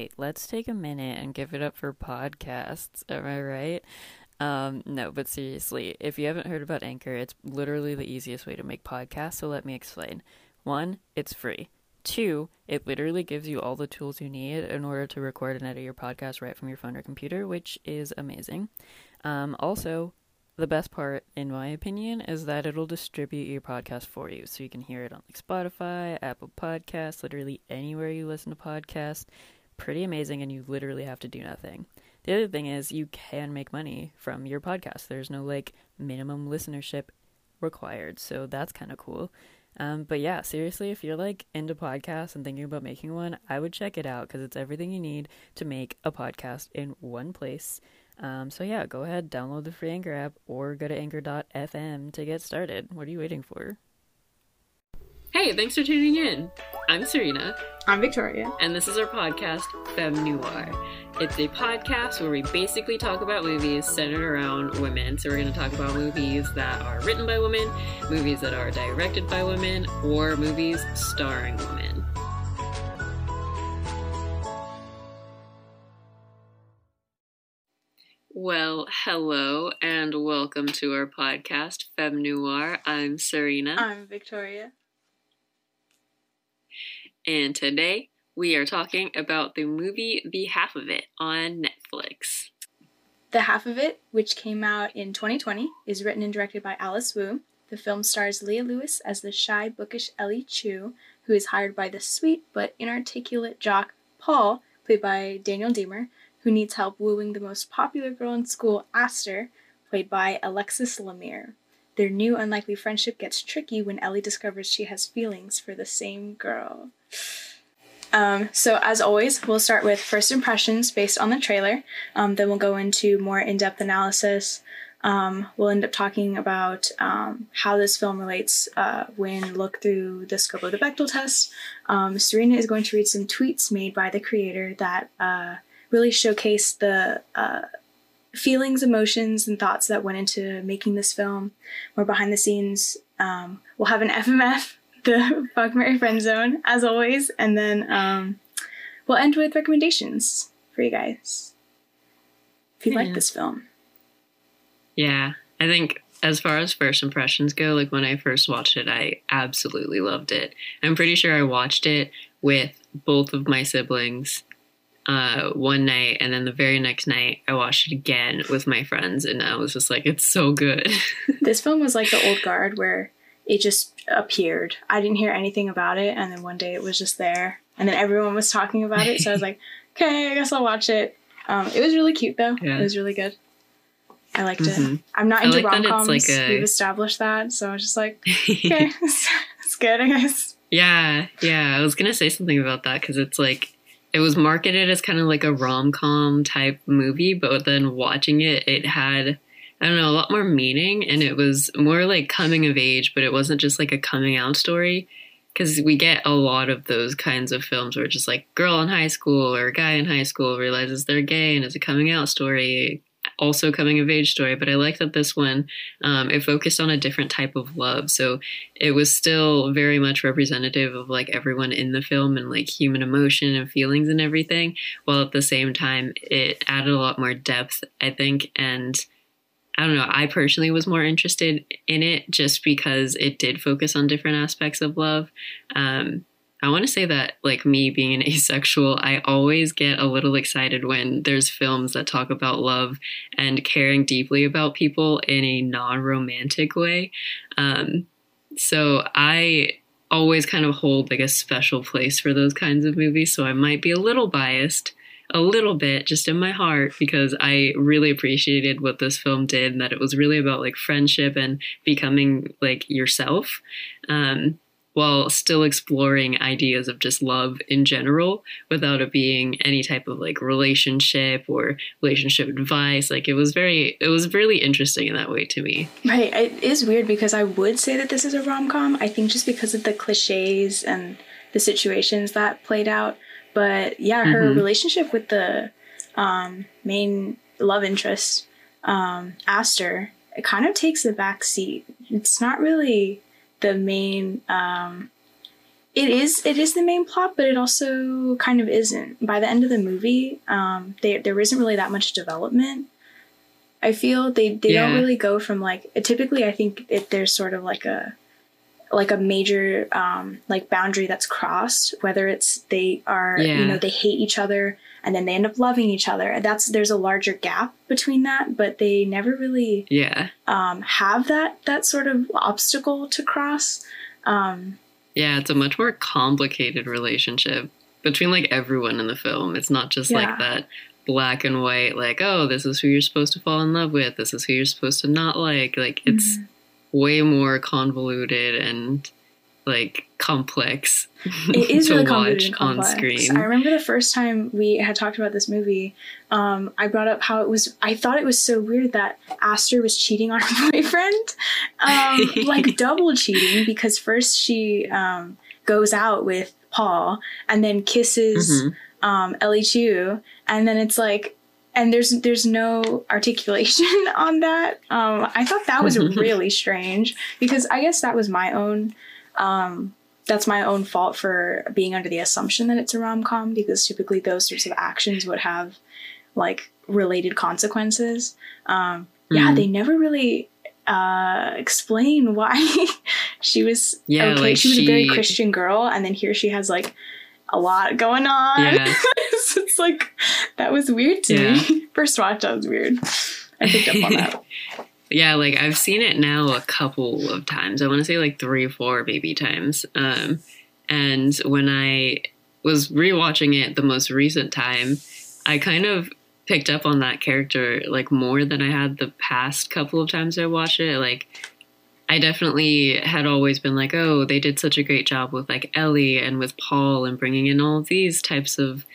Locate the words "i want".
236.62-236.82, 397.82-397.98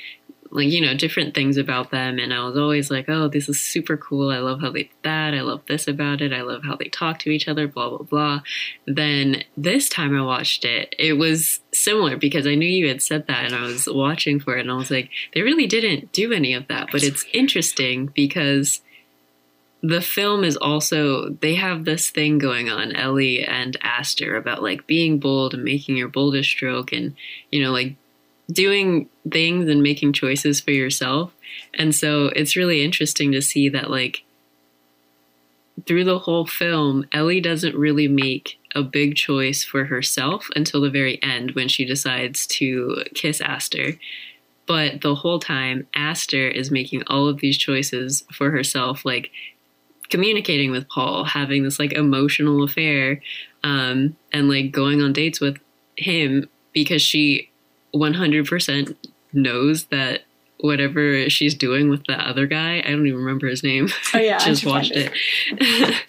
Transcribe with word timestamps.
like 0.56 0.70
you 0.70 0.82
know 0.82 0.96
different 0.96 1.36
things 1.36 1.58
about 1.58 1.92
them. 1.92 2.18
And 2.18 2.34
i 2.34 2.44
was 2.44 2.58
always 2.58 2.90
like 2.90 3.10
oh 3.10 3.28
this 3.28 3.50
is 3.50 3.60
super 3.60 3.98
cool. 3.98 4.32
I 4.32 4.40
love 4.40 4.62
how 4.62 4.72
they 4.72 4.90
that 5.04 5.34
i 5.34 5.42
love 5.42 5.62
this 5.68 5.88
about 5.88 6.22
it. 6.22 6.34
I 6.34 6.42
love 6.42 6.64
how 6.64 6.76
they 6.76 6.90
talk 6.90 7.20
to 7.20 7.30
each 7.30 7.48
other 7.48 7.68
blah 7.68 7.90
blah 7.90 8.04
blah. 8.04 8.42
Then 8.88 9.44
this 9.58 9.90
time 9.90 10.16
i 10.18 10.22
watched 10.22 10.66
it 10.66 10.96
it 10.98 11.14
was 11.14 11.60
similar 11.74 12.18
because 12.18 12.48
i 12.48 12.56
knew 12.56 12.68
you 12.68 12.88
had 12.88 13.02
said 13.02 13.28
that 13.28 13.46
and 13.46 13.56
i 13.56 13.62
was 13.62 13.88
watching 13.88 14.40
for 14.40 14.58
it 14.58 14.62
and 14.62 14.72
i 14.72 14.76
was 14.76 14.92
like 14.92 15.10
they 15.34 15.42
really 15.42 15.68
didn't 15.68 16.12
do 16.12 16.32
any 16.32 16.54
of 16.54 16.68
that. 16.68 16.90
But 16.92 17.04
it's 17.04 17.26
interesting 17.34 18.08
because 18.08 18.82
the 19.84 20.02
film 20.02 20.44
is 20.44 20.58
also 20.58 21.30
they 21.30 21.56
have 21.56 21.86
this 21.86 22.10
thing 22.10 22.40
going 22.40 22.70
on 22.70 22.96
ellie 22.96 23.44
and 23.44 23.78
aster 23.82 24.36
about 24.36 24.64
like 24.64 24.88
being 24.88 25.20
bold 25.20 25.54
and 25.54 25.64
making 25.64 25.96
your 25.96 26.08
boldest 26.08 26.50
stroke 26.50 26.92
and 26.92 27.16
you 27.52 27.62
know 27.62 27.72
like 27.72 27.96
doing 28.52 29.10
things 29.32 29.70
and 29.70 29.82
making 29.82 30.14
choices 30.14 30.60
for 30.60 30.72
yourself. 30.72 31.34
And 31.74 31.94
so 31.94 32.28
it's 32.28 32.56
really 32.56 32.84
interesting 32.84 33.32
to 33.32 33.42
see 33.42 33.70
that, 33.70 33.90
like, 33.90 34.24
through 35.86 36.06
the 36.06 36.20
whole 36.20 36.46
film, 36.46 37.06
Ellie 37.12 37.42
doesn't 37.42 37.76
really 37.76 38.08
make 38.08 38.60
a 38.74 38.84
big 38.84 39.16
choice 39.16 39.64
for 39.64 39.86
herself 39.86 40.50
until 40.56 40.82
the 40.82 40.90
very 40.90 41.22
end 41.24 41.52
when 41.52 41.68
she 41.68 41.86
decides 41.86 42.46
to 42.48 43.04
kiss 43.14 43.42
Aster. 43.42 43.94
But 44.68 45.02
the 45.02 45.16
whole 45.16 45.40
time, 45.40 45.88
Aster 45.96 46.48
is 46.48 46.72
making 46.72 47.04
all 47.08 47.28
of 47.28 47.40
these 47.40 47.58
choices 47.58 48.24
for 48.32 48.52
herself, 48.52 49.06
like 49.06 49.32
communicating 50.10 50.72
with 50.72 50.90
Paul, 50.90 51.24
having 51.24 51.64
this 51.64 51.80
like 51.80 51.94
emotional 51.94 52.64
affair, 52.64 53.22
um, 53.64 54.16
and 54.32 54.50
like 54.50 54.72
going 54.72 55.02
on 55.02 55.14
dates 55.14 55.40
with 55.40 55.58
him 55.98 56.50
because 56.74 57.02
she 57.02 57.50
100% 57.96 58.96
knows 59.34 59.86
that 59.86 60.22
whatever 60.60 61.30
she's 61.30 61.54
doing 61.54 61.90
with 61.90 62.06
the 62.06 62.14
other 62.14 62.48
guy, 62.48 62.80
I 62.80 62.90
don't 62.90 63.06
even 63.06 63.20
remember 63.20 63.48
his 63.48 63.64
name. 63.64 63.90
Oh 64.14 64.20
yeah, 64.20 64.38
just 64.46 64.66
watched 64.66 64.94
it. 64.96 65.12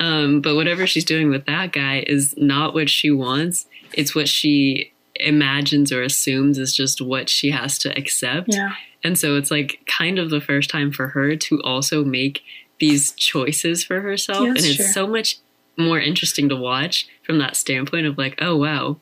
um, 0.00 0.40
but 0.40 0.54
whatever 0.54 0.86
she's 0.86 1.04
doing 1.04 1.30
with 1.30 1.46
that 1.46 1.72
guy 1.72 2.04
is 2.06 2.34
not 2.36 2.74
what 2.74 2.88
she 2.90 3.10
wants. 3.10 3.66
It's 3.94 4.14
what 4.14 4.28
she 4.28 4.92
imagines 5.18 5.92
or 5.92 6.02
assumes 6.02 6.58
is 6.58 6.76
just 6.76 7.00
what 7.00 7.28
she 7.28 7.50
has 7.50 7.78
to 7.78 7.96
accept. 7.96 8.52
yeah 8.52 8.74
And 9.02 9.18
so 9.18 9.36
it's 9.36 9.50
like 9.50 9.80
kind 9.86 10.18
of 10.18 10.28
the 10.28 10.42
first 10.42 10.68
time 10.68 10.92
for 10.92 11.08
her 11.08 11.36
to 11.36 11.62
also 11.62 12.04
make 12.04 12.42
these 12.78 13.12
choices 13.12 13.82
for 13.82 14.00
herself. 14.02 14.42
Yeah, 14.42 14.48
and 14.48 14.58
it's 14.58 14.76
true. 14.76 14.86
so 14.86 15.06
much 15.06 15.38
more 15.78 15.98
interesting 15.98 16.48
to 16.48 16.56
watch 16.56 17.08
from 17.24 17.38
that 17.38 17.56
standpoint 17.56 18.06
of 18.06 18.18
like, 18.18 18.36
oh, 18.40 18.56
wow. 18.56 18.98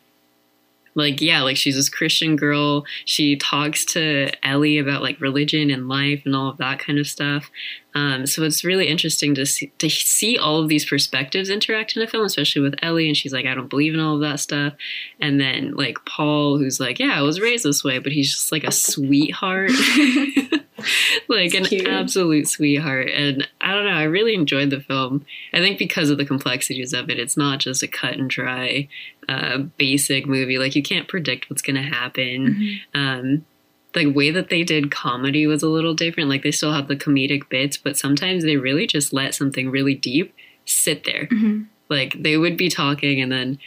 Like, 0.94 1.20
yeah, 1.20 1.42
like 1.42 1.56
she's 1.56 1.74
this 1.76 1.88
Christian 1.88 2.36
girl. 2.36 2.84
She 3.04 3.36
talks 3.36 3.84
to 3.86 4.30
Ellie 4.46 4.78
about 4.78 5.02
like 5.02 5.20
religion 5.20 5.70
and 5.70 5.88
life 5.88 6.22
and 6.24 6.36
all 6.36 6.50
of 6.50 6.58
that 6.58 6.78
kind 6.78 6.98
of 6.98 7.06
stuff. 7.06 7.50
Um, 7.96 8.26
so 8.26 8.42
it's 8.42 8.64
really 8.64 8.88
interesting 8.88 9.34
to 9.36 9.46
see, 9.46 9.72
to 9.78 9.88
see 9.88 10.36
all 10.36 10.60
of 10.60 10.68
these 10.68 10.84
perspectives 10.84 11.48
interact 11.48 11.96
in 11.96 12.02
a 12.02 12.06
film, 12.06 12.24
especially 12.24 12.62
with 12.62 12.74
Ellie. 12.82 13.06
And 13.06 13.16
she's 13.16 13.32
like, 13.32 13.46
I 13.46 13.54
don't 13.54 13.70
believe 13.70 13.94
in 13.94 14.00
all 14.00 14.16
of 14.16 14.20
that 14.22 14.40
stuff. 14.40 14.74
And 15.20 15.40
then 15.40 15.74
like 15.74 15.98
Paul, 16.04 16.58
who's 16.58 16.80
like, 16.80 16.98
yeah, 16.98 17.18
I 17.18 17.22
was 17.22 17.40
raised 17.40 17.64
this 17.64 17.84
way, 17.84 17.98
but 17.98 18.12
he's 18.12 18.34
just 18.34 18.50
like 18.52 18.64
a 18.64 18.72
sweetheart. 18.72 19.70
like 21.28 21.54
an 21.54 21.64
Cute. 21.64 21.86
absolute 21.88 22.48
sweetheart. 22.48 23.10
And 23.10 23.46
I 23.60 23.72
don't 23.72 23.84
know, 23.84 23.92
I 23.92 24.04
really 24.04 24.34
enjoyed 24.34 24.70
the 24.70 24.80
film. 24.80 25.24
I 25.52 25.58
think 25.58 25.78
because 25.78 26.10
of 26.10 26.18
the 26.18 26.24
complexities 26.24 26.92
of 26.92 27.10
it, 27.10 27.18
it's 27.18 27.36
not 27.36 27.58
just 27.60 27.82
a 27.82 27.88
cut 27.88 28.14
and 28.14 28.28
dry, 28.30 28.88
uh, 29.28 29.58
basic 29.78 30.26
movie. 30.26 30.58
Like 30.58 30.74
you 30.76 30.82
can't 30.82 31.08
predict 31.08 31.48
what's 31.50 31.62
going 31.62 31.76
to 31.76 31.82
happen. 31.82 32.80
Mhm. 32.94 32.98
Um, 32.98 33.46
the 33.92 34.06
way 34.06 34.30
that 34.32 34.48
they 34.50 34.64
did 34.64 34.90
comedy 34.90 35.46
was 35.46 35.62
a 35.62 35.68
little 35.68 35.94
different. 35.94 36.28
Like 36.28 36.42
they 36.42 36.50
still 36.50 36.72
have 36.72 36.88
the 36.88 36.96
comedic 36.96 37.48
bits, 37.48 37.76
but 37.76 37.96
sometimes 37.96 38.42
they 38.44 38.56
really 38.56 38.86
just 38.86 39.12
let 39.12 39.34
something 39.34 39.70
really 39.70 39.94
deep 39.94 40.34
sit 40.64 41.04
there. 41.04 41.26
Mhm. 41.30 41.66
Like 41.88 42.20
they 42.20 42.36
would 42.36 42.56
be 42.56 42.68
talking 42.68 43.20
and 43.20 43.30
then 43.30 43.58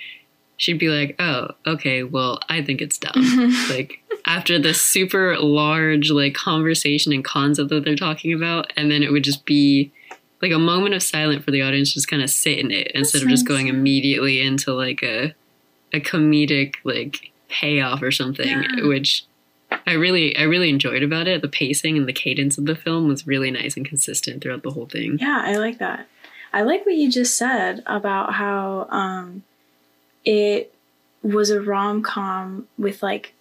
she'd 0.58 0.80
be 0.80 0.90
like, 0.90 1.16
"Oh, 1.20 1.52
okay, 1.66 2.04
well, 2.04 2.40
I 2.50 2.62
think 2.62 2.82
it's 2.82 2.98
dumb." 2.98 3.14
Mhm. 3.16 3.70
like 3.70 4.02
after 4.28 4.60
this 4.60 4.82
super 4.82 5.38
large 5.40 6.12
like 6.12 6.34
conversation 6.34 7.14
and 7.14 7.24
concept 7.24 7.70
that 7.70 7.84
they're 7.86 7.96
talking 7.96 8.34
about, 8.34 8.72
and 8.76 8.92
then 8.92 9.02
it 9.02 9.12
would 9.12 9.24
just 9.24 9.46
be 9.46 9.92
like 10.42 10.52
a 10.52 10.60
moment 10.60 10.94
of 10.94 11.02
silence 11.02 11.44
for 11.44 11.52
the 11.52 11.62
audience, 11.64 11.94
just 11.94 12.08
kind 12.08 12.22
of 12.22 12.30
sit 12.30 12.60
in 12.60 12.70
it 12.70 12.92
instead 12.94 13.24
of 13.24 13.30
just 13.30 13.46
nice. 13.46 13.48
going 13.48 13.68
immediately 13.68 14.42
into 14.42 14.74
like 14.74 15.02
a 15.02 15.34
a 15.94 16.00
comedic 16.00 16.76
like 16.84 17.32
payoff 17.50 18.02
or 18.02 18.12
something, 18.12 18.48
Yeah. 18.48 18.86
which 18.86 19.24
I 19.88 19.94
really 19.94 20.36
I 20.38 20.44
really 20.44 20.70
enjoyed 20.70 21.02
about 21.02 21.28
it. 21.28 21.42
The 21.42 21.48
pacing 21.48 21.98
and 21.98 22.08
the 22.08 22.14
cadence 22.14 22.58
of 22.58 22.66
the 22.66 22.76
film 22.76 23.08
was 23.08 23.26
really 23.26 23.50
nice 23.52 23.78
and 23.78 23.86
consistent 23.86 24.44
throughout 24.44 24.64
the 24.64 24.72
whole 24.72 24.86
thing. 24.86 25.18
Yeah, 25.20 25.42
I 25.44 25.56
like 25.56 25.78
that. 25.80 26.08
I 26.54 26.62
like 26.62 26.86
what 26.86 26.96
you 26.96 27.10
just 27.12 27.38
said 27.38 27.84
about 27.86 28.34
how 28.34 28.88
um, 28.90 29.44
it 30.26 30.74
was 31.22 31.50
a 31.50 31.62
rom 31.62 32.02
com 32.02 32.68
with 32.78 33.02
like, 33.04 33.34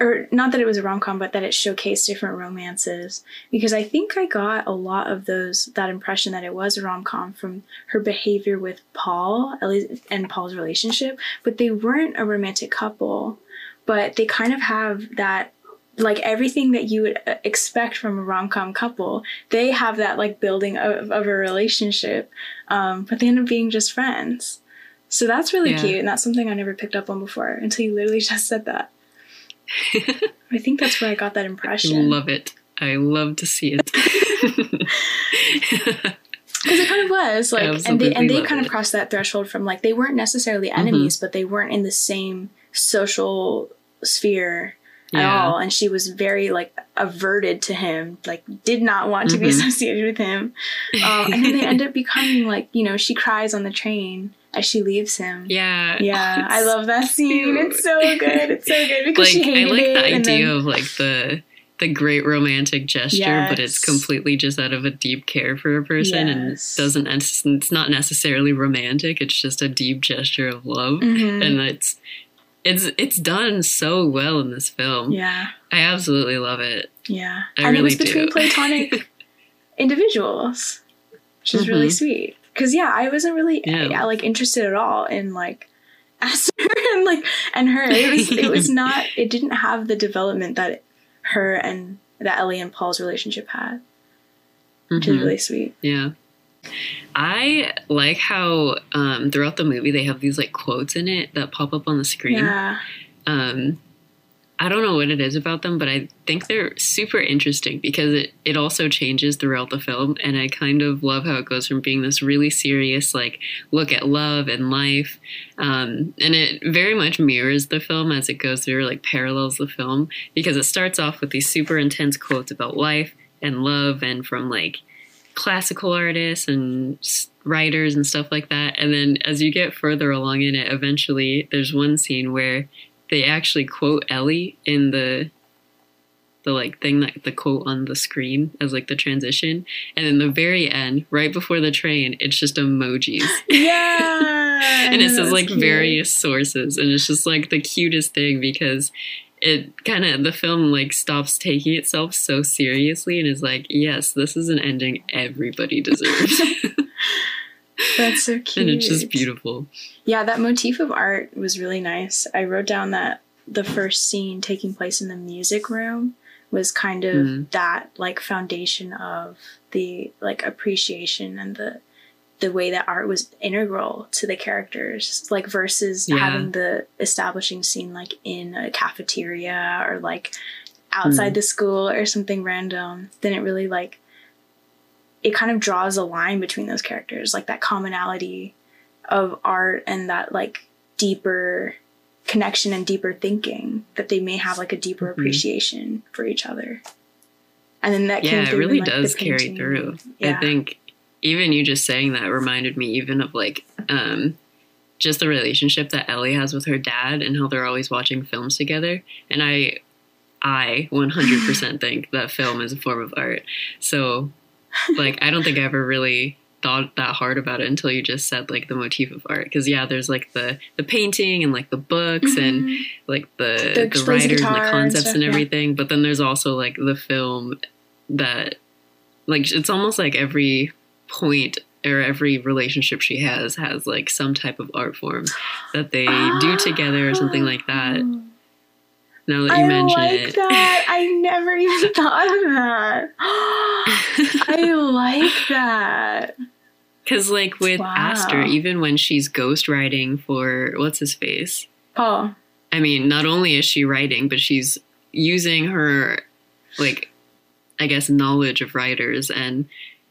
or 0.00 0.28
not 0.30 0.52
that 0.52 0.60
it 0.60 0.66
was 0.66 0.76
a 0.76 0.82
rom 0.82 1.00
com, 1.00 1.18
but 1.18 1.32
that 1.32 1.42
it 1.42 1.50
showcased 1.52 2.06
different 2.06 2.38
romances. 2.38 3.24
Because 3.50 3.72
I 3.72 3.82
think 3.82 4.16
I 4.16 4.26
got 4.26 4.66
a 4.66 4.72
lot 4.72 5.10
of 5.10 5.24
those 5.24 5.66
that 5.74 5.90
impression 5.90 6.32
that 6.32 6.44
it 6.44 6.54
was 6.54 6.76
a 6.76 6.82
rom 6.82 7.04
com 7.04 7.32
from 7.32 7.64
her 7.88 8.00
behavior 8.00 8.58
with 8.58 8.80
Paul, 8.92 9.56
Ellie 9.60 10.00
and 10.10 10.28
Paul's 10.30 10.54
relationship, 10.54 11.18
but 11.42 11.58
they 11.58 11.70
weren't 11.70 12.18
a 12.18 12.24
romantic 12.24 12.70
couple. 12.70 13.38
but 13.86 14.16
they 14.16 14.26
kind 14.26 14.52
of 14.52 14.60
have 14.60 15.16
that 15.16 15.52
like 15.96 16.20
everything 16.20 16.70
that 16.72 16.84
you 16.84 17.02
would 17.02 17.18
uh, 17.26 17.34
expect 17.42 17.96
from 17.96 18.18
a 18.18 18.22
rom-com 18.22 18.72
couple 18.72 19.22
they 19.50 19.72
have 19.72 19.96
that 19.96 20.16
like 20.16 20.38
building 20.38 20.76
of, 20.76 21.10
of 21.10 21.26
a 21.26 21.32
relationship 21.32 22.30
um, 22.68 23.04
but 23.04 23.18
they 23.18 23.26
end 23.26 23.38
up 23.38 23.46
being 23.46 23.68
just 23.70 23.92
friends 23.92 24.60
so 25.08 25.26
that's 25.26 25.52
really 25.52 25.70
Yeah. 25.72 25.80
cute 25.80 25.98
and 25.98 26.06
that's 26.06 26.22
something 26.22 26.48
i 26.48 26.54
never 26.54 26.72
picked 26.74 26.94
up 26.94 27.10
on 27.10 27.18
before 27.18 27.48
until 27.48 27.84
you 27.86 27.94
literally 27.94 28.20
just 28.32 28.46
said 28.46 28.64
that 28.66 28.90
i 30.52 30.58
think 30.58 30.80
that's 30.80 31.00
where 31.00 31.10
i 31.10 31.14
got 31.14 31.34
that 31.34 31.46
impression 31.46 32.10
Love 32.10 32.28
it. 32.28 32.54
I 32.80 32.94
love 32.94 33.36
to 33.36 33.46
see 33.46 33.72
it. 33.74 33.90
because 36.62 36.80
it 36.80 36.88
kind 36.88 37.04
of 37.04 37.10
was 37.10 37.52
like 37.52 37.86
and 37.86 38.00
they 38.00 38.14
and 38.14 38.30
they 38.30 38.42
kind 38.42 38.60
it. 38.60 38.66
of 38.66 38.70
crossed 38.70 38.92
that 38.92 39.10
threshold 39.10 39.48
from 39.48 39.64
like 39.64 39.82
they 39.82 39.92
weren't 39.92 40.14
necessarily 40.14 40.70
enemies 40.70 41.16
mm-hmm. 41.16 41.26
but 41.26 41.32
they 41.32 41.44
weren't 41.44 41.72
in 41.72 41.82
the 41.82 41.90
same 41.90 42.50
social 42.72 43.70
sphere 44.04 44.76
at 45.14 45.24
all 45.24 45.56
and 45.58 45.72
she 45.72 45.88
was 45.88 46.08
very 46.08 46.50
like 46.50 46.76
averted 46.96 47.62
to 47.62 47.72
him 47.74 48.18
like 48.26 48.44
did 48.64 48.82
not 48.82 49.08
want 49.08 49.30
to 49.30 49.38
be 49.38 49.46
Mhm. 49.46 49.48
associated 49.50 50.04
with 50.04 50.18
him 50.18 50.52
um, 51.04 51.32
and 51.32 51.44
then 51.44 51.52
they 51.56 51.64
end 51.66 51.80
up 51.80 51.92
becoming 52.02 52.46
like 52.46 52.68
you 52.72 52.82
know 52.84 52.96
she 52.98 53.14
cries 53.14 53.54
on 53.54 53.62
the 53.62 53.70
train 53.70 54.34
as 54.52 54.66
she 54.66 54.82
leaves 54.82 55.16
him 55.16 55.46
yeah. 55.48 55.96
yeah 56.00 56.46
Oh, 56.50 56.54
i 56.54 56.62
love 56.62 56.86
that 56.86 57.08
scene 57.08 57.44
cute. 57.44 57.66
it's 57.72 57.82
so 57.82 57.98
good 58.18 58.50
it's 58.50 58.66
so 58.66 58.86
good 58.86 59.04
because 59.06 59.34
like 59.34 59.44
she 59.44 59.62
I 59.64 59.64
like 59.70 59.80
the 59.94 60.04
idea 60.14 60.46
then- 60.48 60.56
of 60.56 60.64
like 60.64 60.84
the 60.98 61.42
the 61.80 61.86
great 61.86 62.26
romantic 62.26 62.86
gesture, 62.86 63.46
but 63.48 63.60
it's 63.60 63.78
completely 63.78 64.36
just 64.36 64.58
out 64.58 64.72
of 64.72 64.84
a 64.84 64.90
deep 64.90 65.26
care 65.26 65.56
for 65.56 65.76
a 65.78 65.84
person 65.84 66.26
and 66.28 66.58
doesn't 66.76 67.06
it's 67.06 67.70
not 67.70 67.88
necessarily 67.88 68.52
romantic. 68.52 69.20
It's 69.20 69.40
just 69.40 69.62
a 69.62 69.68
deep 69.68 70.00
gesture 70.00 70.48
of 70.48 70.66
love, 70.66 70.98
Mhm. 71.02 71.40
and 71.46 71.60
it's 71.60 72.00
it's 72.64 72.86
it's 72.98 73.16
done 73.16 73.62
so 73.62 74.06
well 74.06 74.40
in 74.40 74.50
this 74.50 74.68
film. 74.68 75.12
yeah 75.12 75.48
I 75.72 75.80
absolutely 75.80 76.38
love 76.38 76.60
it. 76.60 76.90
Yeah. 77.06 77.42
I 77.58 77.68
and 77.68 77.76
it 77.76 77.82
was 77.82 77.96
between 77.96 78.26
do. 78.26 78.32
platonic 78.32 79.08
individuals, 79.78 80.80
which 81.40 81.54
is 81.54 81.68
really 81.68 81.88
Mhm. 81.88 81.92
sweet. 81.98 82.36
Cause 82.54 82.74
yeah, 82.74 82.90
I 82.94 83.08
wasn't 83.08 83.34
really 83.36 83.62
Yeah. 83.64 84.04
like 84.04 84.24
interested 84.24 84.64
at 84.64 84.74
all 84.74 85.04
in 85.04 85.32
like 85.34 85.68
Esther 86.22 86.52
and 86.94 87.04
like 87.04 87.24
and 87.54 87.68
her. 87.68 87.84
It 87.84 88.10
was 88.10 88.32
it 88.32 88.50
was 88.50 88.68
not 88.82 89.04
it 89.16 89.30
didn't 89.30 89.50
have 89.50 89.86
the 89.88 89.94
development 89.96 90.56
that 90.56 90.82
her 91.22 91.54
and 91.54 91.98
that 92.18 92.38
Ellie 92.38 92.60
and 92.60 92.72
Paul's 92.72 92.98
relationship 92.98 93.48
had, 93.48 93.80
which 94.88 95.06
is 95.06 95.16
Mhm. 95.16 95.20
really 95.20 95.38
sweet. 95.38 95.74
Yeah. 95.80 96.10
I 97.14 97.72
like 97.88 98.18
how 98.18 98.76
um, 98.92 99.30
throughout 99.30 99.56
the 99.56 99.64
movie 99.64 99.90
they 99.90 100.04
have 100.04 100.20
these 100.20 100.38
like 100.38 100.52
quotes 100.52 100.96
in 100.96 101.08
it 101.08 101.34
that 101.34 101.52
pop 101.52 101.72
up 101.72 101.88
on 101.88 101.98
the 101.98 102.04
screen. 102.04 102.38
Yeah. 102.38 102.78
um 103.26 103.78
I 104.60 104.68
don't 104.68 104.82
know 104.82 104.96
what 104.96 105.08
it 105.08 105.20
is 105.20 105.36
about 105.36 105.62
them, 105.62 105.78
but 105.78 105.88
I 105.88 106.08
think 106.26 106.48
they're 106.48 106.76
super 106.76 107.20
interesting 107.20 107.78
because 107.78 108.12
it, 108.12 108.32
it 108.44 108.56
also 108.56 108.88
changes 108.88 109.36
throughout 109.36 109.70
the 109.70 109.78
film. 109.78 110.16
And 110.22 110.36
I 110.36 110.48
kind 110.48 110.82
of 110.82 111.04
love 111.04 111.24
how 111.24 111.36
it 111.36 111.44
goes 111.44 111.68
from 111.68 111.80
being 111.80 112.02
this 112.02 112.22
really 112.22 112.50
serious, 112.50 113.14
like, 113.14 113.38
look 113.70 113.92
at 113.92 114.08
love 114.08 114.48
and 114.48 114.68
life. 114.68 115.20
Um, 115.58 116.12
and 116.20 116.34
it 116.34 116.60
very 116.66 116.94
much 116.94 117.20
mirrors 117.20 117.68
the 117.68 117.78
film 117.78 118.10
as 118.10 118.28
it 118.28 118.34
goes 118.34 118.64
through, 118.64 118.84
like, 118.84 119.04
parallels 119.04 119.58
the 119.58 119.68
film 119.68 120.08
because 120.34 120.56
it 120.56 120.64
starts 120.64 120.98
off 120.98 121.20
with 121.20 121.30
these 121.30 121.48
super 121.48 121.78
intense 121.78 122.16
quotes 122.16 122.50
about 122.50 122.76
life 122.76 123.14
and 123.40 123.62
love 123.62 124.02
and 124.02 124.26
from, 124.26 124.50
like, 124.50 124.78
classical 125.38 125.92
artists 125.92 126.48
and 126.48 126.98
writers 127.44 127.94
and 127.94 128.04
stuff 128.04 128.26
like 128.32 128.48
that. 128.48 128.74
And 128.76 128.92
then 128.92 129.18
as 129.24 129.40
you 129.40 129.52
get 129.52 129.72
further 129.72 130.10
along 130.10 130.42
in 130.42 130.56
it, 130.56 130.70
eventually 130.72 131.48
there's 131.52 131.72
one 131.72 131.96
scene 131.96 132.32
where 132.32 132.68
they 133.08 133.22
actually 133.22 133.64
quote 133.64 134.04
Ellie 134.10 134.58
in 134.66 134.90
the 134.90 135.30
the 136.44 136.52
like 136.52 136.80
thing 136.80 137.00
that 137.00 137.24
the 137.24 137.32
quote 137.32 137.62
on 137.66 137.84
the 137.84 137.94
screen 137.94 138.50
as 138.60 138.72
like 138.72 138.86
the 138.86 138.96
transition 138.96 139.66
and 139.96 140.06
in 140.06 140.18
the 140.18 140.30
very 140.30 140.70
end 140.70 141.04
right 141.10 141.32
before 141.32 141.60
the 141.60 141.70
train 141.70 142.16
it's 142.20 142.38
just 142.38 142.56
emojis 142.56 143.26
Yeah. 143.48 144.60
and 144.92 145.02
it 145.02 145.10
says 145.10 145.32
like 145.32 145.48
cute. 145.48 145.60
various 145.60 146.10
sources 146.10 146.78
and 146.78 146.90
it's 146.90 147.06
just 147.06 147.26
like 147.26 147.50
the 147.50 147.60
cutest 147.60 148.14
thing 148.14 148.40
because 148.40 148.92
it 149.40 149.84
kind 149.84 150.04
of 150.04 150.24
the 150.24 150.32
film 150.32 150.70
like 150.72 150.92
stops 150.92 151.38
taking 151.38 151.74
itself 151.74 152.14
so 152.14 152.42
seriously 152.42 153.18
and 153.18 153.28
is 153.28 153.42
like 153.42 153.66
yes 153.70 154.12
this 154.12 154.36
is 154.36 154.48
an 154.48 154.58
ending 154.58 155.02
everybody 155.10 155.80
deserves 155.88 156.40
That's 157.96 158.24
so 158.24 158.40
cute. 158.40 158.56
and 158.56 158.70
it's 158.70 158.88
just 158.88 159.10
beautiful 159.10 159.66
Yeah, 160.04 160.24
that 160.24 160.40
motif 160.40 160.80
of 160.80 160.90
art 160.90 161.36
was 161.36 161.58
really 161.60 161.80
nice. 161.80 162.26
I 162.34 162.44
wrote 162.44 162.66
down 162.66 162.90
that 162.90 163.20
the 163.46 163.64
first 163.64 164.08
scene 164.08 164.40
taking 164.40 164.74
place 164.74 165.00
in 165.00 165.08
the 165.08 165.16
music 165.16 165.70
room 165.70 166.14
was 166.50 166.72
kind 166.72 167.04
of 167.04 167.14
Mhm. 167.26 167.50
that 167.50 167.90
like 167.96 168.18
foundation 168.20 168.92
of 168.92 169.36
the 169.70 170.12
like 170.20 170.44
appreciation 170.44 171.38
and 171.38 171.56
the 171.56 171.80
the 172.40 172.52
way 172.52 172.70
that 172.70 172.86
art 172.88 173.08
was 173.08 173.30
integral 173.40 174.06
to 174.12 174.26
the 174.26 174.36
characters 174.36 175.26
like 175.30 175.46
versus 175.46 176.08
Yeah. 176.08 176.18
having 176.18 176.52
the 176.52 176.86
establishing 177.00 177.62
scene 177.62 177.92
like 177.92 178.14
in 178.24 178.54
a 178.54 178.70
cafeteria 178.70 179.84
or 179.88 179.98
like 179.98 180.32
outside 180.92 181.32
Mhm. 181.32 181.34
the 181.34 181.42
school 181.42 181.88
or 181.88 182.06
something 182.06 182.42
random 182.42 183.10
then 183.20 183.32
it 183.32 183.40
really 183.40 183.66
like 183.68 183.98
it 185.22 185.34
kind 185.34 185.50
of 185.50 185.58
draws 185.60 185.96
a 185.96 186.04
line 186.04 186.38
between 186.40 186.66
those 186.66 186.80
characters 186.82 187.34
like 187.34 187.46
that 187.46 187.60
commonality 187.60 188.54
of 189.08 189.38
art 189.44 189.82
and 189.86 190.08
that 190.08 190.32
like 190.32 190.64
deeper 190.96 191.74
connection 192.26 192.72
and 192.72 192.86
deeper 192.86 193.12
thinking 193.12 193.84
that 193.96 194.08
they 194.10 194.20
may 194.20 194.36
have 194.36 194.58
like 194.58 194.72
a 194.72 194.76
deeper 194.76 195.06
Mhm. 195.06 195.12
appreciation 195.12 196.02
for 196.12 196.24
each 196.24 196.46
other 196.46 196.82
and 197.82 197.92
then 197.94 198.06
that 198.08 198.22
yeah 198.22 198.30
came 198.30 198.40
it 198.42 198.48
through 198.48 198.54
in, 198.60 198.66
really 198.68 198.80
like, 198.80 198.88
does 198.90 199.14
carry 199.14 199.56
through 199.56 199.96
yeah 200.18 200.36
I 200.36 200.40
think 200.40 200.78
even 201.22 201.52
you 201.52 201.64
just 201.64 201.84
saying 201.84 202.12
that 202.12 202.26
reminded 202.26 202.76
me 202.76 202.86
even 202.92 203.20
of 203.20 203.34
like 203.34 203.64
um 203.88 204.38
just 204.98 205.20
the 205.20 205.28
relationship 205.28 205.90
that 205.90 206.10
Ellie 206.10 206.34
has 206.34 206.52
with 206.52 206.66
her 206.66 206.76
dad 206.78 207.22
and 207.22 207.36
how 207.36 207.46
they're 207.48 207.66
always 207.66 207.88
watching 207.90 208.24
films 208.24 208.56
together. 208.56 209.02
And 209.30 209.42
I 209.42 209.78
I 210.42 210.88
100% 210.92 211.80
think 211.80 212.10
that 212.12 212.30
film 212.30 212.60
is 212.60 212.72
a 212.72 212.76
form 212.76 213.00
of 213.02 213.14
art. 213.16 213.42
So 213.80 214.30
like 214.96 215.18
I 215.22 215.30
don't 215.30 215.42
think 215.42 215.58
I 215.58 215.62
ever 215.62 215.84
really 215.84 216.36
thought 216.62 216.96
that 216.96 217.14
hard 217.14 217.38
about 217.38 217.60
it 217.60 217.68
until 217.68 217.90
you 217.90 218.02
just 218.02 218.28
said 218.28 218.50
like 218.50 218.66
the 218.66 218.74
motif 218.74 219.12
of 219.12 219.24
art 219.30 219.44
because 219.44 219.68
yeah 219.68 219.86
there's 219.86 220.08
like 220.08 220.32
the 220.32 220.58
the 220.76 220.82
painting 220.82 221.44
and 221.44 221.52
like 221.52 221.70
the 221.70 221.76
books 221.76 222.36
and 222.36 222.64
Mhm. 222.64 222.82
like 223.06 223.28
the 223.36 223.72
The- 223.74 223.88
the, 223.92 223.98
she 223.98 224.04
plays 224.04 224.04
the 224.04 224.10
writers 224.10 224.22
and 224.22 224.30
the 224.30 224.36
guitar 224.36 224.64
and 224.64 224.70
concepts 224.72 225.02
stuff, 225.02 225.14
and 225.14 225.22
yeah. 225.22 225.28
everything 225.28 225.74
but 225.76 225.88
then 225.88 226.02
there's 226.02 226.18
also 226.20 226.56
like 226.56 226.74
the 226.76 226.96
film 226.96 227.60
that 228.10 228.56
like 229.26 229.50
it's 229.52 229.70
almost 229.70 230.00
like 230.00 230.16
every 230.16 230.72
point 231.08 231.58
or 231.84 232.00
every 232.00 232.38
relationship 232.38 233.00
she 233.00 233.18
has 233.20 233.56
has 233.56 233.86
like 233.86 234.10
some 234.10 234.34
type 234.34 234.58
of 234.60 234.70
art 234.74 234.96
form 234.96 235.24
that 235.74 235.90
they 235.92 236.06
do 236.40 236.56
together 236.56 237.08
or 237.08 237.14
something 237.14 237.44
like 237.44 237.66
that 237.66 237.96
Oh. 237.98 238.22
now 239.28 239.42
that 239.46 239.56
you 239.58 239.64
I 239.64 239.68
mention 239.68 239.98
like 240.00 240.20
it 240.20 240.34
that. 240.34 240.84
I 240.88 241.06
never 241.06 241.56
even 241.56 241.92
thought 241.94 242.26
of 242.26 242.42
that. 242.52 243.10
I 244.48 244.72
like 244.74 245.32
that. 245.50 246.36
because 247.04 247.30
like 247.30 247.60
with 247.60 247.80
Wow. 247.80 247.94
Aster 247.96 248.42
even 248.42 248.80
when 248.80 248.96
she's 248.96 249.28
ghostwriting 249.28 250.20
for 250.20 250.72
what's 250.76 250.98
his 250.98 251.14
face 251.14 251.66
Paul. 251.94 252.34
I 252.72 252.80
mean, 252.80 253.08
not 253.08 253.24
only 253.24 253.54
is 253.56 253.64
she 253.64 253.84
writing, 253.84 254.28
but 254.28 254.40
she's 254.40 254.76
using 255.10 255.66
her, 255.68 256.20
like, 256.78 257.08
I 257.80 257.86
guess, 257.86 258.10
knowledge 258.10 258.60
of 258.60 258.74
writers 258.74 259.30
and 259.30 259.64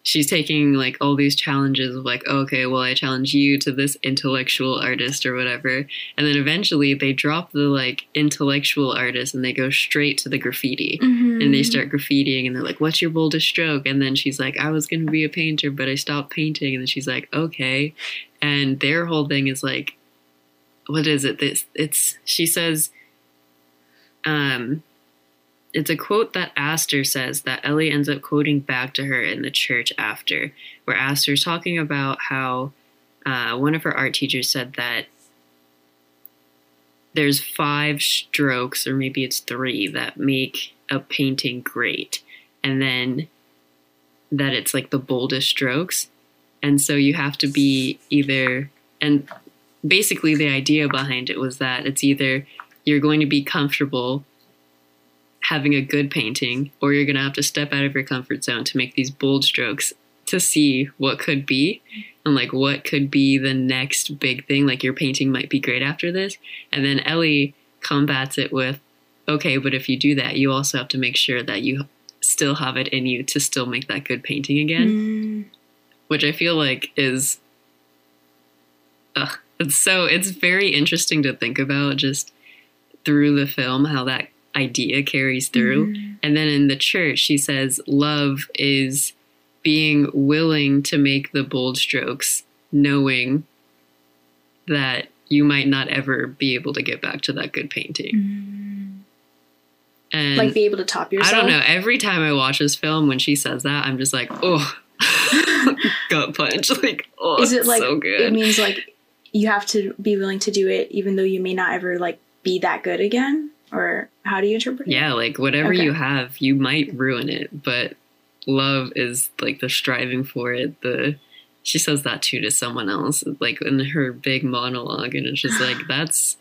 she's 0.08 0.30
taking, 0.30 0.72
like, 0.72 0.96
all 1.02 1.18
these 1.18 1.36
challenges 1.36 1.94
of, 1.94 2.06
like, 2.06 2.26
okay, 2.28 2.66
well, 2.66 2.82
I 2.82 2.94
challenge 2.94 3.34
you 3.34 3.60
to 3.60 3.74
this 3.74 3.98
intellectual 4.02 4.80
artist 4.80 5.26
or 5.26 5.36
whatever. 5.36 5.86
And 6.18 6.26
then 6.26 6.38
eventually 6.38 6.94
they 6.94 7.12
drop 7.12 7.52
the, 7.52 7.68
like, 7.68 8.06
intellectual 8.14 8.94
artist 8.94 9.36
and 9.36 9.44
they 9.44 9.52
go 9.52 9.70
straight 9.70 10.18
to 10.20 10.30
the 10.30 10.38
graffiti. 10.38 10.98
Mm-hmm. 11.04 11.42
And 11.42 11.54
they 11.54 11.62
start 11.62 11.92
graffitiing 11.92 12.48
and 12.48 12.56
they're 12.56 12.64
like, 12.64 12.80
what's 12.80 13.02
your 13.02 13.12
boldest 13.12 13.50
stroke? 13.50 13.86
And 13.86 14.02
then 14.02 14.16
she's 14.16 14.40
like, 14.40 14.58
I 14.58 14.70
was 14.70 14.88
going 14.88 15.06
to 15.06 15.12
be 15.12 15.26
a 15.26 15.30
painter, 15.30 15.72
but 15.72 15.90
I 15.90 15.96
stopped 15.96 16.30
painting. 16.30 16.74
And 16.74 16.84
then 16.84 16.88
she's 16.88 17.08
like, 17.08 17.28
okay. 17.34 17.94
And 18.42 18.80
their 18.80 19.08
whole 19.08 19.28
thing 19.28 19.48
is 19.48 19.62
like, 19.62 19.98
what 20.86 21.06
is 21.06 21.26
it? 21.26 21.40
This 21.40 21.66
it's 21.76 22.18
she 22.24 22.46
says, 22.46 22.92
um, 24.24 24.84
it's 25.78 25.92
a 25.92 25.96
quote 25.96 26.34
that 26.34 26.52
Aster 26.58 27.04
says 27.04 27.44
that 27.44 27.60
Ellie 27.64 27.92
ends 27.92 28.10
up 28.10 28.24
quoting 28.24 28.62
back 28.62 28.96
to 28.96 29.06
her 29.06 29.22
in 29.22 29.44
the 29.44 29.52
church 29.52 29.94
after, 29.96 30.52
where 30.86 30.98
Aster's 30.98 31.44
talking 31.44 31.78
about 31.78 32.18
how 32.30 32.72
uh, 33.28 33.56
one 33.56 33.76
of 33.76 33.84
her 33.84 33.96
art 33.96 34.16
teachers 34.16 34.50
said 34.50 34.74
that 34.74 35.06
there's 37.14 37.44
five 37.44 38.02
strokes, 38.02 38.88
or 38.88 38.96
maybe 38.96 39.24
it's 39.24 39.40
three, 39.40 39.88
that 39.88 40.18
make 40.18 40.74
a 40.90 41.00
painting 41.00 41.62
great, 41.62 42.24
and 42.64 42.82
then 42.82 43.28
that 44.32 44.54
it's 44.54 44.74
like 44.74 44.90
the 44.90 44.98
boldest 44.98 45.48
strokes, 45.48 46.10
and 46.64 46.82
so 46.82 46.96
you 46.96 47.14
have 47.14 47.38
to 47.38 47.48
be 47.48 48.00
either 48.10 48.72
and 49.00 49.30
basically 49.86 50.34
the 50.34 50.50
idea 50.50 50.90
behind 50.90 51.30
it 51.30 51.40
was 51.40 51.60
that 51.60 51.86
it's 51.86 52.04
either 52.04 52.48
you're 52.84 53.00
going 53.00 53.20
to 53.20 53.28
be 53.28 53.44
comfortable 53.44 54.24
having 55.50 55.74
a 55.74 55.82
good 55.82 56.12
painting, 56.12 56.72
or 56.82 56.92
you're 56.92 57.06
going 57.06 57.16
to 57.16 57.22
have 57.22 57.34
to 57.34 57.44
step 57.44 57.72
out 57.72 57.86
of 57.86 57.94
your 57.94 58.04
comfort 58.04 58.44
zone 58.44 58.66
to 58.66 58.78
make 58.78 58.96
these 58.96 59.10
bold 59.10 59.46
strokes 59.46 59.94
to 60.26 60.42
see 60.42 60.90
what 60.98 61.20
could 61.20 61.46
be 61.46 61.82
and 62.26 62.36
like 62.36 62.52
what 62.52 62.84
could 62.84 63.10
be 63.10 63.38
the 63.38 63.54
next 63.54 64.20
big 64.20 64.46
thing. 64.46 64.68
Like 64.68 64.84
your 64.84 64.94
painting 64.94 65.32
might 65.32 65.50
be 65.50 65.60
great 65.60 65.82
after 65.82 66.12
this. 66.12 66.38
And 66.72 66.84
then 66.84 67.00
Ellie 67.00 67.56
combats 67.80 68.38
it 68.38 68.52
with, 68.52 68.82
okay, 69.30 69.58
but 69.58 69.74
if 69.74 69.88
you 69.88 69.98
do 69.98 70.16
that, 70.16 70.36
you 70.36 70.52
also 70.52 70.80
have 70.80 70.90
to 70.90 70.98
make 70.98 71.16
sure 71.16 71.42
that 71.42 71.62
you 71.62 71.86
still 72.20 72.56
have 72.56 72.76
it 72.76 72.90
in 72.90 73.06
you 73.06 73.24
to 73.24 73.40
still 73.40 73.66
make 73.66 73.88
that 73.88 74.04
good 74.04 74.24
painting 74.24 74.60
again, 74.60 74.88
Mm, 74.90 75.46
which 76.08 76.26
I 76.26 76.34
feel 76.34 76.56
like 76.56 76.92
is, 76.98 77.40
ugh, 79.16 79.38
it's 79.62 79.78
so, 79.78 80.04
it's 80.04 80.32
very 80.32 80.70
interesting 80.74 81.24
to 81.24 81.34
think 81.34 81.58
about 81.58 81.96
just 81.96 82.34
through 83.06 83.40
the 83.40 83.48
film 83.48 83.86
how 83.86 84.04
that 84.04 84.28
idea 84.58 85.04
carries 85.04 85.50
through. 85.50 85.94
mm, 85.94 86.18
And 86.24 86.36
then 86.36 86.48
in 86.48 86.68
the 86.68 86.76
church, 86.76 87.20
she 87.20 87.38
says, 87.38 87.80
love 87.88 88.48
is 88.56 89.14
being 89.64 90.10
willing 90.14 90.82
to 90.84 90.98
make 90.98 91.32
the 91.32 91.44
bold 91.44 91.78
strokes, 91.78 92.44
knowing 92.72 93.46
that 94.68 95.08
you 95.30 95.44
might 95.44 95.68
not 95.68 95.88
ever 95.90 96.28
be 96.28 96.56
able 96.56 96.74
to 96.74 96.82
get 96.82 97.02
back 97.02 97.22
to 97.22 97.34
that 97.34 97.52
good 97.52 97.70
painting. 97.70 98.16
mm. 98.16 99.04
And 100.14 100.38
like 100.38 100.54
be 100.54 100.64
able 100.64 100.78
to 100.78 100.86
top 100.86 101.12
yourself. 101.12 101.34
I 101.34 101.38
don't 101.38 101.50
know. 101.50 101.62
Every 101.66 101.98
time 101.98 102.22
I 102.22 102.32
watch 102.32 102.60
this 102.60 102.76
film, 102.76 103.10
when 103.10 103.20
she 103.20 103.36
says 103.36 103.64
that, 103.64 103.86
I'm 103.86 103.98
just 103.98 104.14
like, 104.14 104.30
oh, 104.42 104.74
gut 106.10 106.34
punch. 106.36 106.72
Like, 106.82 107.10
oh, 107.20 107.42
Is 107.42 107.52
it 107.52 107.66
like 107.66 107.82
so 107.82 108.00
it 108.02 108.32
means 108.32 108.58
like 108.58 108.96
you 109.34 109.48
have 109.48 109.66
to 109.68 109.94
be 110.02 110.16
willing 110.16 110.40
to 110.40 110.52
do 110.52 110.70
it 110.70 110.90
even 110.92 111.18
though 111.18 111.24
you 111.24 111.42
may 111.42 111.54
not 111.54 111.74
ever 111.74 112.00
like 112.00 112.20
be 112.42 112.60
that 112.60 112.84
good 112.84 113.02
again? 113.02 113.52
Or 113.72 114.10
how 114.24 114.40
do 114.42 114.48
you 114.48 114.56
interpret 114.56 114.88
it? 114.88 114.92
yeah, 114.92 115.14
like 115.14 115.38
whatever 115.38 115.74
Okay. 115.74 115.84
you 115.84 115.94
have, 115.94 116.38
you 116.40 116.56
might 116.56 116.94
ruin 116.94 117.30
it, 117.30 117.64
but 117.64 117.96
love 118.46 118.92
is 118.96 119.30
like 119.42 119.60
the 119.60 119.70
striving 119.70 120.24
for 120.24 120.54
it. 120.54 120.80
The 120.82 121.18
she 121.64 121.80
says 121.80 122.04
that 122.04 122.22
too 122.22 122.40
to 122.42 122.50
someone 122.52 122.90
else, 122.90 123.24
like 123.42 123.62
in 123.62 123.80
her 123.80 124.14
big 124.14 124.44
monologue, 124.44 125.16
and 125.16 125.26
it's 125.28 125.42
just 125.42 125.60
like 125.60 125.78
that's 125.88 126.38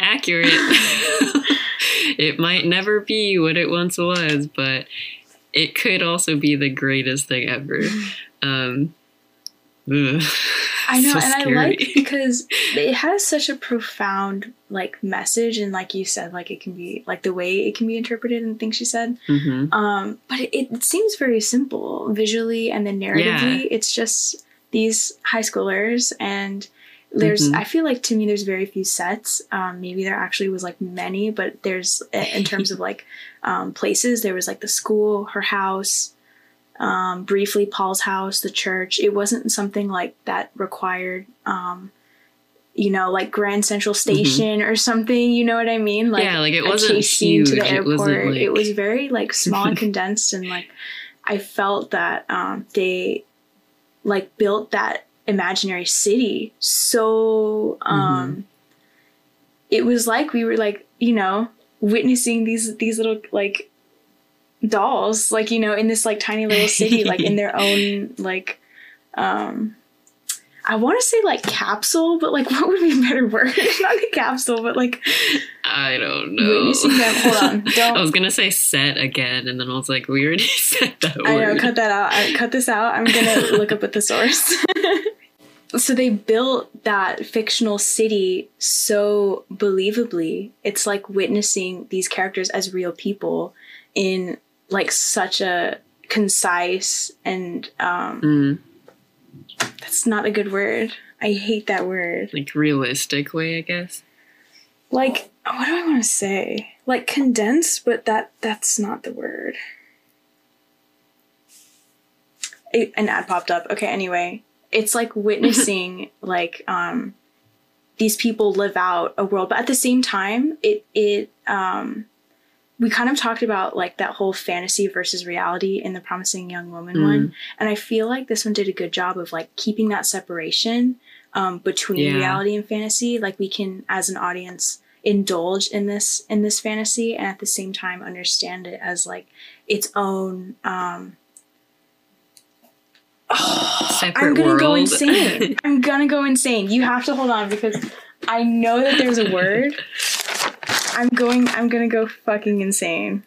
accurate. 0.00 0.48
it 2.18 2.38
might 2.38 2.66
never 2.66 3.00
be 3.00 3.38
what 3.38 3.56
it 3.56 3.70
once 3.70 3.98
was, 3.98 4.46
but 4.48 4.86
it 5.52 5.74
could 5.74 6.02
also 6.02 6.36
be 6.36 6.56
the 6.56 6.70
greatest 6.70 7.28
thing 7.28 7.48
ever. 7.48 7.80
Um, 8.44 8.92
ugh, 9.90 10.22
I 10.88 11.00
know, 11.00 11.12
so 11.12 11.18
and 11.18 11.34
I 11.34 11.40
scary. 11.42 11.54
like 11.54 11.90
because 11.94 12.46
it 12.50 12.94
has 12.94 13.26
such 13.26 13.48
a 13.48 13.56
profound 13.56 14.52
like 14.70 15.02
message, 15.02 15.58
and 15.58 15.72
like 15.72 15.94
you 15.94 16.04
said, 16.04 16.32
like 16.32 16.50
it 16.50 16.60
can 16.60 16.72
be 16.72 17.02
like 17.06 17.22
the 17.22 17.32
way 17.34 17.66
it 17.66 17.76
can 17.76 17.86
be 17.86 17.96
interpreted 17.96 18.42
and 18.42 18.58
things 18.58 18.76
she 18.76 18.84
said. 18.84 19.18
Mhm. 19.28 19.72
Um, 19.72 20.18
but 20.28 20.40
it, 20.40 20.54
it 20.72 20.84
seems 20.84 21.16
very 21.16 21.40
simple 21.40 22.12
visually 22.12 22.70
and 22.70 22.86
then 22.86 23.00
narratively. 23.00 23.66
It's 23.70 23.92
just 23.92 24.44
these 24.70 25.12
high 25.22 25.40
schoolers 25.42 26.12
and 26.18 26.66
there's 27.14 27.50
Mhm. 27.50 27.56
I 27.56 27.64
feel 27.64 27.84
like 27.84 28.02
to 28.04 28.16
me 28.16 28.26
there's 28.26 28.42
very 28.44 28.64
few 28.64 28.84
sets. 28.84 29.42
Um, 29.52 29.82
maybe 29.82 30.02
there 30.02 30.14
actually 30.14 30.48
was 30.48 30.62
like 30.62 30.80
many, 30.80 31.30
but 31.30 31.62
there's 31.62 32.02
in 32.12 32.44
terms 32.44 32.70
of 32.70 32.78
like 32.80 33.04
um, 33.42 33.74
places 33.74 34.22
there 34.22 34.32
was 34.32 34.46
like 34.48 34.60
the 34.60 34.68
school, 34.68 35.24
her 35.34 35.42
house, 35.42 36.11
um, 36.82 37.24
briefly 37.24 37.64
Paul's 37.64 38.00
house, 38.02 38.40
the 38.40 38.50
church. 38.50 38.98
It 39.00 39.14
wasn't 39.14 39.50
something 39.52 39.88
like 39.88 40.14
that 40.26 40.50
required. 40.56 41.26
Um, 41.46 41.92
you 42.74 42.90
know, 42.90 43.10
like 43.10 43.30
Grand 43.30 43.64
Central 43.64 43.94
Station 43.94 44.62
or 44.62 44.76
something. 44.76 45.32
You 45.32 45.44
know 45.44 45.56
what 45.56 45.68
I 45.68 45.78
mean? 45.78 46.10
Like 46.10 46.24
Mm-hmm. 46.24 46.34
yeah, 46.34 46.40
like 46.40 46.54
it 46.54 46.64
wasn't 46.64 47.04
huge. 47.04 47.50
to 47.50 47.56
the 47.56 47.64
it 47.66 47.72
airport. 47.72 47.98
wasn't 47.98 48.26
like 48.32 48.36
It 48.40 48.52
was 48.52 48.70
very 48.70 49.08
like 49.08 49.32
small 49.32 49.66
and 49.66 49.76
condensed, 49.84 50.32
and 50.32 50.48
like 50.48 50.68
I 51.24 51.38
felt 51.38 51.90
that 51.92 52.24
um, 52.28 52.66
they 52.74 53.24
like 54.04 54.36
built 54.36 54.70
that 54.72 55.06
imaginary 55.26 55.84
city 55.86 56.52
so. 56.58 57.78
Um, 57.82 58.46
It 59.70 59.84
was 59.86 60.06
like 60.06 60.32
we 60.32 60.44
were 60.44 60.56
like 60.56 60.86
you 60.98 61.12
know 61.14 61.48
witnessing 61.80 62.44
these 62.44 62.76
these 62.76 62.96
little 62.98 63.20
like 63.32 63.70
dolls 64.66 65.32
like 65.32 65.50
you 65.50 65.58
know 65.58 65.74
in 65.74 65.88
this 65.88 66.06
like 66.06 66.20
tiny 66.20 66.46
little 66.46 66.68
city 66.68 67.04
like 67.04 67.20
in 67.20 67.36
their 67.36 67.54
own 67.58 68.14
like 68.18 68.60
um 69.14 69.74
I 70.64 70.76
want 70.76 71.00
to 71.00 71.04
say 71.04 71.20
like 71.24 71.42
capsule, 71.42 72.18
but 72.18 72.32
like 72.32 72.50
what 72.50 72.68
would 72.68 72.80
be 72.80 72.92
a 72.92 73.02
better 73.02 73.26
word? 73.26 73.46
Not 73.80 73.94
a 73.94 74.08
capsule, 74.12 74.62
but 74.62 74.76
like 74.76 75.00
I 75.64 75.96
don't 75.98 76.36
know. 76.36 76.72
them. 76.72 77.14
Hold 77.16 77.36
on, 77.36 77.64
don't. 77.64 77.96
I 77.96 78.00
was 78.00 78.10
gonna 78.10 78.30
say 78.30 78.50
set 78.50 78.96
again, 78.96 79.48
and 79.48 79.58
then 79.58 79.70
I 79.70 79.74
was 79.74 79.88
like, 79.88 80.08
we 80.08 80.24
already 80.26 80.44
said 80.44 80.94
that 81.00 81.16
I 81.24 81.36
know, 81.36 81.58
cut 81.58 81.74
that 81.76 81.90
out. 81.90 82.12
I, 82.12 82.32
cut 82.34 82.52
this 82.52 82.68
out. 82.68 82.94
I'm 82.94 83.04
gonna 83.04 83.58
look 83.58 83.72
up 83.72 83.82
at 83.82 83.92
the 83.92 84.00
source. 84.00 84.54
so 85.76 85.94
they 85.94 86.10
built 86.10 86.84
that 86.84 87.26
fictional 87.26 87.78
city 87.78 88.48
so 88.58 89.44
believably. 89.50 90.50
It's 90.62 90.86
like 90.86 91.08
witnessing 91.08 91.86
these 91.90 92.06
characters 92.06 92.50
as 92.50 92.72
real 92.72 92.92
people 92.92 93.54
in 93.94 94.38
like 94.72 94.90
such 94.90 95.40
a 95.40 95.78
concise 96.08 97.10
and 97.24 97.70
um 97.80 98.20
Mm, 98.20 98.58
that's 99.80 100.06
not 100.06 100.26
a 100.26 100.30
good 100.30 100.52
word. 100.52 100.92
I 101.20 101.32
hate 101.32 101.66
that 101.68 101.86
word. 101.86 102.30
like 102.32 102.54
realistic 102.54 103.32
way, 103.32 103.58
I 103.58 103.60
guess. 103.60 104.02
Like 104.90 105.30
what 105.46 105.66
do 105.66 105.76
I 105.76 105.86
want 105.86 106.02
to 106.02 106.08
say? 106.08 106.74
Like 106.86 107.06
condensed, 107.06 107.84
but 107.84 108.04
that 108.06 108.32
that's 108.40 108.78
not 108.78 109.02
the 109.02 109.12
word. 109.12 109.56
It, 112.72 112.92
an 112.96 113.08
ad 113.08 113.28
popped 113.28 113.50
up. 113.50 113.66
Okay, 113.70 113.86
anyway, 113.86 114.42
it's 114.70 114.94
like 114.94 115.14
witnessing 115.14 116.10
like 116.20 116.62
um 116.66 117.14
these 117.98 118.16
people 118.16 118.52
live 118.52 118.76
out 118.76 119.14
a 119.18 119.24
world, 119.24 119.48
but 119.50 119.58
at 119.58 119.66
the 119.66 119.74
same 119.74 120.02
time, 120.02 120.58
it 120.62 120.84
it 120.94 121.30
um 121.46 122.06
we 122.82 122.90
kind 122.90 123.08
of 123.08 123.16
talked 123.16 123.42
about 123.42 123.76
like 123.76 123.96
that 123.98 124.10
whole 124.10 124.32
fantasy 124.32 124.88
versus 124.88 125.24
reality 125.24 125.80
in 125.82 125.92
the 125.92 126.00
promising 126.00 126.50
young 126.50 126.70
woman 126.72 126.96
Mm. 126.96 127.02
one 127.02 127.34
and 127.58 127.68
i 127.68 127.74
feel 127.74 128.08
like 128.08 128.26
this 128.28 128.44
one 128.44 128.52
did 128.52 128.68
a 128.68 128.72
good 128.72 128.92
job 128.92 129.16
of 129.16 129.32
like 129.32 129.54
keeping 129.56 129.88
that 129.90 130.04
separation 130.04 130.96
um, 131.32 131.58
between 131.58 132.00
Yeah. 132.00 132.16
reality 132.16 132.56
and 132.56 132.66
fantasy 132.66 133.18
like 133.18 133.38
we 133.38 133.48
can 133.48 133.84
as 133.88 134.10
an 134.10 134.16
audience 134.16 134.80
indulge 135.04 135.68
in 135.68 135.86
this 135.86 136.22
in 136.28 136.42
this 136.42 136.60
fantasy 136.60 137.16
and 137.16 137.26
at 137.26 137.38
the 137.38 137.46
same 137.46 137.72
time 137.72 138.02
understand 138.02 138.66
it 138.66 138.78
as 138.82 139.06
like 139.06 139.26
its 139.66 139.90
own 139.96 140.56
um 140.64 141.16
Separate 143.90 144.22
i'm 144.22 144.34
gonna 144.34 144.48
world. 144.48 144.60
go 144.60 144.74
insane 144.74 145.56
i'm 145.64 145.80
gonna 145.80 146.06
go 146.06 146.24
insane 146.24 146.68
you 146.70 146.82
have 146.82 147.04
to 147.04 147.14
hold 147.14 147.30
on 147.30 147.48
because 147.48 147.76
i 148.28 148.42
know 148.42 148.80
that 148.80 148.98
there's 148.98 149.18
a 149.18 149.30
word 149.32 149.72
i'm 150.92 151.08
going 151.08 151.48
i'm 151.48 151.68
gonna 151.68 151.88
go 151.88 152.06
fucking 152.06 152.60
insane. 152.60 153.22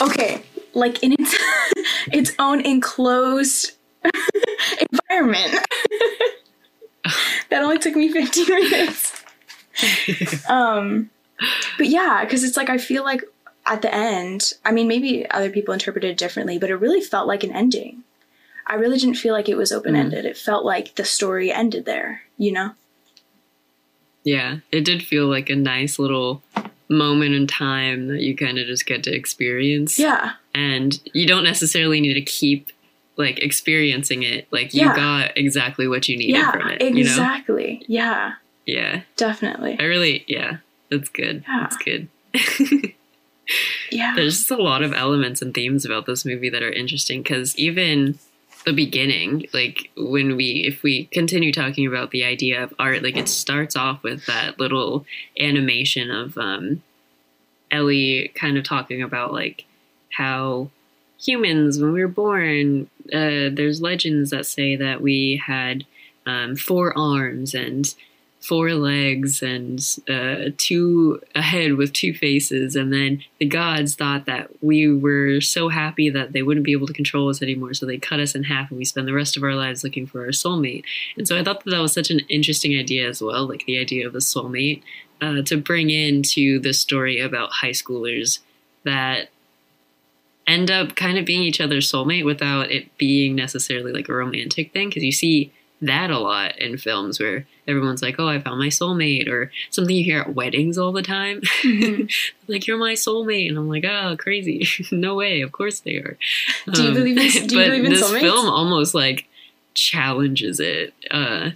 Okay 0.00 0.42
like 0.76 1.02
in 1.02 1.12
its 1.18 1.34
its 2.12 2.32
own 2.38 2.60
enclosed 2.60 3.72
environment. 4.92 5.58
That 7.50 7.62
only 7.62 7.78
took 7.78 7.94
me 7.94 8.10
15 8.10 8.48
minutes. 8.48 9.22
Um 10.48 11.10
but 11.78 11.86
yeah 11.86 12.24
because 12.24 12.42
it's 12.42 12.56
like 12.56 12.68
i 12.68 12.78
feel 12.78 13.04
like 13.04 13.22
at 13.66 13.82
the 13.82 13.94
end 13.94 14.54
i 14.64 14.72
mean 14.72 14.88
maybe 14.88 15.30
other 15.30 15.48
people 15.50 15.72
interpreted 15.72 16.10
it 16.10 16.18
differently 16.18 16.58
but 16.58 16.70
it 16.70 16.74
really 16.74 17.00
felt 17.00 17.28
like 17.28 17.44
an 17.44 17.52
ending. 17.52 18.02
I 18.66 18.74
really 18.74 18.98
didn't 18.98 19.14
feel 19.18 19.32
like 19.32 19.48
it 19.48 19.56
was 19.56 19.70
open-ended. 19.70 20.24
It 20.24 20.36
felt 20.36 20.64
like 20.64 20.96
the 20.96 21.04
story 21.04 21.52
ended 21.52 21.84
there 21.84 22.22
you 22.36 22.50
know 22.50 22.72
yeah, 24.26 24.58
it 24.72 24.84
did 24.84 25.02
feel 25.02 25.26
like 25.28 25.48
a 25.50 25.54
nice 25.56 25.98
little 25.98 26.42
moment 26.88 27.34
in 27.34 27.46
time 27.46 28.08
that 28.08 28.20
you 28.22 28.36
kind 28.36 28.58
of 28.58 28.66
just 28.66 28.84
get 28.86 29.02
to 29.04 29.14
experience. 29.14 29.98
yeah 29.98 30.32
and 30.54 31.00
you 31.12 31.26
don't 31.26 31.44
necessarily 31.44 32.00
need 32.00 32.14
to 32.14 32.22
keep 32.22 32.70
like 33.18 33.38
experiencing 33.40 34.22
it. 34.22 34.46
Like 34.50 34.74
you 34.74 34.82
Yeah. 34.86 34.94
got 34.96 35.36
exactly 35.38 35.86
what 35.88 36.08
you 36.08 36.16
needed 36.18 36.36
yeah 36.38 36.50
from 36.52 36.68
it. 36.70 36.82
You 36.82 36.90
know? 36.92 37.00
exactly 37.00 37.82
yeah 37.88 38.34
Yeah. 38.66 39.02
definitely 39.16 39.76
I 39.78 39.84
really, 39.84 40.24
yeah, 40.28 40.58
that's 40.90 41.08
good. 41.08 41.44
Yeah. 41.48 41.58
That's 41.60 41.76
good. 41.78 42.08
yeah 43.90 44.12
There's 44.16 44.38
just 44.38 44.50
a 44.50 44.56
lot 44.56 44.82
of 44.82 44.92
elements 44.92 45.40
and 45.42 45.54
themes 45.54 45.84
about 45.84 46.06
this 46.06 46.24
movie 46.24 46.50
that 46.50 46.62
are 46.62 46.72
interesting 46.72 47.22
because 47.22 47.56
even 47.56 48.18
the 48.66 48.72
beginning, 48.72 49.46
like 49.54 49.90
when 49.96 50.36
we, 50.36 50.64
if 50.66 50.82
we 50.82 51.04
continue 51.06 51.52
talking 51.52 51.86
about 51.86 52.10
the 52.10 52.24
idea 52.24 52.62
of 52.62 52.74
art, 52.80 53.02
like 53.02 53.16
it 53.16 53.28
starts 53.28 53.76
off 53.76 54.02
with 54.02 54.26
that 54.26 54.58
little 54.58 55.06
animation 55.38 56.10
of 56.10 56.36
um, 56.36 56.82
Ellie 57.70 58.32
kind 58.34 58.58
of 58.58 58.64
talking 58.64 59.02
about 59.02 59.32
like 59.32 59.64
how 60.10 60.68
humans, 61.18 61.80
when 61.80 61.92
we 61.92 62.00
were 62.00 62.08
born, 62.08 62.90
uh, 63.12 63.48
there's 63.52 63.80
legends 63.80 64.30
that 64.30 64.46
say 64.46 64.74
that 64.74 65.00
we 65.00 65.40
had 65.46 65.84
um, 66.26 66.56
four 66.56 66.96
arms 66.98 67.54
and 67.54 67.94
four 68.46 68.74
legs 68.74 69.42
and 69.42 69.80
uh, 70.08 70.50
two 70.56 71.20
a 71.34 71.42
head 71.42 71.74
with 71.74 71.92
two 71.92 72.14
faces. 72.14 72.76
And 72.76 72.92
then 72.92 73.24
the 73.38 73.46
gods 73.46 73.96
thought 73.96 74.26
that 74.26 74.50
we 74.62 74.92
were 74.92 75.40
so 75.40 75.68
happy 75.68 76.10
that 76.10 76.32
they 76.32 76.42
wouldn't 76.42 76.64
be 76.64 76.72
able 76.72 76.86
to 76.86 76.92
control 76.92 77.28
us 77.28 77.42
anymore. 77.42 77.74
So 77.74 77.86
they 77.86 77.98
cut 77.98 78.20
us 78.20 78.34
in 78.34 78.44
half 78.44 78.70
and 78.70 78.78
we 78.78 78.84
spend 78.84 79.08
the 79.08 79.12
rest 79.12 79.36
of 79.36 79.42
our 79.42 79.54
lives 79.54 79.82
looking 79.82 80.06
for 80.06 80.22
our 80.22 80.28
soulmate. 80.28 80.84
And 81.16 81.26
so 81.26 81.36
i 81.36 81.42
thought 81.42 81.64
that 81.64 81.70
that 81.70 81.80
was 81.80 81.92
such 81.92 82.10
an 82.10 82.20
interesting 82.28 82.78
idea 82.78 83.08
as 83.08 83.20
well 83.20 83.46
like 83.46 83.64
the 83.66 83.78
idea 83.78 84.06
of 84.06 84.14
a 84.14 84.18
soulmate 84.18 84.82
uh, 85.20 85.42
to 85.42 85.56
bring 85.56 85.90
into 85.90 86.58
the 86.60 86.72
story 86.72 87.20
about 87.20 87.50
high 87.52 87.70
schoolers 87.70 88.40
that 88.84 89.28
end 90.46 90.70
up 90.70 90.94
kind 90.94 91.18
of 91.18 91.24
being 91.24 91.42
each 91.42 91.60
other's 91.60 91.90
soulmate 91.90 92.24
without 92.24 92.70
it 92.70 92.96
being 92.98 93.34
necessarily 93.34 93.92
like 93.92 94.08
a 94.08 94.14
romantic 94.14 94.72
thing. 94.72 94.88
Because 94.88 95.02
you 95.02 95.12
see 95.12 95.52
that 95.82 96.10
a 96.10 96.18
lot 96.18 96.58
in 96.58 96.78
films 96.78 97.20
where 97.20 97.46
everyone's 97.68 98.00
like, 98.02 98.16
"Oh, 98.18 98.28
I 98.28 98.38
found 98.40 98.58
my 98.58 98.68
soulmate," 98.68 99.28
or 99.28 99.50
something 99.70 99.94
you 99.94 100.04
hear 100.04 100.20
at 100.20 100.34
weddings 100.34 100.78
all 100.78 100.92
the 100.92 101.02
time, 101.02 101.40
Mm-hmm. 101.62 102.06
like 102.52 102.66
"You're 102.66 102.78
my 102.78 102.94
soulmate," 102.94 103.48
and 103.48 103.58
I'm 103.58 103.68
like, 103.68 103.84
"Oh, 103.84 104.16
crazy! 104.18 104.66
no 104.90 105.14
way! 105.14 105.42
Of 105.42 105.52
course 105.52 105.80
they 105.80 105.96
are." 105.96 106.16
Do 106.72 106.82
you 106.84 106.92
believe 106.94 107.18
in- 107.18 107.46
do 107.46 107.56
you 107.56 107.60
but 107.62 107.68
believe 107.70 107.84
in 107.84 107.90
this 107.92 108.02
soulmates? 108.02 108.20
film 108.20 108.46
almost 108.48 108.94
like 108.94 109.26
challenges 109.74 110.58
it, 110.60 110.94
uh, 111.10 111.50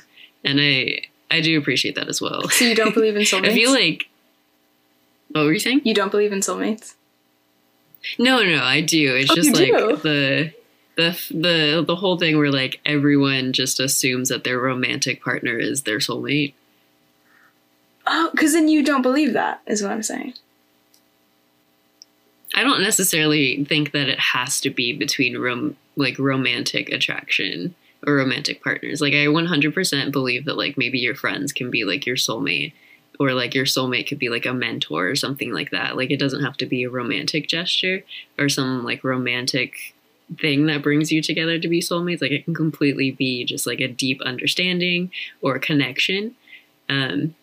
and 0.45 0.61
I 0.61 1.01
I 1.31 1.41
do 1.41 1.57
appreciate 1.59 1.95
that 1.95 2.09
as 2.09 2.21
well. 2.21 2.49
So 2.51 2.65
you 2.67 2.75
don't 2.75 2.93
believe 2.95 3.17
in 3.17 3.23
soulmates? 3.31 3.51
I 3.51 3.55
feel 3.55 3.71
like. 3.73 4.05
What 5.33 5.45
were 5.45 5.53
you 5.53 5.61
saying? 5.61 5.83
you 5.85 5.95
don't 5.95 6.11
believe 6.11 6.33
in 6.33 6.41
soulmates. 6.41 6.95
No, 8.19 8.43
no, 8.43 8.63
I 8.65 8.81
do. 8.81 9.15
It's 9.15 9.31
Oh, 9.31 9.35
just 9.37 9.55
like 9.55 9.69
do? 9.69 9.97
the 9.97 10.53
the 10.97 11.19
the 11.31 11.85
the 11.87 11.97
whole 11.97 12.19
thing 12.19 12.37
where 12.39 12.51
like 12.51 12.81
everyone 12.85 13.53
just 13.53 13.81
assumes 13.81 14.29
that 14.29 14.45
their 14.45 14.59
romantic 14.59 15.23
partner 15.23 15.59
is 15.59 15.83
their 15.83 15.99
soulmate. 15.99 16.55
Oh, 18.07 18.31
because 18.33 18.53
then 18.53 18.69
you 18.69 18.85
don't 18.85 19.03
believe 19.03 19.35
that, 19.35 19.61
is 19.67 19.83
what 19.83 19.93
I'm 19.93 20.03
saying. 20.03 20.35
I 22.55 22.65
don't 22.65 22.83
necessarily 22.83 23.65
think 23.65 23.93
that 23.93 24.09
it 24.09 24.19
has 24.19 24.61
to 24.63 24.71
be 24.71 24.93
between 24.93 25.39
rom- 25.39 25.77
like 25.97 26.19
romantic 26.19 26.91
attraction 26.91 27.75
or 28.07 28.17
romantic 28.17 28.63
partners. 28.65 29.01
Like 29.01 29.13
I 29.13 29.27
100% 29.27 30.13
believe 30.13 30.45
that 30.47 30.57
like 30.57 30.77
maybe 30.77 30.99
your 30.99 31.15
friends 31.15 31.53
can 31.53 31.71
be 31.71 31.85
like 31.85 32.07
your 32.07 32.17
soulmate 32.17 32.73
or 33.21 33.35
like 33.35 33.55
your 33.55 33.67
soulmate 33.67 34.09
could 34.09 34.19
be 34.19 34.31
like 34.31 34.47
a 34.47 34.55
mentor 34.55 35.09
or 35.09 35.15
something 35.15 35.53
like 35.53 35.71
that. 35.71 35.97
Like 35.97 36.11
it 36.11 36.19
doesn't 36.19 36.43
have 36.43 36.57
to 36.57 36.67
be 36.67 36.83
a 36.83 36.91
romantic 36.91 37.47
gesture 37.47 38.03
or 38.39 38.49
some 38.49 38.83
like 38.83 39.05
romantic 39.05 39.95
thing 40.39 40.67
that 40.67 40.83
brings 40.83 41.11
you 41.11 41.23
together 41.23 41.59
to 41.59 41.69
be 41.69 41.81
soulmates. 41.81 42.23
Like 42.23 42.33
it 42.33 42.45
can 42.45 42.55
completely 42.55 43.11
be 43.11 43.45
just 43.45 43.67
like 43.67 43.81
a 43.81 43.89
deep 43.89 44.21
understanding 44.23 45.11
or 45.41 45.59
connection. 45.59 46.37
Um 46.89 47.35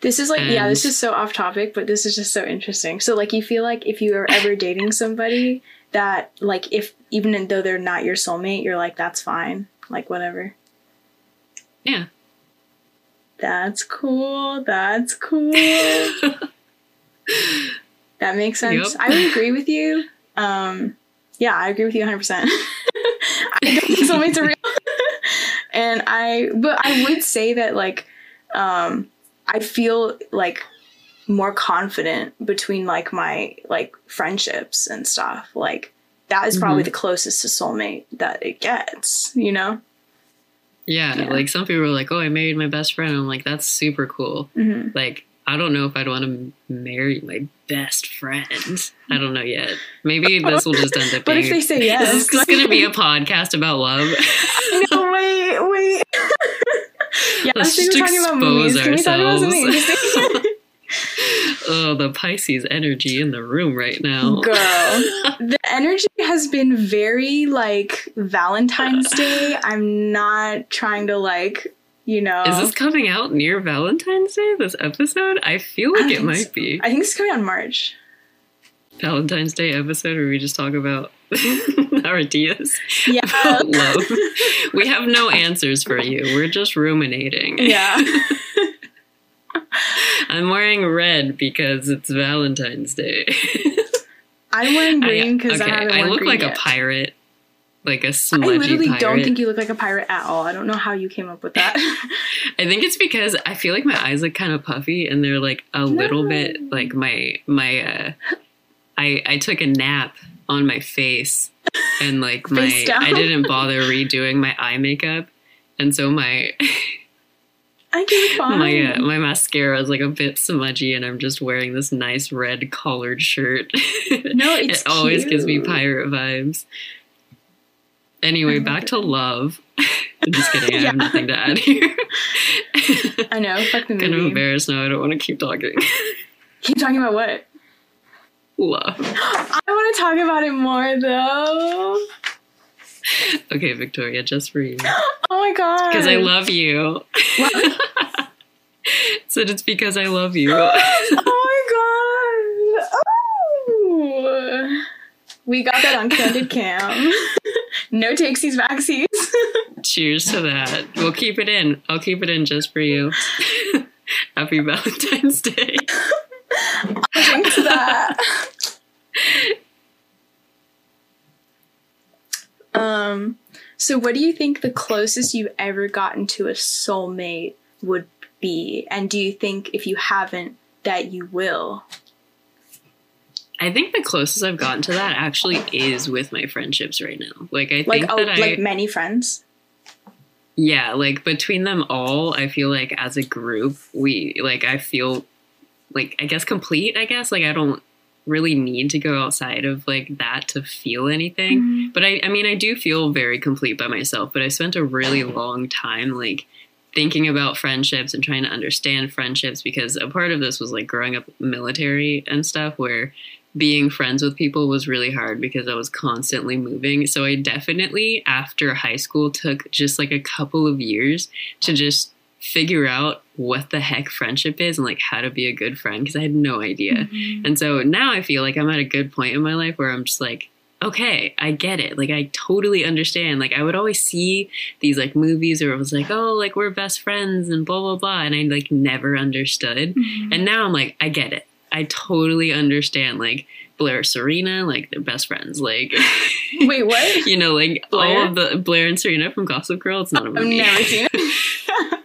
This 0.00 0.18
is 0.18 0.30
like, 0.30 0.40
yeah, 0.40 0.68
this 0.68 0.84
is 0.84 0.96
so 0.96 1.12
off 1.12 1.32
topic, 1.32 1.74
but 1.74 1.86
this 1.86 2.06
is 2.06 2.14
just 2.14 2.32
so 2.32 2.44
interesting. 2.44 3.00
So, 3.00 3.14
like, 3.14 3.34
you 3.34 3.42
feel 3.42 3.62
like 3.62 3.86
if 3.86 4.00
you 4.00 4.14
are 4.16 4.26
ever 4.30 4.56
dating 4.56 4.92
somebody 4.92 5.62
that, 5.92 6.32
like, 6.40 6.72
if 6.72 6.94
even 7.10 7.48
though 7.48 7.60
they're 7.60 7.78
not 7.78 8.04
your 8.04 8.14
soulmate, 8.14 8.64
you're 8.64 8.78
like, 8.78 8.96
that's 8.96 9.20
fine, 9.20 9.66
like, 9.90 10.08
whatever. 10.08 10.54
yeah. 11.84 12.06
That's 13.38 13.82
cool. 13.82 14.64
That's 14.64 15.14
cool. 15.14 15.52
that 18.18 18.36
makes 18.36 18.60
sense. 18.60 18.92
Yep. 18.92 19.02
I 19.02 19.08
would 19.08 19.30
agree 19.30 19.52
with 19.52 19.68
you. 19.68 20.04
Um, 20.36 20.96
yeah, 21.40 21.56
I 21.56 21.68
agree 21.70 21.86
with 21.86 21.94
you 21.96 22.04
100%. 22.06 22.44
I 22.44 23.58
don't 23.64 23.80
think 23.88 24.08
soulmates 24.08 24.36
are 24.36 24.46
real. 24.46 24.54
and 25.72 26.02
I, 26.06 26.50
but 26.54 26.78
I 26.84 26.92
would 27.02 27.22
say 27.24 27.54
that, 27.54 27.74
like, 27.74 28.06
um, 28.54 29.08
I 29.48 29.58
feel 29.58 30.16
like 30.30 30.62
more 31.26 31.52
confident 31.52 32.34
between 32.44 32.86
like 32.86 33.12
my 33.12 33.56
like 33.68 33.94
friendships 34.06 34.86
and 34.86 35.06
stuff. 35.06 35.48
Like 35.54 35.92
that 36.28 36.46
is 36.48 36.56
probably 36.58 36.82
Mhm. 36.82 36.86
the 36.86 36.90
closest 36.92 37.42
to 37.42 37.48
soulmate 37.48 38.04
that 38.12 38.44
it 38.44 38.60
gets, 38.60 39.32
you 39.36 39.52
know? 39.52 39.80
Yeah, 40.86 41.14
Yeah. 41.16 41.30
like 41.30 41.48
some 41.48 41.66
people 41.66 41.82
are 41.82 41.88
like, 41.88 42.10
"Oh, 42.10 42.18
I 42.18 42.28
married 42.28 42.56
my 42.56 42.66
best 42.66 42.94
friend." 42.94 43.12
I'm 43.14 43.28
like, 43.28 43.44
"That's 43.44 43.66
super 43.66 44.06
cool." 44.06 44.50
hmm 44.54 44.88
Like, 44.94 45.24
I 45.50 45.56
don't 45.56 45.72
know 45.72 45.84
if 45.86 45.96
I'd 45.96 46.06
want 46.06 46.22
to 46.24 46.52
marry 46.72 47.20
my 47.22 47.44
best 47.68 48.06
friend. 48.14 48.46
I 49.10 49.18
don't 49.18 49.34
know 49.34 49.42
yet. 49.42 49.72
Maybe 50.04 50.38
this 50.42 50.64
will 50.64 50.74
just 50.74 50.96
end 50.96 51.12
up 51.12 51.24
But 51.24 51.32
being. 51.34 51.46
if 51.46 51.50
they 51.50 51.60
say 51.60 51.84
yes, 51.84 52.12
this 52.12 52.32
is 52.32 52.44
going 52.44 52.60
to 52.60 52.68
be 52.68 52.84
a 52.84 52.90
podcast 52.90 53.52
about 53.56 53.78
love. 53.78 54.08
no, 54.92 55.10
wait, 55.10 55.58
wait. 55.68 56.04
yeah, 57.44 57.52
Let's 57.56 57.74
just 57.74 57.92
we're 57.98 58.06
talking 58.06 58.20
about 58.20 58.64
expose 58.66 58.74
movies. 58.76 59.04
Talk 59.04 59.14
about 59.16 59.42
ourselves. 59.42 60.46
oh, 61.68 61.94
the 61.98 62.10
Pisces 62.14 62.64
energy 62.70 63.20
in 63.20 63.32
the 63.32 63.42
room 63.42 63.76
right 63.76 64.00
now. 64.00 64.40
Girl, 64.42 64.54
the 64.54 65.58
energy 65.68 66.06
has 66.20 66.46
been 66.46 66.76
very 66.76 67.46
like 67.46 68.08
Valentine's 68.16 69.10
Day. 69.10 69.56
I'm 69.64 70.12
not 70.12 70.70
trying 70.70 71.08
to 71.08 71.16
like, 71.18 71.74
you 72.10 72.20
know. 72.20 72.42
Is 72.42 72.56
this 72.58 72.74
coming 72.74 73.08
out 73.08 73.32
near 73.32 73.60
Valentine's 73.60 74.34
Day? 74.34 74.54
This 74.58 74.74
episode? 74.80 75.38
I 75.44 75.58
feel 75.58 75.92
like 75.92 76.02
don't 76.02 76.12
it 76.12 76.22
might 76.24 76.46
so. 76.46 76.52
be 76.52 76.80
I 76.82 76.88
think 76.88 77.02
it's 77.02 77.16
coming 77.16 77.32
out 77.32 77.38
in 77.38 77.44
March. 77.44 77.94
Valentine's 79.00 79.54
Day 79.54 79.72
episode 79.72 80.16
where 80.16 80.26
we 80.26 80.38
just 80.38 80.56
talk 80.56 80.74
about 80.74 81.12
our 82.04 82.16
ideas. 82.16 82.76
Yeah. 83.06 83.20
about 83.40 83.66
love. 83.66 84.04
We 84.74 84.88
have 84.88 85.08
no 85.08 85.30
answers 85.30 85.84
for 85.84 85.98
you. 85.98 86.34
We're 86.34 86.48
just 86.48 86.74
ruminating. 86.76 87.58
yeah. 87.58 88.02
I'm 90.28 90.50
wearing 90.50 90.84
red 90.84 91.36
because 91.36 91.88
it's 91.88 92.10
Valentine's 92.10 92.94
Day. 92.94 93.26
I'm 94.52 94.74
wearing 94.74 95.00
green 95.00 95.36
because 95.36 95.60
I, 95.60 95.64
okay, 95.64 95.74
haven't 95.74 95.92
I 95.92 96.02
look 96.04 96.22
like 96.22 96.40
yet. 96.40 96.56
a 96.56 96.60
pirate, 96.60 97.14
like 97.84 98.04
a 98.04 98.12
smudgy 98.12 98.54
I 98.54 98.56
literally 98.56 98.86
pirate. 98.88 99.00
don't 99.00 99.24
think 99.24 99.38
you 99.38 99.46
look 99.46 99.56
like 99.56 99.70
a 99.70 99.74
pirate 99.74 100.06
at 100.08 100.26
all. 100.26 100.46
I 100.46 100.52
don't 100.52 100.66
know 100.66 100.76
how 100.76 100.92
you 100.92 101.08
came 101.08 101.28
up 101.28 101.42
with 101.42 101.54
that. 101.54 101.74
I 102.58 102.66
think 102.66 102.82
it's 102.82 102.96
because 102.96 103.36
I 103.46 103.54
feel 103.54 103.74
like 103.74 103.84
my 103.84 104.02
eyes 104.02 104.22
look 104.22 104.34
kind 104.34 104.52
of 104.52 104.62
puffy 104.62 105.06
and 105.08 105.24
they're 105.24 105.40
like 105.40 105.64
a 105.72 105.84
little 105.84 106.28
bit 106.28 106.70
like 106.70 106.94
my 106.94 107.36
my. 107.46 107.80
uh 107.82 108.12
I 108.98 109.22
I 109.24 109.38
took 109.38 109.62
a 109.62 109.66
nap 109.66 110.14
on 110.48 110.66
my 110.66 110.80
face 110.80 111.50
and 112.02 112.20
like 112.20 112.50
my. 112.50 112.70
I 112.98 113.12
didn't 113.12 113.48
bother 113.48 113.80
redoing 113.82 114.36
my 114.36 114.54
eye 114.58 114.76
makeup, 114.76 115.26
and 115.78 115.94
so 115.94 116.10
my 116.10 116.52
I 117.92 118.04
get 118.04 118.36
fine. 118.38 118.58
my 118.58 118.92
uh, 118.92 119.00
my 119.00 119.18
mascara 119.18 119.80
is 119.80 119.88
like 119.88 120.00
a 120.00 120.08
bit 120.08 120.38
smudgy, 120.38 120.94
and 120.94 121.04
I'm 121.04 121.18
just 121.18 121.40
wearing 121.40 121.74
this 121.74 121.92
nice 121.92 122.30
red 122.30 122.70
collared 122.70 123.22
shirt. 123.22 123.70
No, 124.10 124.54
it's 124.56 124.82
it 124.82 124.86
always 124.88 125.24
gives 125.24 125.44
me 125.44 125.60
pirate 125.60 126.08
vibes. 126.08 126.66
Anyway, 128.22 128.58
back 128.60 128.86
to 128.86 128.98
love. 128.98 129.60
I'm 129.78 129.84
just 130.32 130.52
kidding. 130.52 130.76
I 130.76 130.78
Yeah. 130.78 130.86
have 130.88 130.96
nothing 130.96 131.26
to 131.28 131.38
add 131.38 131.58
here. 131.58 131.96
I 133.32 133.38
know. 133.40 133.62
Fuck 133.72 133.88
the 133.88 133.96
kind 133.98 134.14
of 134.14 134.20
embarrassed 134.20 134.68
now. 134.68 134.84
I 134.84 134.88
don't 134.88 135.00
want 135.00 135.12
to 135.12 135.18
keep 135.18 135.38
talking. 135.38 135.72
Keep 136.62 136.78
talking 136.78 136.98
about 136.98 137.14
what? 137.14 137.46
love. 138.58 138.94
I 138.98 139.60
want 139.68 139.96
to 139.96 140.02
talk 140.02 140.18
about 140.18 140.42
it 140.42 140.52
more 140.52 141.00
though. 141.00 141.98
Okay, 143.50 143.72
Victoria, 143.72 144.22
just 144.22 144.50
for 144.50 144.60
you. 144.60 144.76
Oh 145.32 145.38
my 145.40 145.52
god. 145.56 145.90
Because 145.92 146.08
I 146.08 146.16
love 146.16 146.50
you. 146.50 147.02
What? 147.38 147.78
Said 149.28 149.48
it's 149.48 149.62
because 149.62 149.96
I 149.96 150.06
love 150.06 150.34
you. 150.34 150.52
oh 150.52 150.72
my 151.16 152.80
god. 152.82 152.88
Oh. 153.72 154.82
We 155.50 155.64
got 155.64 155.82
that 155.82 155.98
on 155.98 156.08
candid 156.10 156.48
cam. 156.48 157.12
no 157.90 158.14
takesies 158.14 158.56
backsies. 158.56 159.06
Cheers 159.82 160.26
to 160.26 160.42
that. 160.42 160.86
We'll 160.94 161.10
keep 161.10 161.40
it 161.40 161.48
in. 161.48 161.82
I'll 161.88 161.98
keep 161.98 162.22
it 162.22 162.30
in 162.30 162.46
just 162.46 162.72
for 162.72 162.78
you. 162.78 163.10
Happy 164.36 164.60
Valentine's 164.60 165.42
Day. 165.42 165.74
Thanks 167.16 167.56
to 167.56 167.62
that. 167.64 168.16
Um. 172.72 173.36
So, 173.76 173.98
what 173.98 174.14
do 174.14 174.20
you 174.20 174.32
think 174.32 174.60
the 174.60 174.70
closest 174.70 175.34
you've 175.34 175.52
ever 175.58 175.88
gotten 175.88 176.28
to 176.28 176.46
a 176.46 176.52
soulmate 176.52 177.54
would 177.82 178.06
be? 178.40 178.86
And 178.88 179.10
do 179.10 179.18
you 179.18 179.32
think 179.32 179.70
if 179.72 179.84
you 179.84 179.96
haven't, 179.96 180.56
that 180.84 181.10
you 181.10 181.26
will? 181.26 181.82
I 183.60 183.70
think 183.70 183.94
the 183.94 184.02
closest 184.02 184.42
I've 184.42 184.56
gotten 184.56 184.82
to 184.82 184.92
that 184.92 185.16
actually 185.16 185.58
is 185.72 186.08
with 186.08 186.32
my 186.32 186.46
friendships 186.46 187.00
right 187.02 187.20
now. 187.20 187.48
Like 187.50 187.70
I 187.72 187.84
Like, 187.86 188.00
think 188.00 188.12
oh, 188.12 188.16
that 188.16 188.30
I 188.30 188.40
like 188.40 188.58
many 188.58 188.86
friends? 188.86 189.44
yeah, 190.56 190.92
like 190.92 191.24
between 191.24 191.64
them 191.64 191.84
all, 191.88 192.34
I 192.34 192.48
feel 192.48 192.68
like 192.70 192.94
as 192.98 193.16
a 193.16 193.22
group, 193.22 193.76
we 193.94 194.34
like 194.42 194.64
I 194.64 194.78
feel 194.78 195.24
like 195.94 196.16
I 196.18 196.24
guess 196.26 196.44
complete, 196.44 196.96
I 196.96 197.04
guess. 197.04 197.32
Like 197.32 197.44
I 197.44 197.52
don't 197.52 197.82
really 198.26 198.54
need 198.54 198.90
to 198.90 198.98
go 198.98 199.18
outside 199.20 199.64
of 199.64 199.86
like 199.88 200.18
that 200.18 200.46
to 200.48 200.62
feel 200.62 201.08
anything. 201.08 201.60
Mm-hmm. 201.60 201.88
But 201.92 202.04
I 202.04 202.20
I 202.22 202.28
mean 202.28 202.46
I 202.46 202.54
do 202.54 202.76
feel 202.76 203.10
very 203.10 203.38
complete 203.38 203.78
by 203.78 203.86
myself, 203.86 204.32
but 204.32 204.42
I 204.42 204.48
spent 204.48 204.76
a 204.76 204.84
really 204.84 205.24
long 205.24 205.68
time 205.68 206.10
like 206.12 206.46
thinking 206.94 207.28
about 207.28 207.56
friendships 207.56 208.14
and 208.14 208.22
trying 208.22 208.42
to 208.42 208.48
understand 208.50 209.12
friendships 209.12 209.62
because 209.62 209.96
a 209.96 210.08
part 210.08 210.32
of 210.32 210.40
this 210.40 210.58
was 210.58 210.72
like 210.72 210.86
growing 210.88 211.14
up 211.14 211.24
military 211.38 212.24
and 212.26 212.44
stuff 212.44 212.74
where 212.78 213.14
being 213.56 213.90
friends 213.90 214.22
with 214.22 214.36
people 214.36 214.68
was 214.68 214.86
really 214.86 215.10
hard 215.10 215.40
because 215.40 215.66
I 215.66 215.74
was 215.74 215.88
constantly 215.88 216.56
moving. 216.56 217.06
So 217.06 217.24
I 217.24 217.34
definitely 217.34 218.22
after 218.26 218.74
high 218.74 218.96
school 218.96 219.30
took 219.30 219.70
just 219.70 219.98
like 219.98 220.12
a 220.12 220.20
couple 220.20 220.66
of 220.66 220.80
years 220.80 221.28
to 221.60 221.72
just 221.72 222.12
figure 222.38 222.86
out 222.86 223.22
what 223.36 223.70
the 223.70 223.80
heck 223.80 224.08
friendship 224.08 224.60
is 224.60 224.78
and 224.78 224.84
like 224.86 225.00
how 225.10 225.20
to 225.20 225.30
be 225.30 225.46
a 225.46 225.52
good 225.52 225.78
friend 225.78 226.02
because 226.02 226.16
I 226.16 226.22
had 226.22 226.34
no 226.34 226.62
idea. 226.62 227.08
Mhm. 227.12 227.44
And 227.44 227.58
so 227.58 227.82
now 227.82 228.12
I 228.12 228.22
feel 228.22 228.42
like 228.42 228.56
I'm 228.56 228.70
at 228.70 228.78
a 228.78 228.84
good 228.84 229.12
point 229.12 229.34
in 229.34 229.42
my 229.42 229.54
life 229.54 229.76
where 229.76 229.90
I'm 229.90 230.04
just 230.04 230.20
like, 230.20 230.48
okay, 230.82 231.34
I 231.38 231.50
get 231.50 231.80
it. 231.80 231.98
Like 231.98 232.08
I 232.10 232.30
totally 232.32 232.84
understand. 232.84 233.40
Like 233.40 233.52
I 233.52 233.62
would 233.62 233.74
always 233.74 234.00
see 234.00 234.48
these 234.80 234.96
like 234.96 235.14
movies 235.14 235.60
where 235.60 235.72
it 235.72 235.76
was 235.76 235.92
like, 235.92 236.10
oh, 236.10 236.32
like 236.32 236.56
we're 236.56 236.70
best 236.70 237.02
friends 237.02 237.50
and 237.50 237.66
blah 237.66 237.80
blah 237.80 237.96
blah, 237.96 238.22
and 238.22 238.34
I 238.34 238.42
like 238.44 238.70
never 238.70 239.16
understood. 239.18 239.94
Mhm. 239.94 240.32
And 240.32 240.44
now 240.44 240.64
I'm 240.64 240.72
like, 240.72 240.96
I 241.00 241.08
get 241.10 241.32
it. 241.34 241.46
I 241.72 241.84
totally 241.84 242.52
understand. 242.52 243.18
Like 243.18 243.46
Blair, 243.78 244.02
Serena, 244.02 244.64
like 244.64 244.90
they're 244.90 245.00
best 245.00 245.26
friends. 245.26 245.60
Like 245.60 245.92
Wait, 246.60 246.86
what? 246.86 247.16
you 247.26 247.36
know, 247.36 247.54
like 247.54 247.84
Blair? 247.90 248.18
all 248.20 248.26
of 248.28 248.34
the 248.34 248.56
Blair 248.58 248.86
and 248.88 248.98
Serena 249.00 249.30
from 249.30 249.44
Gossip 249.46 249.80
Girl. 249.80 250.00
It's 250.02 250.12
not 250.12 250.24
a 250.24 250.28
I've 250.28 250.34
movie. 250.34 250.58
never 250.58 250.82
seen 250.84 251.08
it. 251.12 252.00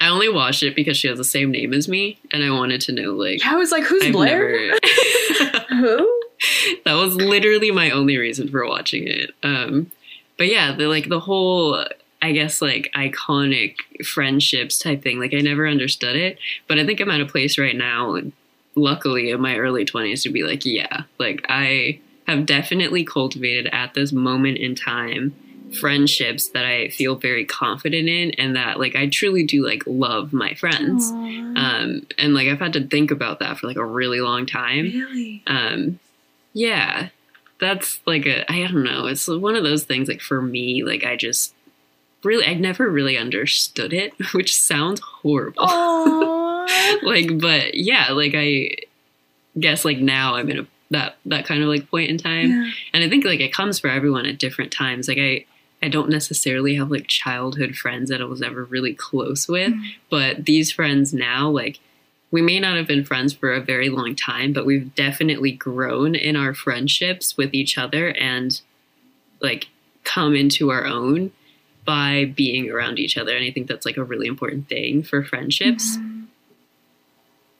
I 0.00 0.08
only 0.08 0.28
watched 0.28 0.62
it 0.62 0.76
because 0.76 0.96
she 0.96 1.08
has 1.08 1.18
the 1.18 1.24
same 1.24 1.50
name 1.50 1.72
as 1.72 1.88
me, 1.88 2.18
and 2.32 2.44
I 2.44 2.50
wanted 2.50 2.80
to 2.82 2.92
know 2.92 3.12
like. 3.14 3.40
I 3.44 3.56
was 3.56 3.72
like, 3.72 3.84
who's 3.84 4.02
I've 4.04 4.12
Blair? 4.12 4.50
never- 4.68 4.78
Who? 5.70 6.12
that 6.84 6.94
was 6.94 7.14
literally 7.14 7.70
my 7.70 7.90
only 7.90 8.16
reason 8.18 8.48
for 8.48 8.66
watching 8.66 9.06
it. 9.08 9.30
Um, 9.42 9.90
but 10.36 10.48
yeah, 10.48 10.74
the 10.76 10.86
like 10.88 11.08
the 11.08 11.20
whole 11.20 11.82
I 12.20 12.32
guess 12.32 12.60
like 12.60 12.90
iconic 12.94 13.76
friendships 14.04 14.78
type 14.78 15.02
thing. 15.02 15.18
Like 15.18 15.32
I 15.34 15.38
never 15.40 15.66
understood 15.66 16.16
it, 16.16 16.38
but 16.68 16.78
I 16.78 16.84
think 16.84 17.00
I'm 17.00 17.10
at 17.10 17.20
a 17.20 17.26
place 17.26 17.58
right 17.58 17.76
now. 17.76 18.20
Luckily, 18.76 19.30
in 19.30 19.40
my 19.40 19.56
early 19.56 19.84
20s, 19.84 20.22
to 20.22 20.30
be 20.30 20.42
like, 20.42 20.64
yeah, 20.64 21.02
like 21.18 21.44
I 21.48 22.00
have 22.26 22.46
definitely 22.46 23.04
cultivated 23.04 23.68
at 23.72 23.94
this 23.94 24.12
moment 24.12 24.58
in 24.58 24.74
time 24.74 25.34
friendships 25.80 26.48
that 26.48 26.64
I 26.64 26.88
feel 26.90 27.16
very 27.16 27.44
confident 27.44 28.08
in, 28.08 28.30
and 28.32 28.54
that 28.54 28.78
like 28.78 28.94
I 28.94 29.08
truly 29.08 29.44
do 29.44 29.66
like 29.66 29.82
love 29.86 30.32
my 30.32 30.54
friends. 30.54 31.10
Um, 31.10 32.06
and 32.18 32.34
like 32.34 32.48
I've 32.48 32.60
had 32.60 32.74
to 32.74 32.86
think 32.86 33.10
about 33.10 33.40
that 33.40 33.58
for 33.58 33.66
like 33.66 33.76
a 33.76 33.84
really 33.84 34.20
long 34.20 34.46
time 34.46 34.84
really? 34.84 35.42
um 35.46 35.98
yeah 36.52 37.08
that's 37.60 38.00
like 38.06 38.26
a 38.26 38.50
i 38.50 38.60
don't 38.60 38.82
know 38.84 39.06
it's 39.06 39.26
one 39.28 39.56
of 39.56 39.64
those 39.64 39.84
things 39.84 40.08
like 40.08 40.20
for 40.20 40.40
me 40.42 40.82
like 40.82 41.04
i 41.04 41.16
just 41.16 41.54
really 42.24 42.46
i 42.46 42.54
never 42.54 42.90
really 42.90 43.16
understood 43.16 43.92
it 43.92 44.12
which 44.34 44.58
sounds 44.58 45.00
horrible. 45.00 45.64
like 47.02 47.38
but 47.38 47.74
yeah 47.74 48.12
like 48.12 48.32
i 48.34 48.68
guess 49.58 49.84
like 49.84 49.98
now 49.98 50.34
i'm 50.34 50.50
in 50.50 50.58
a 50.60 50.66
that 50.90 51.16
that 51.26 51.44
kind 51.46 51.62
of 51.62 51.68
like 51.68 51.90
point 51.90 52.10
in 52.10 52.18
time 52.18 52.48
Yeah. 52.50 52.70
and 52.94 53.04
i 53.04 53.08
think 53.08 53.24
like 53.24 53.40
it 53.40 53.52
comes 53.52 53.78
for 53.78 53.88
everyone 53.88 54.26
at 54.26 54.38
different 54.38 54.70
times 54.72 55.08
like 55.08 55.18
i 55.18 55.44
i 55.82 55.88
don't 55.88 56.08
necessarily 56.10 56.76
have 56.76 56.90
like 56.90 57.06
childhood 57.08 57.74
friends 57.76 58.10
that 58.10 58.20
i 58.20 58.24
was 58.24 58.42
ever 58.42 58.64
really 58.64 58.94
close 58.94 59.48
with 59.48 59.72
Mm. 59.72 59.82
but 60.10 60.44
these 60.44 60.70
friends 60.70 61.12
now 61.12 61.48
like 61.50 61.80
we 62.30 62.42
may 62.42 62.58
not 62.60 62.76
have 62.76 62.86
been 62.86 63.04
friends 63.04 63.32
for 63.32 63.52
a 63.52 63.60
very 63.60 63.88
long 63.88 64.14
time 64.14 64.52
but 64.52 64.66
we've 64.66 64.94
definitely 64.94 65.52
grown 65.52 66.14
in 66.14 66.36
our 66.36 66.54
friendships 66.54 67.36
with 67.36 67.52
each 67.54 67.76
other 67.78 68.10
and 68.10 68.60
like 69.40 69.68
come 70.04 70.34
into 70.36 70.70
our 70.70 70.84
own 70.86 71.32
by 71.84 72.24
being 72.36 72.70
around 72.70 72.98
each 72.98 73.16
other 73.16 73.34
and 73.34 73.44
i 73.44 73.50
think 73.50 73.66
that's 73.66 73.86
like 73.86 73.96
a 73.96 74.04
really 74.04 74.26
important 74.28 74.68
thing 74.68 75.02
for 75.02 75.24
friendships 75.24 75.96
Mhm. 75.96 76.25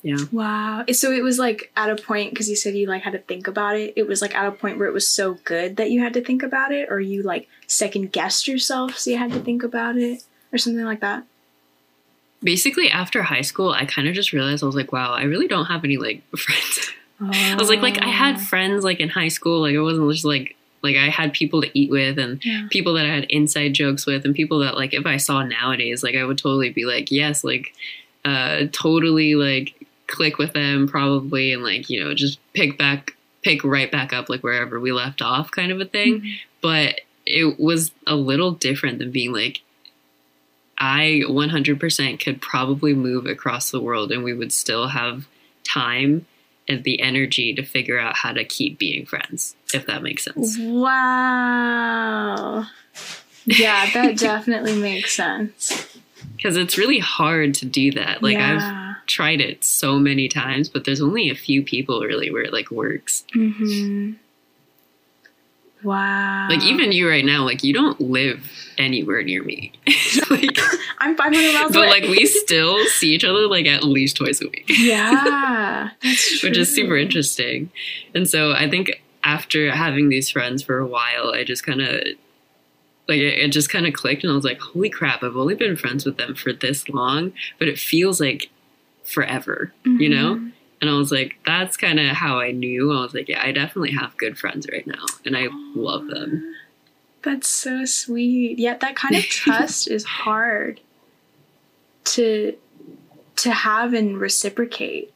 Yeah 0.07 0.25
Wow. 0.31 0.85
So 0.92 1.11
it 1.19 1.23
was 1.29 1.37
like 1.47 1.61
at 1.77 1.90
a 1.90 1.97
point 2.11 2.31
because 2.31 2.49
you 2.49 2.57
said 2.57 2.75
you 2.75 2.87
like 2.87 3.03
had 3.03 3.12
to 3.19 3.19
think 3.31 3.47
about 3.49 3.75
it. 3.83 3.92
It 3.97 4.07
was 4.07 4.23
like 4.23 4.35
at 4.40 4.47
a 4.47 4.53
point 4.53 4.79
where 4.79 4.87
it 4.88 4.95
was 4.95 5.09
so 5.09 5.35
good 5.45 5.77
that 5.79 5.90
you 5.90 5.99
had 6.01 6.14
to 6.14 6.23
think 6.29 6.42
about 6.42 6.71
it, 6.79 6.85
or 6.92 6.99
you 7.01 7.23
like 7.23 7.49
second 7.66 8.12
guessed 8.12 8.47
yourself, 8.47 8.97
so 8.99 9.11
you 9.11 9.19
had 9.19 9.33
to 9.33 9.40
think 9.40 9.62
about 9.64 9.97
it, 9.97 10.23
or 10.53 10.59
something 10.59 10.85
like 10.92 11.01
that. 11.01 11.25
basically 12.42 12.88
after 12.90 13.23
high 13.23 13.40
school 13.51 13.71
i 13.71 13.85
kind 13.85 14.07
of 14.09 14.14
just 14.14 14.33
realized 14.33 14.62
i 14.62 14.66
was 14.66 14.77
like 14.77 14.92
wow 14.92 15.12
i 15.12 15.23
really 15.23 15.49
don't 15.49 15.66
have 15.66 15.85
any 15.85 15.97
like 15.97 16.23
friends 16.37 16.92
I 17.19 17.57
was 17.59 17.71
like, 17.71 17.81
like 17.81 18.03
I 18.03 18.09
had 18.09 18.38
friends 18.38 18.85
like 18.85 19.01
in 19.01 19.09
high 19.09 19.29
school. 19.29 19.62
Like 19.62 19.73
it 19.73 19.81
wasn't 19.81 20.12
just 20.12 20.27
like 20.27 20.55
like 20.83 20.97
I 20.97 21.09
had 21.09 21.33
people 21.33 21.62
to 21.62 21.71
eat 21.73 21.90
with 21.90 22.19
and 22.19 22.45
Yeah. 22.45 22.69
people 22.71 22.92
that 22.92 23.07
I 23.07 23.09
had 23.09 23.25
inside 23.31 23.73
jokes 23.73 24.05
with 24.05 24.27
and 24.27 24.35
people 24.35 24.59
that 24.59 24.75
like 24.77 24.92
if 24.92 25.07
I 25.07 25.16
saw 25.16 25.42
nowadays, 25.42 26.03
like 26.03 26.14
I 26.14 26.25
would 26.25 26.37
totally 26.37 26.69
be 26.69 26.85
like, 26.85 27.11
yes, 27.11 27.42
like 27.42 27.73
uh 28.27 28.66
totally 28.71 29.35
like 29.35 29.73
click 30.07 30.38
with 30.38 30.53
them 30.53 30.87
probably 30.87 31.53
and 31.53 31.62
like, 31.62 31.90
you 31.90 32.03
know, 32.03 32.14
just 32.14 32.38
pick 32.53 32.79
back 32.79 33.12
pick 33.42 33.62
right 33.62 33.92
back 33.92 34.12
up 34.12 34.29
like 34.29 34.42
wherever 34.42 34.81
we 34.81 34.90
left 34.92 35.23
off 35.23 35.51
kind 35.51 35.71
of 35.71 35.81
a 35.81 35.85
thing. 35.85 36.21
Mhm. 36.21 36.35
But 36.61 37.01
it 37.25 37.59
was 37.61 37.92
a 38.07 38.16
little 38.16 38.53
different 38.53 38.99
than 38.99 39.11
being 39.12 39.33
like 39.33 39.62
I 40.79 41.23
100% 41.27 42.21
could 42.21 42.42
probably 42.42 42.92
move 42.92 43.25
across 43.27 43.71
the 43.71 43.81
world 43.81 44.12
and 44.12 44.23
we 44.23 44.35
would 44.35 44.53
still 44.53 44.88
have 44.88 45.27
time 45.64 46.27
and 46.69 46.85
the 46.85 47.01
energy 47.01 47.55
to 47.55 47.62
figure 47.62 47.99
out 47.99 48.16
how 48.16 48.33
to 48.33 48.45
keep 48.45 48.79
being 48.79 49.07
friends, 49.07 49.57
if 49.73 49.87
that 49.87 50.03
makes 50.03 50.25
sense. 50.25 50.59
Wow. 50.59 51.07
Yeah, 53.47 53.90
that 53.95 54.19
definitely 54.19 54.77
makes 54.77 55.14
sense. 55.14 55.97
Because 56.37 56.57
it's 56.57 56.77
really 56.77 56.99
hard 56.99 57.55
to 57.55 57.64
do 57.66 57.92
that. 57.92 58.23
Like, 58.23 58.37
I've 58.37 58.61
yeah. 58.61 58.86
Tried 59.07 59.40
it 59.40 59.64
so 59.64 59.99
many 59.99 60.29
times, 60.29 60.69
but 60.69 60.85
there's 60.85 61.01
only 61.01 61.31
a 61.31 61.35
few 61.35 61.62
people 61.62 62.01
really 62.01 62.31
where 62.31 62.42
it 62.42 62.53
like 62.53 62.71
works. 62.71 63.25
hmm 63.33 64.12
Wow. 65.83 66.49
Like, 66.49 66.64
even 66.64 66.90
you 66.90 67.09
right 67.09 67.25
now, 67.25 67.45
like, 67.45 67.62
you 67.62 67.73
don't 67.73 68.01
live 68.01 68.51
anywhere 68.79 69.23
near 69.23 69.42
me. 69.45 69.73
like, 70.31 70.59
I'm 70.99 71.16
500 71.16 71.53
miles 71.55 71.73
but 71.73 71.79
away. 71.85 71.88
like, 71.88 72.03
we 72.05 72.27
still 72.27 72.85
see 72.87 73.14
each 73.14 73.25
other 73.25 73.47
like 73.47 73.66
at 73.66 73.85
least 73.85 74.16
twice 74.16 74.40
a 74.42 74.47
week. 74.49 74.64
yeah, 74.69 75.90
that's 76.03 76.40
true. 76.40 76.49
which 76.49 76.59
is 76.59 76.75
super 76.75 76.97
interesting. 76.97 77.71
And 78.14 78.29
so 78.29 78.53
I 78.53 78.69
think 78.69 79.03
after 79.23 79.71
having 79.71 80.09
these 80.09 80.31
friends 80.31 80.62
for 80.62 80.79
a 80.79 80.87
while, 80.87 81.31
I 81.33 81.45
just 81.45 81.64
kind 81.64 81.83
of 81.83 81.90
like 83.09 83.19
it, 83.21 83.38
it 83.38 83.49
just 83.53 83.71
kind 83.71 83.87
of 83.87 83.92
clicked, 83.92 84.25
and 84.25 84.33
I 84.33 84.35
was 84.35 84.45
like, 84.45 84.61
"Holy 84.61 84.90
crap! 84.90 85.23
I've 85.23 85.37
only 85.37 85.55
been 85.55 85.77
friends 85.77 86.05
with 86.05 86.16
them 86.16 86.35
for 86.35 86.53
this 86.53 86.88
long, 86.88 87.33
but 87.59 87.69
it 87.69 87.79
feels 87.79 88.21
like 88.21 88.51
forever." 89.07 89.73
you 89.85 90.09
know? 90.09 90.37
Mhm. 90.37 90.53
And 90.81 90.90
I 90.90 90.95
was 90.95 91.11
like, 91.11 91.37
"That's 91.47 91.77
kind 91.77 91.99
of 91.99 92.07
how 92.09 92.38
I 92.38 92.51
knew." 92.51 92.92
I 92.92 93.01
was 93.01 93.14
like, 93.14 93.29
"Yeah, 93.29 93.42
I 93.42 93.51
definitely 93.53 93.92
have 93.92 94.16
good 94.19 94.37
friends 94.38 94.66
right 94.71 94.87
now, 94.87 95.07
and 95.25 95.37
I 95.37 95.49
love 95.75 96.07
them." 96.09 96.55
That's 97.23 97.49
so 97.49 97.85
sweet. 97.87 98.59
Yet 98.59 98.81
that 98.81 98.95
kind 98.95 99.16
of 99.16 99.23
trust 99.29 99.88
is 99.90 100.05
hard 100.05 100.81
to 102.05 102.57
to 103.37 103.51
have 103.51 103.95
and 103.95 104.19
reciprocate. 104.21 105.12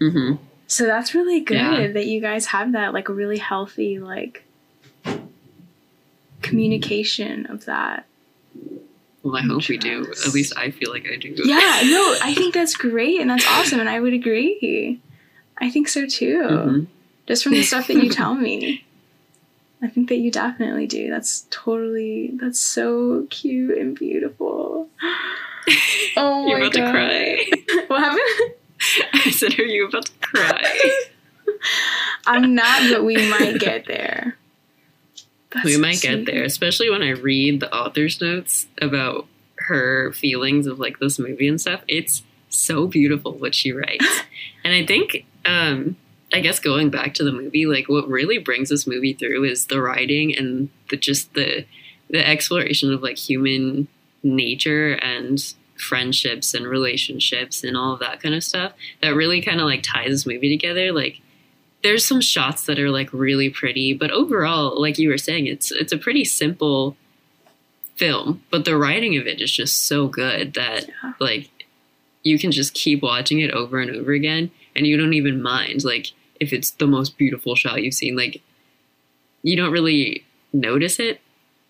hmm 0.00 0.34
So 0.66 0.86
that's 0.86 1.14
really 1.14 1.40
good 1.40 1.56
Yeah. 1.56 1.86
that 1.92 2.06
you 2.06 2.20
guys 2.20 2.46
have 2.46 2.72
that 2.72 2.92
like 2.92 3.08
really 3.08 3.38
healthy 3.38 3.98
like 4.00 4.44
communication 6.42 7.46
of 7.46 7.64
that. 7.66 8.06
Well, 9.24 9.36
I 9.36 9.40
hope 9.40 9.68
we 9.68 9.78
do. 9.78 10.02
At 10.26 10.34
least 10.34 10.52
I 10.56 10.70
feel 10.70 10.92
like 10.92 11.06
I 11.10 11.16
do. 11.16 11.34
Yeah, 11.34 11.80
no, 11.84 12.16
I 12.22 12.34
think 12.38 12.54
that's 12.54 12.76
great 12.76 13.20
and 13.20 13.30
that's 13.30 13.46
awesome 13.48 13.80
and 13.80 13.88
I 13.88 13.98
would 13.98 14.12
agree. 14.12 15.00
I 15.58 15.70
think 15.70 15.88
so 15.88 16.06
too. 16.06 16.42
Mhm. 16.42 16.86
Just 17.26 17.42
from 17.42 17.52
the 17.52 17.62
stuff 17.70 17.86
that 17.88 17.96
you 17.96 18.10
tell 18.10 18.34
me. 18.34 18.84
I 19.82 19.88
think 19.88 20.08
that 20.10 20.16
you 20.18 20.30
definitely 20.30 20.86
do. 20.86 21.08
That's 21.10 21.46
totally 21.50 22.32
that's 22.40 22.60
so 22.60 23.26
cute 23.30 23.76
and 23.78 23.98
beautiful. 23.98 24.88
Oh 26.18 26.46
You're 26.46 26.58
my 26.60 26.66
about 26.66 26.74
to 26.74 26.90
cry. 26.90 27.84
What 27.86 28.00
happened? 28.00 28.54
I 29.14 29.30
said, 29.30 29.58
"Are 29.58 29.62
you 29.64 29.88
about 29.88 30.04
to 30.04 30.12
cry?" 30.20 31.02
I'm 32.26 32.54
not, 32.54 32.82
but 32.92 33.02
we 33.02 33.16
might 33.30 33.58
get 33.58 33.86
there. 33.86 34.36
That's 35.54 35.66
we 35.66 35.76
might 35.76 36.00
get 36.00 36.26
there, 36.26 36.42
especially 36.44 36.90
when 36.90 37.02
I 37.02 37.10
read 37.10 37.60
the 37.60 37.72
author's 37.72 38.20
notes 38.20 38.66
about 38.82 39.26
her 39.58 40.12
feelings 40.12 40.66
of 40.66 40.78
like 40.78 40.98
this 40.98 41.18
movie 41.18 41.48
and 41.48 41.60
stuff. 41.60 41.82
It's 41.88 42.22
so 42.48 42.86
beautiful 42.86 43.32
what 43.32 43.54
she 43.54 43.72
writes. 43.72 44.06
and 44.64 44.74
I 44.74 44.84
think 44.84 45.24
um 45.44 45.96
I 46.32 46.40
guess 46.40 46.58
going 46.58 46.90
back 46.90 47.14
to 47.14 47.24
the 47.24 47.30
movie, 47.30 47.66
like 47.66 47.88
what 47.88 48.08
really 48.08 48.38
brings 48.38 48.68
this 48.68 48.86
movie 48.86 49.12
through 49.12 49.44
is 49.44 49.66
the 49.66 49.80
writing 49.80 50.36
and 50.36 50.68
the 50.90 50.96
just 50.96 51.32
the 51.34 51.64
the 52.10 52.26
exploration 52.26 52.92
of 52.92 53.02
like 53.02 53.16
human 53.16 53.88
nature 54.22 54.94
and 54.94 55.54
friendships 55.76 56.54
and 56.54 56.66
relationships 56.66 57.62
and 57.62 57.76
all 57.76 57.92
of 57.92 58.00
that 58.00 58.20
kind 58.20 58.34
of 58.34 58.44
stuff 58.44 58.72
that 59.02 59.14
really 59.14 59.42
kind 59.42 59.60
of 59.60 59.66
like 59.66 59.82
ties 59.82 60.08
this 60.08 60.26
movie 60.26 60.48
together 60.56 60.92
like 60.92 61.20
there's 61.84 62.04
some 62.04 62.20
shots 62.20 62.66
that 62.66 62.80
are 62.80 62.90
like 62.90 63.12
really 63.12 63.48
pretty 63.48 63.92
but 63.94 64.10
overall 64.10 64.80
like 64.80 64.98
you 64.98 65.08
were 65.08 65.18
saying 65.18 65.46
it's 65.46 65.70
it's 65.70 65.92
a 65.92 65.98
pretty 65.98 66.24
simple 66.24 66.96
film, 67.96 68.42
but 68.50 68.64
the 68.64 68.76
writing 68.76 69.16
of 69.16 69.26
it 69.26 69.40
is 69.40 69.50
just 69.50 69.86
so 69.86 70.08
good 70.08 70.54
that 70.54 70.88
Yeah. 70.88 71.12
like 71.20 71.50
you 72.22 72.38
can 72.38 72.50
just 72.50 72.74
keep 72.74 73.02
watching 73.02 73.40
it 73.40 73.50
over 73.50 73.78
and 73.80 73.90
over 73.90 74.12
again 74.12 74.50
and 74.74 74.86
you 74.86 74.96
don't 74.96 75.14
even 75.14 75.42
mind 75.42 75.84
like 75.84 76.12
if 76.40 76.52
it's 76.52 76.72
the 76.72 76.86
most 76.86 77.16
beautiful 77.16 77.54
shot 77.54 77.82
you've 77.82 77.94
seen 77.94 78.16
like 78.16 78.42
you 79.42 79.56
don't 79.56 79.72
really 79.72 80.24
notice 80.52 80.98
it 80.98 81.20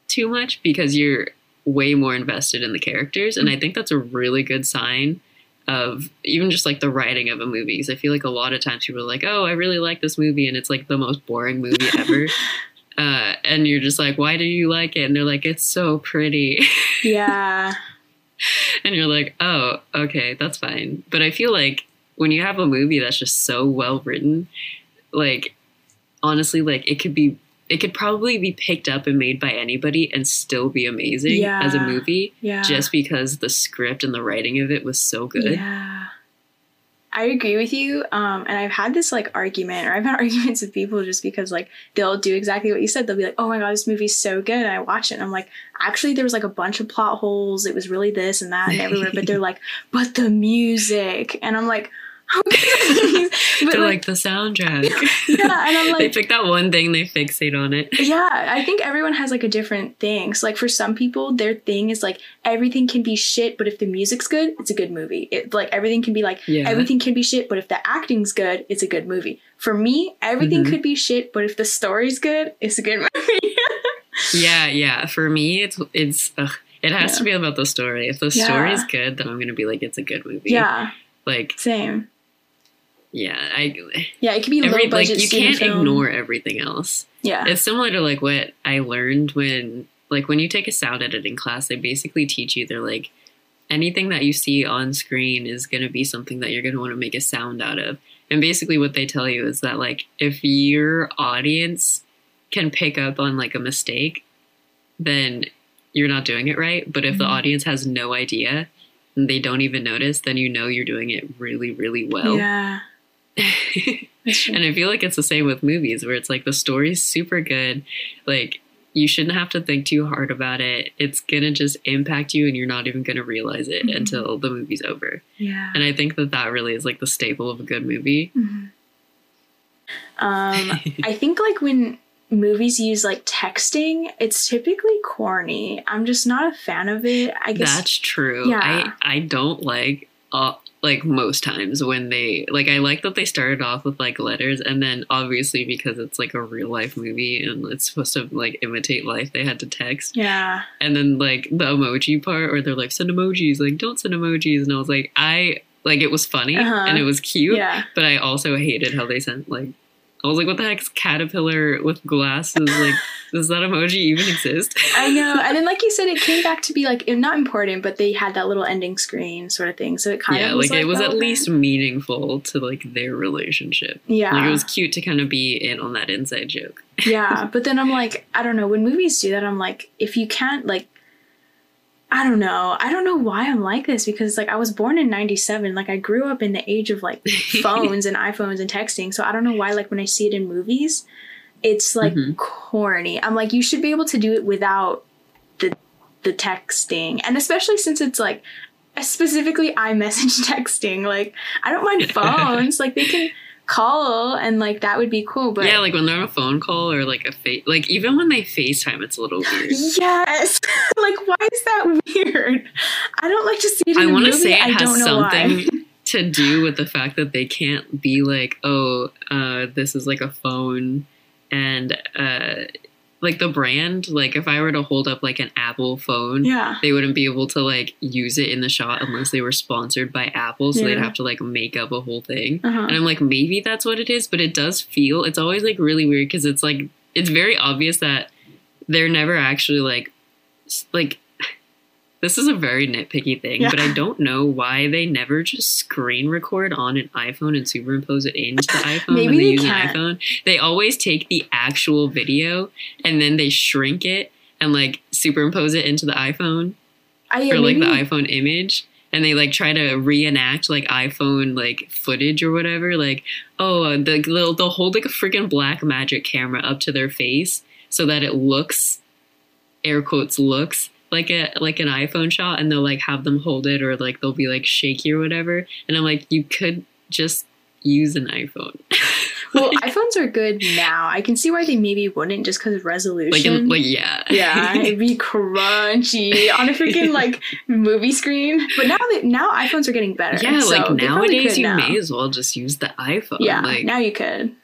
too 0.08 0.28
much 0.28 0.62
because 0.62 0.96
you're 0.96 1.28
way 1.64 1.94
more 1.94 2.14
invested 2.14 2.62
in 2.62 2.72
the 2.72 2.78
characters 2.78 3.36
and 3.36 3.48
I 3.48 3.56
mm. 3.56 3.60
think 3.60 3.74
that's 3.74 3.90
a 3.90 3.98
really 3.98 4.42
good 4.42 4.66
sign 4.66 5.20
of 5.66 6.10
even 6.24 6.50
just 6.50 6.66
like 6.66 6.80
the 6.80 6.90
writing 6.90 7.30
of 7.30 7.40
a 7.40 7.46
movie 7.46 7.78
'Cause 7.78 7.88
I 7.90 7.94
feel 7.94 8.12
like 8.12 8.24
a 8.24 8.30
lot 8.30 8.52
of 8.52 8.60
times 8.60 8.84
people 8.86 9.00
are 9.02 9.06
like 9.06 9.24
oh 9.24 9.44
I 9.46 9.52
really 9.52 9.78
like 9.78 10.00
this 10.02 10.18
movie 10.18 10.46
and 10.46 10.56
it's 10.56 10.68
like 10.70 10.88
the 10.88 10.98
most 10.98 11.24
boring 11.26 11.60
movie 11.62 11.86
ever 11.98 12.26
uh, 12.98 13.34
and 13.44 13.66
you're 13.66 13.80
just 13.80 13.98
like 13.98 14.18
why 14.18 14.36
do 14.36 14.44
you 14.44 14.68
like 14.68 14.94
it 14.96 15.04
and 15.04 15.16
they're 15.16 15.24
like 15.24 15.44
it's 15.46 15.64
so 15.64 15.98
pretty 15.98 16.60
Yeah. 17.02 17.72
and 18.84 18.94
you're 18.94 19.06
like, 19.06 19.34
oh, 19.40 19.80
okay, 19.94 20.34
that's 20.34 20.58
fine. 20.58 21.02
But 21.10 21.22
I 21.22 21.30
feel 21.30 21.52
like 21.52 21.86
when 22.16 22.30
you 22.30 22.42
have 22.42 22.58
a 22.58 22.66
movie 22.66 22.98
that's 22.98 23.18
just 23.18 23.44
so 23.44 23.64
well 23.66 24.00
written, 24.04 24.48
like 25.12 25.54
honestly, 26.22 26.60
like 26.62 26.86
it 26.90 26.96
could 27.00 27.14
be, 27.14 27.38
it 27.68 27.78
could 27.78 27.94
probably 27.94 28.36
be 28.38 28.52
picked 28.52 28.88
up 28.88 29.06
and 29.06 29.18
made 29.18 29.40
by 29.40 29.50
anybody 29.50 30.12
and 30.12 30.28
still 30.28 30.68
be 30.68 30.84
amazing 30.86 31.44
as 31.44 31.74
a 31.74 31.80
movie, 31.80 32.34
Yeah. 32.40 32.62
just 32.62 32.92
because 32.92 33.38
the 33.38 33.48
script 33.48 34.04
and 34.04 34.12
the 34.12 34.22
writing 34.22 34.60
of 34.60 34.70
it 34.70 34.84
was 34.84 34.98
so 34.98 35.26
good. 35.26 35.44
Yeah. 35.54 36.06
I 37.16 37.26
agree 37.26 37.56
with 37.56 37.72
you. 37.72 38.04
Um, 38.10 38.44
and 38.48 38.58
I've 38.58 38.72
had 38.72 38.92
this 38.92 39.12
like 39.12 39.30
argument, 39.36 39.86
or 39.86 39.94
I've 39.94 40.02
had 40.04 40.16
arguments 40.20 40.62
with 40.62 40.72
people 40.72 41.04
just 41.04 41.22
because 41.22 41.52
like 41.52 41.68
they'll 41.94 42.18
do 42.18 42.34
exactly 42.34 42.72
what 42.72 42.80
you 42.82 42.88
said. 42.88 43.06
They'll 43.06 43.16
be 43.16 43.22
like, 43.24 43.36
"Oh 43.38 43.46
my 43.48 43.60
god, 43.60 43.70
this 43.70 43.86
movie's 43.86 44.16
so 44.16 44.42
good," 44.42 44.56
and 44.56 44.66
I 44.66 44.80
watch 44.80 45.12
it, 45.12 45.14
and 45.14 45.22
I'm 45.22 45.30
like, 45.30 45.48
actually, 45.80 46.14
there 46.14 46.24
was 46.24 46.32
like 46.32 46.42
a 46.42 46.48
bunch 46.48 46.80
of 46.80 46.88
plot 46.88 47.18
holes. 47.18 47.66
It 47.66 47.74
was 47.74 47.88
really 47.88 48.10
this 48.10 48.42
and 48.42 48.52
that 48.52 48.70
and 48.70 48.80
everywhere. 48.80 49.10
but 49.14 49.26
they're 49.28 49.38
like, 49.38 49.60
"But 49.92 50.16
the 50.16 50.28
music," 50.28 51.38
and 51.40 51.56
I'm 51.56 51.68
like, 51.68 51.92
"How 52.34 52.42
good 52.42 52.54
is 52.54 52.96
the 52.96 53.18
music?" 53.18 53.38
But 53.62 53.70
They're 53.72 53.80
like, 53.80 53.88
like 53.94 54.04
the 54.06 54.12
soundtrack. 54.12 54.82
yeah, 55.28 55.68
and 55.68 55.78
I'm 55.78 55.88
like, 55.92 55.98
they 55.98 56.08
pick 56.08 56.28
that 56.28 56.44
one 56.44 56.70
thing, 56.72 56.92
they 56.92 57.04
fixate 57.04 57.56
on 57.58 57.72
it. 57.72 57.88
yeah, 57.98 58.28
I 58.50 58.64
think 58.64 58.80
everyone 58.80 59.12
has 59.14 59.30
like 59.30 59.44
a 59.44 59.48
different 59.48 59.98
thing. 60.00 60.34
So 60.34 60.46
like 60.46 60.56
for 60.56 60.68
some 60.68 60.94
people, 60.94 61.32
their 61.32 61.54
thing 61.54 61.90
is 61.90 62.02
like 62.02 62.18
everything 62.44 62.88
can 62.88 63.02
be 63.02 63.14
shit, 63.16 63.56
but 63.56 63.68
if 63.68 63.78
the 63.78 63.86
music's 63.86 64.26
good, 64.26 64.54
it's 64.58 64.70
a 64.70 64.74
good 64.74 64.90
movie. 64.90 65.28
It 65.30 65.54
like 65.54 65.68
everything 65.70 66.02
can 66.02 66.12
be 66.12 66.22
like 66.22 66.40
Yeah. 66.48 66.68
everything 66.68 66.98
can 66.98 67.14
be 67.14 67.22
shit, 67.22 67.48
but 67.48 67.58
if 67.58 67.68
the 67.68 67.86
acting's 67.86 68.32
good, 68.32 68.66
it's 68.68 68.82
a 68.82 68.86
good 68.88 69.06
movie. 69.06 69.40
For 69.58 69.72
me, 69.74 70.16
everything 70.20 70.64
Mhm. 70.64 70.70
could 70.70 70.82
be 70.82 70.94
shit, 70.94 71.32
but 71.32 71.44
if 71.44 71.56
the 71.56 71.64
story's 71.64 72.18
good, 72.18 72.52
it's 72.60 72.78
a 72.78 72.82
good 72.82 72.98
movie. 72.98 73.56
Yeah, 74.34 74.66
yeah. 74.66 75.06
For 75.06 75.28
me, 75.30 75.62
it's 75.62 75.78
it's 75.92 76.32
ugh, 76.38 76.50
it 76.82 76.92
has 76.92 77.12
Yeah. 77.12 77.18
to 77.18 77.24
be 77.24 77.30
about 77.30 77.56
the 77.56 77.66
story. 77.66 78.08
If 78.08 78.18
the 78.20 78.30
Yeah. 78.34 78.44
story 78.44 78.72
is 78.72 78.84
good, 78.84 79.16
then 79.16 79.28
I'm 79.28 79.38
gonna 79.38 79.52
be 79.54 79.64
like, 79.66 79.82
it's 79.82 79.98
a 79.98 80.02
good 80.02 80.24
movie. 80.26 80.50
yeah, 80.50 80.90
Like, 81.26 81.54
same. 81.56 82.08
Yeah, 83.16 83.38
I 83.56 83.72
Yeah, 84.20 84.34
it 84.34 84.42
could 84.42 84.50
be 84.50 84.60
low 84.60 84.68
every, 84.68 84.88
like 84.88 85.08
you 85.08 85.28
can't 85.28 85.56
film. 85.56 85.78
ignore 85.80 86.10
everything 86.10 86.58
else. 86.60 87.06
Yeah, 87.22 87.46
It's 87.46 87.62
similar 87.62 87.90
to 87.92 88.00
like 88.00 88.20
what 88.20 88.52
I 88.64 88.80
learned 88.80 89.30
when 89.32 89.86
like 90.10 90.26
when 90.28 90.40
you 90.40 90.48
take 90.48 90.66
a 90.68 90.72
sound 90.72 91.00
editing 91.02 91.36
class, 91.36 91.68
they 91.68 91.76
basically 91.76 92.26
teach 92.26 92.56
you 92.56 92.66
they're 92.66 92.80
like 92.80 93.10
anything 93.70 94.08
that 94.10 94.24
you 94.24 94.32
see 94.32 94.64
on 94.64 94.92
screen 94.92 95.46
is 95.46 95.66
going 95.66 95.82
to 95.82 95.88
be 95.88 96.04
something 96.04 96.40
that 96.40 96.50
you're 96.50 96.60
going 96.62 96.74
to 96.74 96.80
want 96.80 96.92
to 96.92 96.96
make 96.96 97.14
a 97.14 97.20
sound 97.20 97.62
out 97.62 97.78
of. 97.78 97.98
And 98.30 98.40
basically 98.40 98.78
what 98.78 98.94
they 98.94 99.06
tell 99.06 99.28
you 99.28 99.46
is 99.46 99.60
that 99.60 99.78
like 99.78 100.06
if 100.18 100.42
your 100.44 101.08
audience 101.16 102.02
can 102.50 102.70
pick 102.70 102.98
up 102.98 103.18
on 103.20 103.36
like 103.36 103.54
a 103.54 103.58
mistake, 103.58 104.24
then 104.98 105.44
you're 105.92 106.08
not 106.08 106.24
doing 106.24 106.48
it 106.48 106.58
right, 106.58 106.90
but 106.92 107.04
if 107.04 107.16
the 107.18 107.24
Mhm. 107.24 107.28
audience 107.30 107.64
has 107.64 107.86
no 107.86 108.12
idea 108.12 108.68
and 109.16 109.30
they 109.30 109.38
don't 109.38 109.60
even 109.60 109.82
notice, 109.84 110.20
then 110.20 110.36
you 110.36 110.48
know 110.48 110.66
you're 110.66 110.84
doing 110.84 111.10
it 111.10 111.24
really 111.38 111.70
really 111.70 112.04
well. 112.04 112.36
yeah. 112.36 112.80
And 114.48 114.64
I 114.64 114.72
feel 114.72 114.88
like 114.88 115.02
it's 115.02 115.16
the 115.16 115.22
same 115.22 115.44
with 115.44 115.62
movies 115.62 116.02
where 116.02 116.14
it's 116.14 116.30
like 116.30 116.46
the 116.46 116.52
story's 116.54 117.04
super 117.04 117.42
good. 117.42 117.84
Like 118.26 118.60
you 118.94 119.06
shouldn't 119.06 119.36
have 119.36 119.50
to 119.50 119.60
think 119.60 119.84
too 119.84 120.06
hard 120.06 120.30
about 120.30 120.62
it. 120.62 120.92
It's 120.98 121.20
gonna 121.20 121.50
just 121.50 121.76
impact 121.84 122.32
you 122.32 122.46
and 122.46 122.56
you're 122.56 122.66
not 122.66 122.86
even 122.86 123.02
gonna 123.02 123.22
realize 123.22 123.68
it 123.68 123.84
Mhm. 123.86 123.94
until 123.96 124.38
the 124.38 124.48
movie's 124.48 124.80
over. 124.80 125.20
yeah. 125.36 125.72
And 125.74 125.84
I 125.84 125.92
think 125.92 126.14
that 126.16 126.30
that 126.30 126.50
really 126.52 126.72
is 126.72 126.86
like 126.86 127.00
the 127.00 127.06
staple 127.06 127.50
of 127.50 127.60
a 127.60 127.64
good 127.64 127.84
movie. 127.84 128.32
Mhm. 128.34 128.70
Um, 130.18 130.80
I 131.04 131.12
think 131.12 131.38
like 131.38 131.60
when 131.60 131.98
movies 132.30 132.80
use 132.80 133.04
like 133.04 133.26
texting, 133.26 134.10
it's 134.18 134.48
typically 134.48 134.98
corny. 135.04 135.82
I'm 135.86 136.06
just 136.06 136.26
not 136.26 136.50
a 136.52 136.56
fan 136.56 136.88
of 136.88 137.04
it. 137.04 137.34
I 137.44 137.52
guess 137.52 137.76
That's 137.76 137.98
true. 137.98 138.48
Yeah. 138.48 138.60
I 139.02 139.16
I 139.16 139.18
don't 139.20 139.62
like 139.62 140.08
uh, 140.32 140.54
like 140.84 141.02
most 141.04 141.42
times 141.42 141.82
when 141.82 142.10
they 142.10 142.44
like 142.50 142.68
I 142.68 142.78
like 142.78 143.00
that 143.02 143.14
they 143.14 143.24
started 143.24 143.62
off 143.62 143.84
with 143.84 143.98
like 143.98 144.18
letters 144.18 144.60
and 144.60 144.82
then 144.82 145.04
obviously 145.08 145.64
because 145.64 145.98
it's 145.98 146.18
like 146.18 146.34
a 146.34 146.42
real 146.42 146.68
life 146.68 146.96
movie 146.96 147.42
and 147.42 147.64
it's 147.72 147.88
supposed 147.88 148.12
to 148.14 148.28
like 148.30 148.58
imitate 148.62 149.04
life 149.04 149.32
they 149.32 149.44
had 149.44 149.58
to 149.60 149.66
text 149.66 150.14
yeah, 150.16 150.62
and 150.80 150.94
then 150.94 151.18
like 151.18 151.48
the 151.50 151.64
emoji 151.64 152.22
part 152.22 152.52
where 152.52 152.60
they're 152.62 152.76
like 152.76 152.92
send 152.92 153.10
emojis 153.10 153.58
like 153.60 153.78
don't 153.78 153.98
send 153.98 154.14
emojis 154.14 154.62
and 154.62 154.72
i 154.72 154.76
was 154.76 154.88
like 154.88 155.10
i 155.16 155.56
like 155.84 156.00
it 156.00 156.10
was 156.10 156.24
funny 156.26 156.56
Uh-huh. 156.56 156.84
and 156.88 156.98
it 156.98 157.02
was 157.02 157.18
cute 157.20 157.56
yeah. 157.56 157.84
but 157.94 158.04
i 158.04 158.16
also 158.18 158.56
hated 158.56 158.94
how 158.94 159.06
they 159.06 159.20
sent 159.20 159.48
like 159.48 159.68
i 160.24 160.26
was 160.26 160.36
like 160.36 160.46
what 160.46 160.56
the 160.56 160.64
heck's 160.64 160.88
caterpillar 160.88 161.82
with 161.82 162.04
glasses 162.04 162.68
like 162.80 162.94
does 163.32 163.48
that 163.48 163.62
emoji 163.62 163.94
even 163.94 164.28
exist 164.28 164.74
I 164.96 165.10
know. 165.10 165.40
And 165.42 165.56
then, 165.56 165.64
like 165.64 165.82
you 165.82 165.90
said, 165.90 166.06
it 166.06 166.20
came 166.20 166.42
back 166.42 166.62
to 166.62 166.72
be 166.72 166.84
like 166.84 167.06
not 167.08 167.36
important, 167.36 167.82
but 167.82 167.96
they 167.96 168.12
had 168.12 168.34
that 168.34 168.46
little 168.46 168.64
ending 168.64 168.96
screen 168.96 169.50
sort 169.50 169.68
of 169.68 169.76
thing. 169.76 169.98
So 169.98 170.10
it 170.10 170.20
kind 170.20 170.40
yeah 170.40 170.52
of 170.52 170.56
was 170.56 170.70
Yeah 170.70 170.76
like, 170.76 170.82
it 170.82 170.86
was 170.86 171.00
at 171.00 171.10
oh, 171.10 171.16
least 171.16 171.48
meaningful 171.48 172.40
to 172.40 172.60
like 172.60 172.82
their 172.94 173.16
relationship 173.16 174.00
yeah, 174.06 174.32
like 174.32 174.44
it 174.44 174.50
was 174.50 174.64
cute 174.64 174.92
to 174.92 175.00
kind 175.00 175.20
of 175.20 175.28
be 175.28 175.56
in 175.56 175.80
on 175.80 175.94
that 175.94 176.10
inside 176.10 176.48
joke 176.48 176.84
yeah. 177.06 177.48
But 177.52 177.64
then 177.64 177.78
I'm 177.78 177.90
like, 177.90 178.26
I 178.34 178.42
don't 178.42 178.56
know. 178.56 178.66
When 178.66 178.82
movies 178.82 179.20
do 179.20 179.30
that, 179.30 179.44
I'm 179.44 179.58
like, 179.58 179.90
if 179.98 180.16
you 180.16 180.26
can't 180.26 180.66
like. 180.66 180.88
I 182.10 182.22
don't 182.22 182.38
know. 182.38 182.76
I 182.78 182.92
don't 182.92 183.04
know 183.04 183.16
why 183.16 183.48
I'm 183.50 183.60
like 183.60 183.86
this 183.86 184.04
because 184.04 184.36
like 184.36 184.48
I 184.48 184.56
was 184.56 184.70
born 184.72 184.98
in 184.98 185.10
97. 185.10 185.74
Like 185.74 185.88
I 185.88 185.96
grew 185.96 186.26
up 186.28 186.42
in 186.42 186.52
the 186.52 186.62
age 186.70 186.90
of 186.90 187.02
like 187.02 187.26
phones 187.62 188.06
and 188.06 188.16
iPhones 188.16 188.60
and 188.60 188.70
texting. 188.70 189.12
So 189.12 189.24
I 189.24 189.32
don't 189.32 189.42
know 189.44 189.54
why 189.54 189.72
like 189.72 189.90
when 189.90 189.98
I 190.00 190.04
see 190.04 190.26
it 190.28 190.34
in 190.34 190.46
movies, 190.46 191.06
it's 191.62 191.96
like 191.96 192.14
Mhm. 192.14 192.36
corny. 192.36 193.20
I'm 193.22 193.34
like 193.34 193.52
you 193.52 193.62
should 193.62 193.82
be 193.82 193.90
able 193.90 194.04
to 194.06 194.18
do 194.18 194.32
it 194.32 194.44
without 194.44 195.04
the 195.58 195.76
the 196.22 196.32
texting. 196.32 197.20
And 197.24 197.36
especially 197.36 197.78
since 197.78 198.00
it's 198.00 198.20
like 198.20 198.42
specifically 199.00 199.74
iMessage 199.74 200.44
texting. 200.48 201.04
Like 201.06 201.34
I 201.64 201.72
don't 201.72 201.84
mind 201.84 202.10
phones. 202.12 202.78
like 202.78 202.94
they 202.94 203.06
can 203.06 203.30
call 203.66 204.34
and 204.34 204.58
like 204.58 204.80
that 204.82 204.98
would 204.98 205.10
be 205.10 205.24
cool, 205.28 205.52
but 205.52 205.64
yeah 205.64 205.78
like 205.78 205.94
when 205.94 206.06
they're 206.06 206.16
on 206.16 206.22
a 206.22 206.28
phone 206.28 206.60
call 206.60 206.92
or 206.92 207.04
like 207.04 207.24
a 207.24 207.32
face 207.32 207.62
like 207.66 207.88
even 207.90 208.16
when 208.16 208.28
they 208.28 208.42
facetime 208.42 209.02
it's 209.02 209.16
a 209.16 209.22
little 209.22 209.40
weird 209.40 209.70
Yes. 209.70 210.60
like 210.96 211.16
why 211.26 211.36
is 211.52 211.64
that 211.64 212.00
weird? 212.14 212.68
I 213.20 213.28
don't 213.28 213.46
like 213.46 213.58
to 213.60 213.68
see 213.68 213.84
it 213.86 213.96
I 213.96 214.06
want 214.06 214.26
to 214.26 214.32
say 214.32 214.52
it 214.52 214.60
I 214.60 214.68
has 214.68 215.02
something 215.02 215.84
to 216.06 216.30
do 216.30 216.62
with 216.62 216.76
the 216.76 216.86
fact 216.86 217.16
that 217.16 217.32
they 217.32 217.46
can't 217.46 218.00
be 218.00 218.22
like, 218.22 218.56
oh, 218.62 219.10
uh, 219.30 219.66
this 219.74 219.94
is 219.94 220.06
like 220.06 220.20
a 220.20 220.30
phone, 220.30 221.06
and 221.50 221.96
uh, 222.14 222.64
like 223.24 223.40
the 223.40 223.48
brand. 223.48 224.08
Like 224.08 224.36
if 224.36 224.46
I 224.46 224.60
were 224.60 224.70
to 224.70 224.82
hold 224.82 225.08
up 225.08 225.22
like 225.22 225.40
an 225.40 225.50
Apple 225.56 225.96
phone, 225.96 226.44
Yeah. 226.44 226.76
they 226.82 226.92
wouldn't 226.92 227.14
be 227.16 227.24
able 227.24 227.48
to 227.48 227.60
like 227.60 227.96
use 228.00 228.38
it 228.38 228.48
in 228.50 228.60
the 228.60 228.68
shot 228.68 229.02
unless 229.02 229.32
they 229.32 229.40
were 229.40 229.50
sponsored 229.50 230.12
by 230.12 230.26
Apple. 230.26 230.72
So 230.72 230.84
they'd 230.84 230.98
have 230.98 231.14
to 231.14 231.22
like 231.24 231.40
make 231.40 231.76
up 231.76 231.90
a 231.90 232.00
whole 232.00 232.20
thing. 232.20 232.60
Uh-huh. 232.62 232.78
And 232.82 232.92
I'm 232.92 233.04
like, 233.04 233.20
maybe 233.20 233.60
that's 233.60 233.84
what 233.84 233.98
it 233.98 234.08
is, 234.08 234.28
but 234.28 234.40
it 234.40 234.54
does 234.54 234.80
feel. 234.80 235.24
It's 235.24 235.38
always 235.38 235.64
like 235.64 235.78
really 235.80 236.06
weird 236.06 236.28
because 236.28 236.44
it's 236.44 236.62
like 236.62 236.82
it's 237.14 237.30
very 237.30 237.56
obvious 237.56 237.96
that 237.98 238.30
they're 238.86 239.08
never 239.08 239.36
actually 239.36 239.80
like 239.80 240.12
like. 240.92 241.18
This 242.24 242.38
is 242.38 242.48
a 242.48 242.54
very 242.54 242.88
nitpicky 242.88 243.38
thing, 243.40 243.60
Yeah. 243.60 243.68
but 243.70 243.80
I 243.80 243.92
don't 243.92 244.18
know 244.18 244.46
why 244.46 244.88
they 244.88 245.04
never 245.04 245.42
just 245.42 245.76
screen 245.76 246.30
record 246.30 246.72
on 246.72 246.96
an 246.96 247.10
iPhone 247.14 247.54
and 247.54 247.68
superimpose 247.68 248.24
it 248.24 248.34
into 248.34 248.66
the 248.66 248.72
iPhone 248.96 249.14
Maybe 249.14 249.26
when 249.26 249.36
they 249.36 249.44
they 249.44 249.50
use 249.50 249.60
can't. 249.62 249.94
an 249.94 249.94
iPhone. 250.16 250.42
They 250.46 250.56
always 250.58 250.96
take 250.96 251.28
the 251.28 251.46
actual 251.52 252.08
video 252.08 252.70
and 253.04 253.20
then 253.20 253.36
they 253.36 253.50
shrink 253.50 254.06
it 254.06 254.32
and 254.58 254.72
like 254.72 255.02
superimpose 255.10 255.74
it 255.74 255.84
into 255.84 256.06
the 256.06 256.12
iPhone 256.14 256.72
I, 257.30 257.42
yeah, 257.42 257.54
or 257.54 257.58
like 257.58 257.76
maybe, 257.76 257.80
the 257.80 258.04
iPhone 258.04 258.26
image 258.30 258.86
and 259.12 259.22
they 259.24 259.34
like 259.34 259.52
try 259.52 259.74
to 259.74 259.96
reenact 259.96 260.70
like 260.70 260.84
iPhone 260.86 261.54
like 261.56 261.88
footage 261.90 262.42
or 262.42 262.52
whatever 262.52 262.96
like 262.96 263.22
oh 263.58 263.82
uh, 263.84 263.96
the 263.98 264.22
they'll, 264.24 264.54
they'll 264.54 264.70
hold 264.70 264.94
like 264.94 265.04
a 265.04 265.08
freaking 265.08 265.50
Blackmagic 265.50 266.24
camera 266.24 266.60
up 266.62 266.80
to 266.80 266.92
their 266.92 267.10
face 267.10 267.62
so 267.90 268.06
that 268.06 268.22
it 268.22 268.34
looks 268.34 269.00
air 269.84 270.00
quotes 270.00 270.38
looks 270.38 270.88
like 271.14 271.30
a 271.30 271.52
like 271.60 271.80
an 271.80 271.88
iPhone 271.88 272.30
shot 272.30 272.60
and 272.60 272.70
they'll 272.70 272.82
like 272.82 273.00
have 273.00 273.24
them 273.24 273.40
hold 273.40 273.66
it 273.66 273.82
or 273.82 273.96
like 273.96 274.20
they'll 274.20 274.32
be 274.32 274.48
like 274.48 274.66
shaky 274.66 275.12
or 275.12 275.18
whatever 275.18 275.66
and 275.88 275.96
I'm 275.96 276.04
like 276.04 276.26
you 276.30 276.44
could 276.44 276.84
just 277.10 277.46
use 277.82 278.16
an 278.16 278.26
iPhone 278.28 278.78
Well, 279.54 279.70
iPhones 279.70 280.16
are 280.16 280.26
good 280.26 280.62
now. 280.74 281.06
I 281.06 281.20
can 281.20 281.36
see 281.36 281.50
why 281.50 281.64
they 281.64 281.76
maybe 281.76 282.08
wouldn't 282.08 282.44
just 282.44 282.58
because 282.58 282.74
of 282.74 282.84
resolution. 282.84 283.30
like, 283.30 283.44
in, 283.44 283.68
like 283.68 283.82
yeah, 283.84 284.24
yeah, 284.30 284.76
it'd 284.76 284.98
be 284.98 285.16
crunchy 285.16 286.52
on 286.52 286.68
a 286.68 286.72
freaking 286.72 287.12
like 287.12 287.40
movie 287.68 288.10
screen. 288.10 288.66
But 288.76 288.88
now 288.88 288.98
that 288.98 289.20
now 289.22 289.50
iPhones 289.52 289.88
are 289.88 289.92
getting 289.92 290.14
better. 290.14 290.38
yeah. 290.42 290.58
so 290.58 290.70
like 290.70 290.90
nowadays, 290.90 291.56
you 291.56 291.64
now. 291.64 291.76
may 291.76 291.96
as 291.96 292.10
well 292.10 292.28
just 292.28 292.56
use 292.56 292.78
the 292.78 292.92
iPhone. 292.98 293.38
Yeah, 293.40 293.60
like, 293.60 293.84
now 293.84 293.98
you 293.98 294.10
could. 294.10 294.54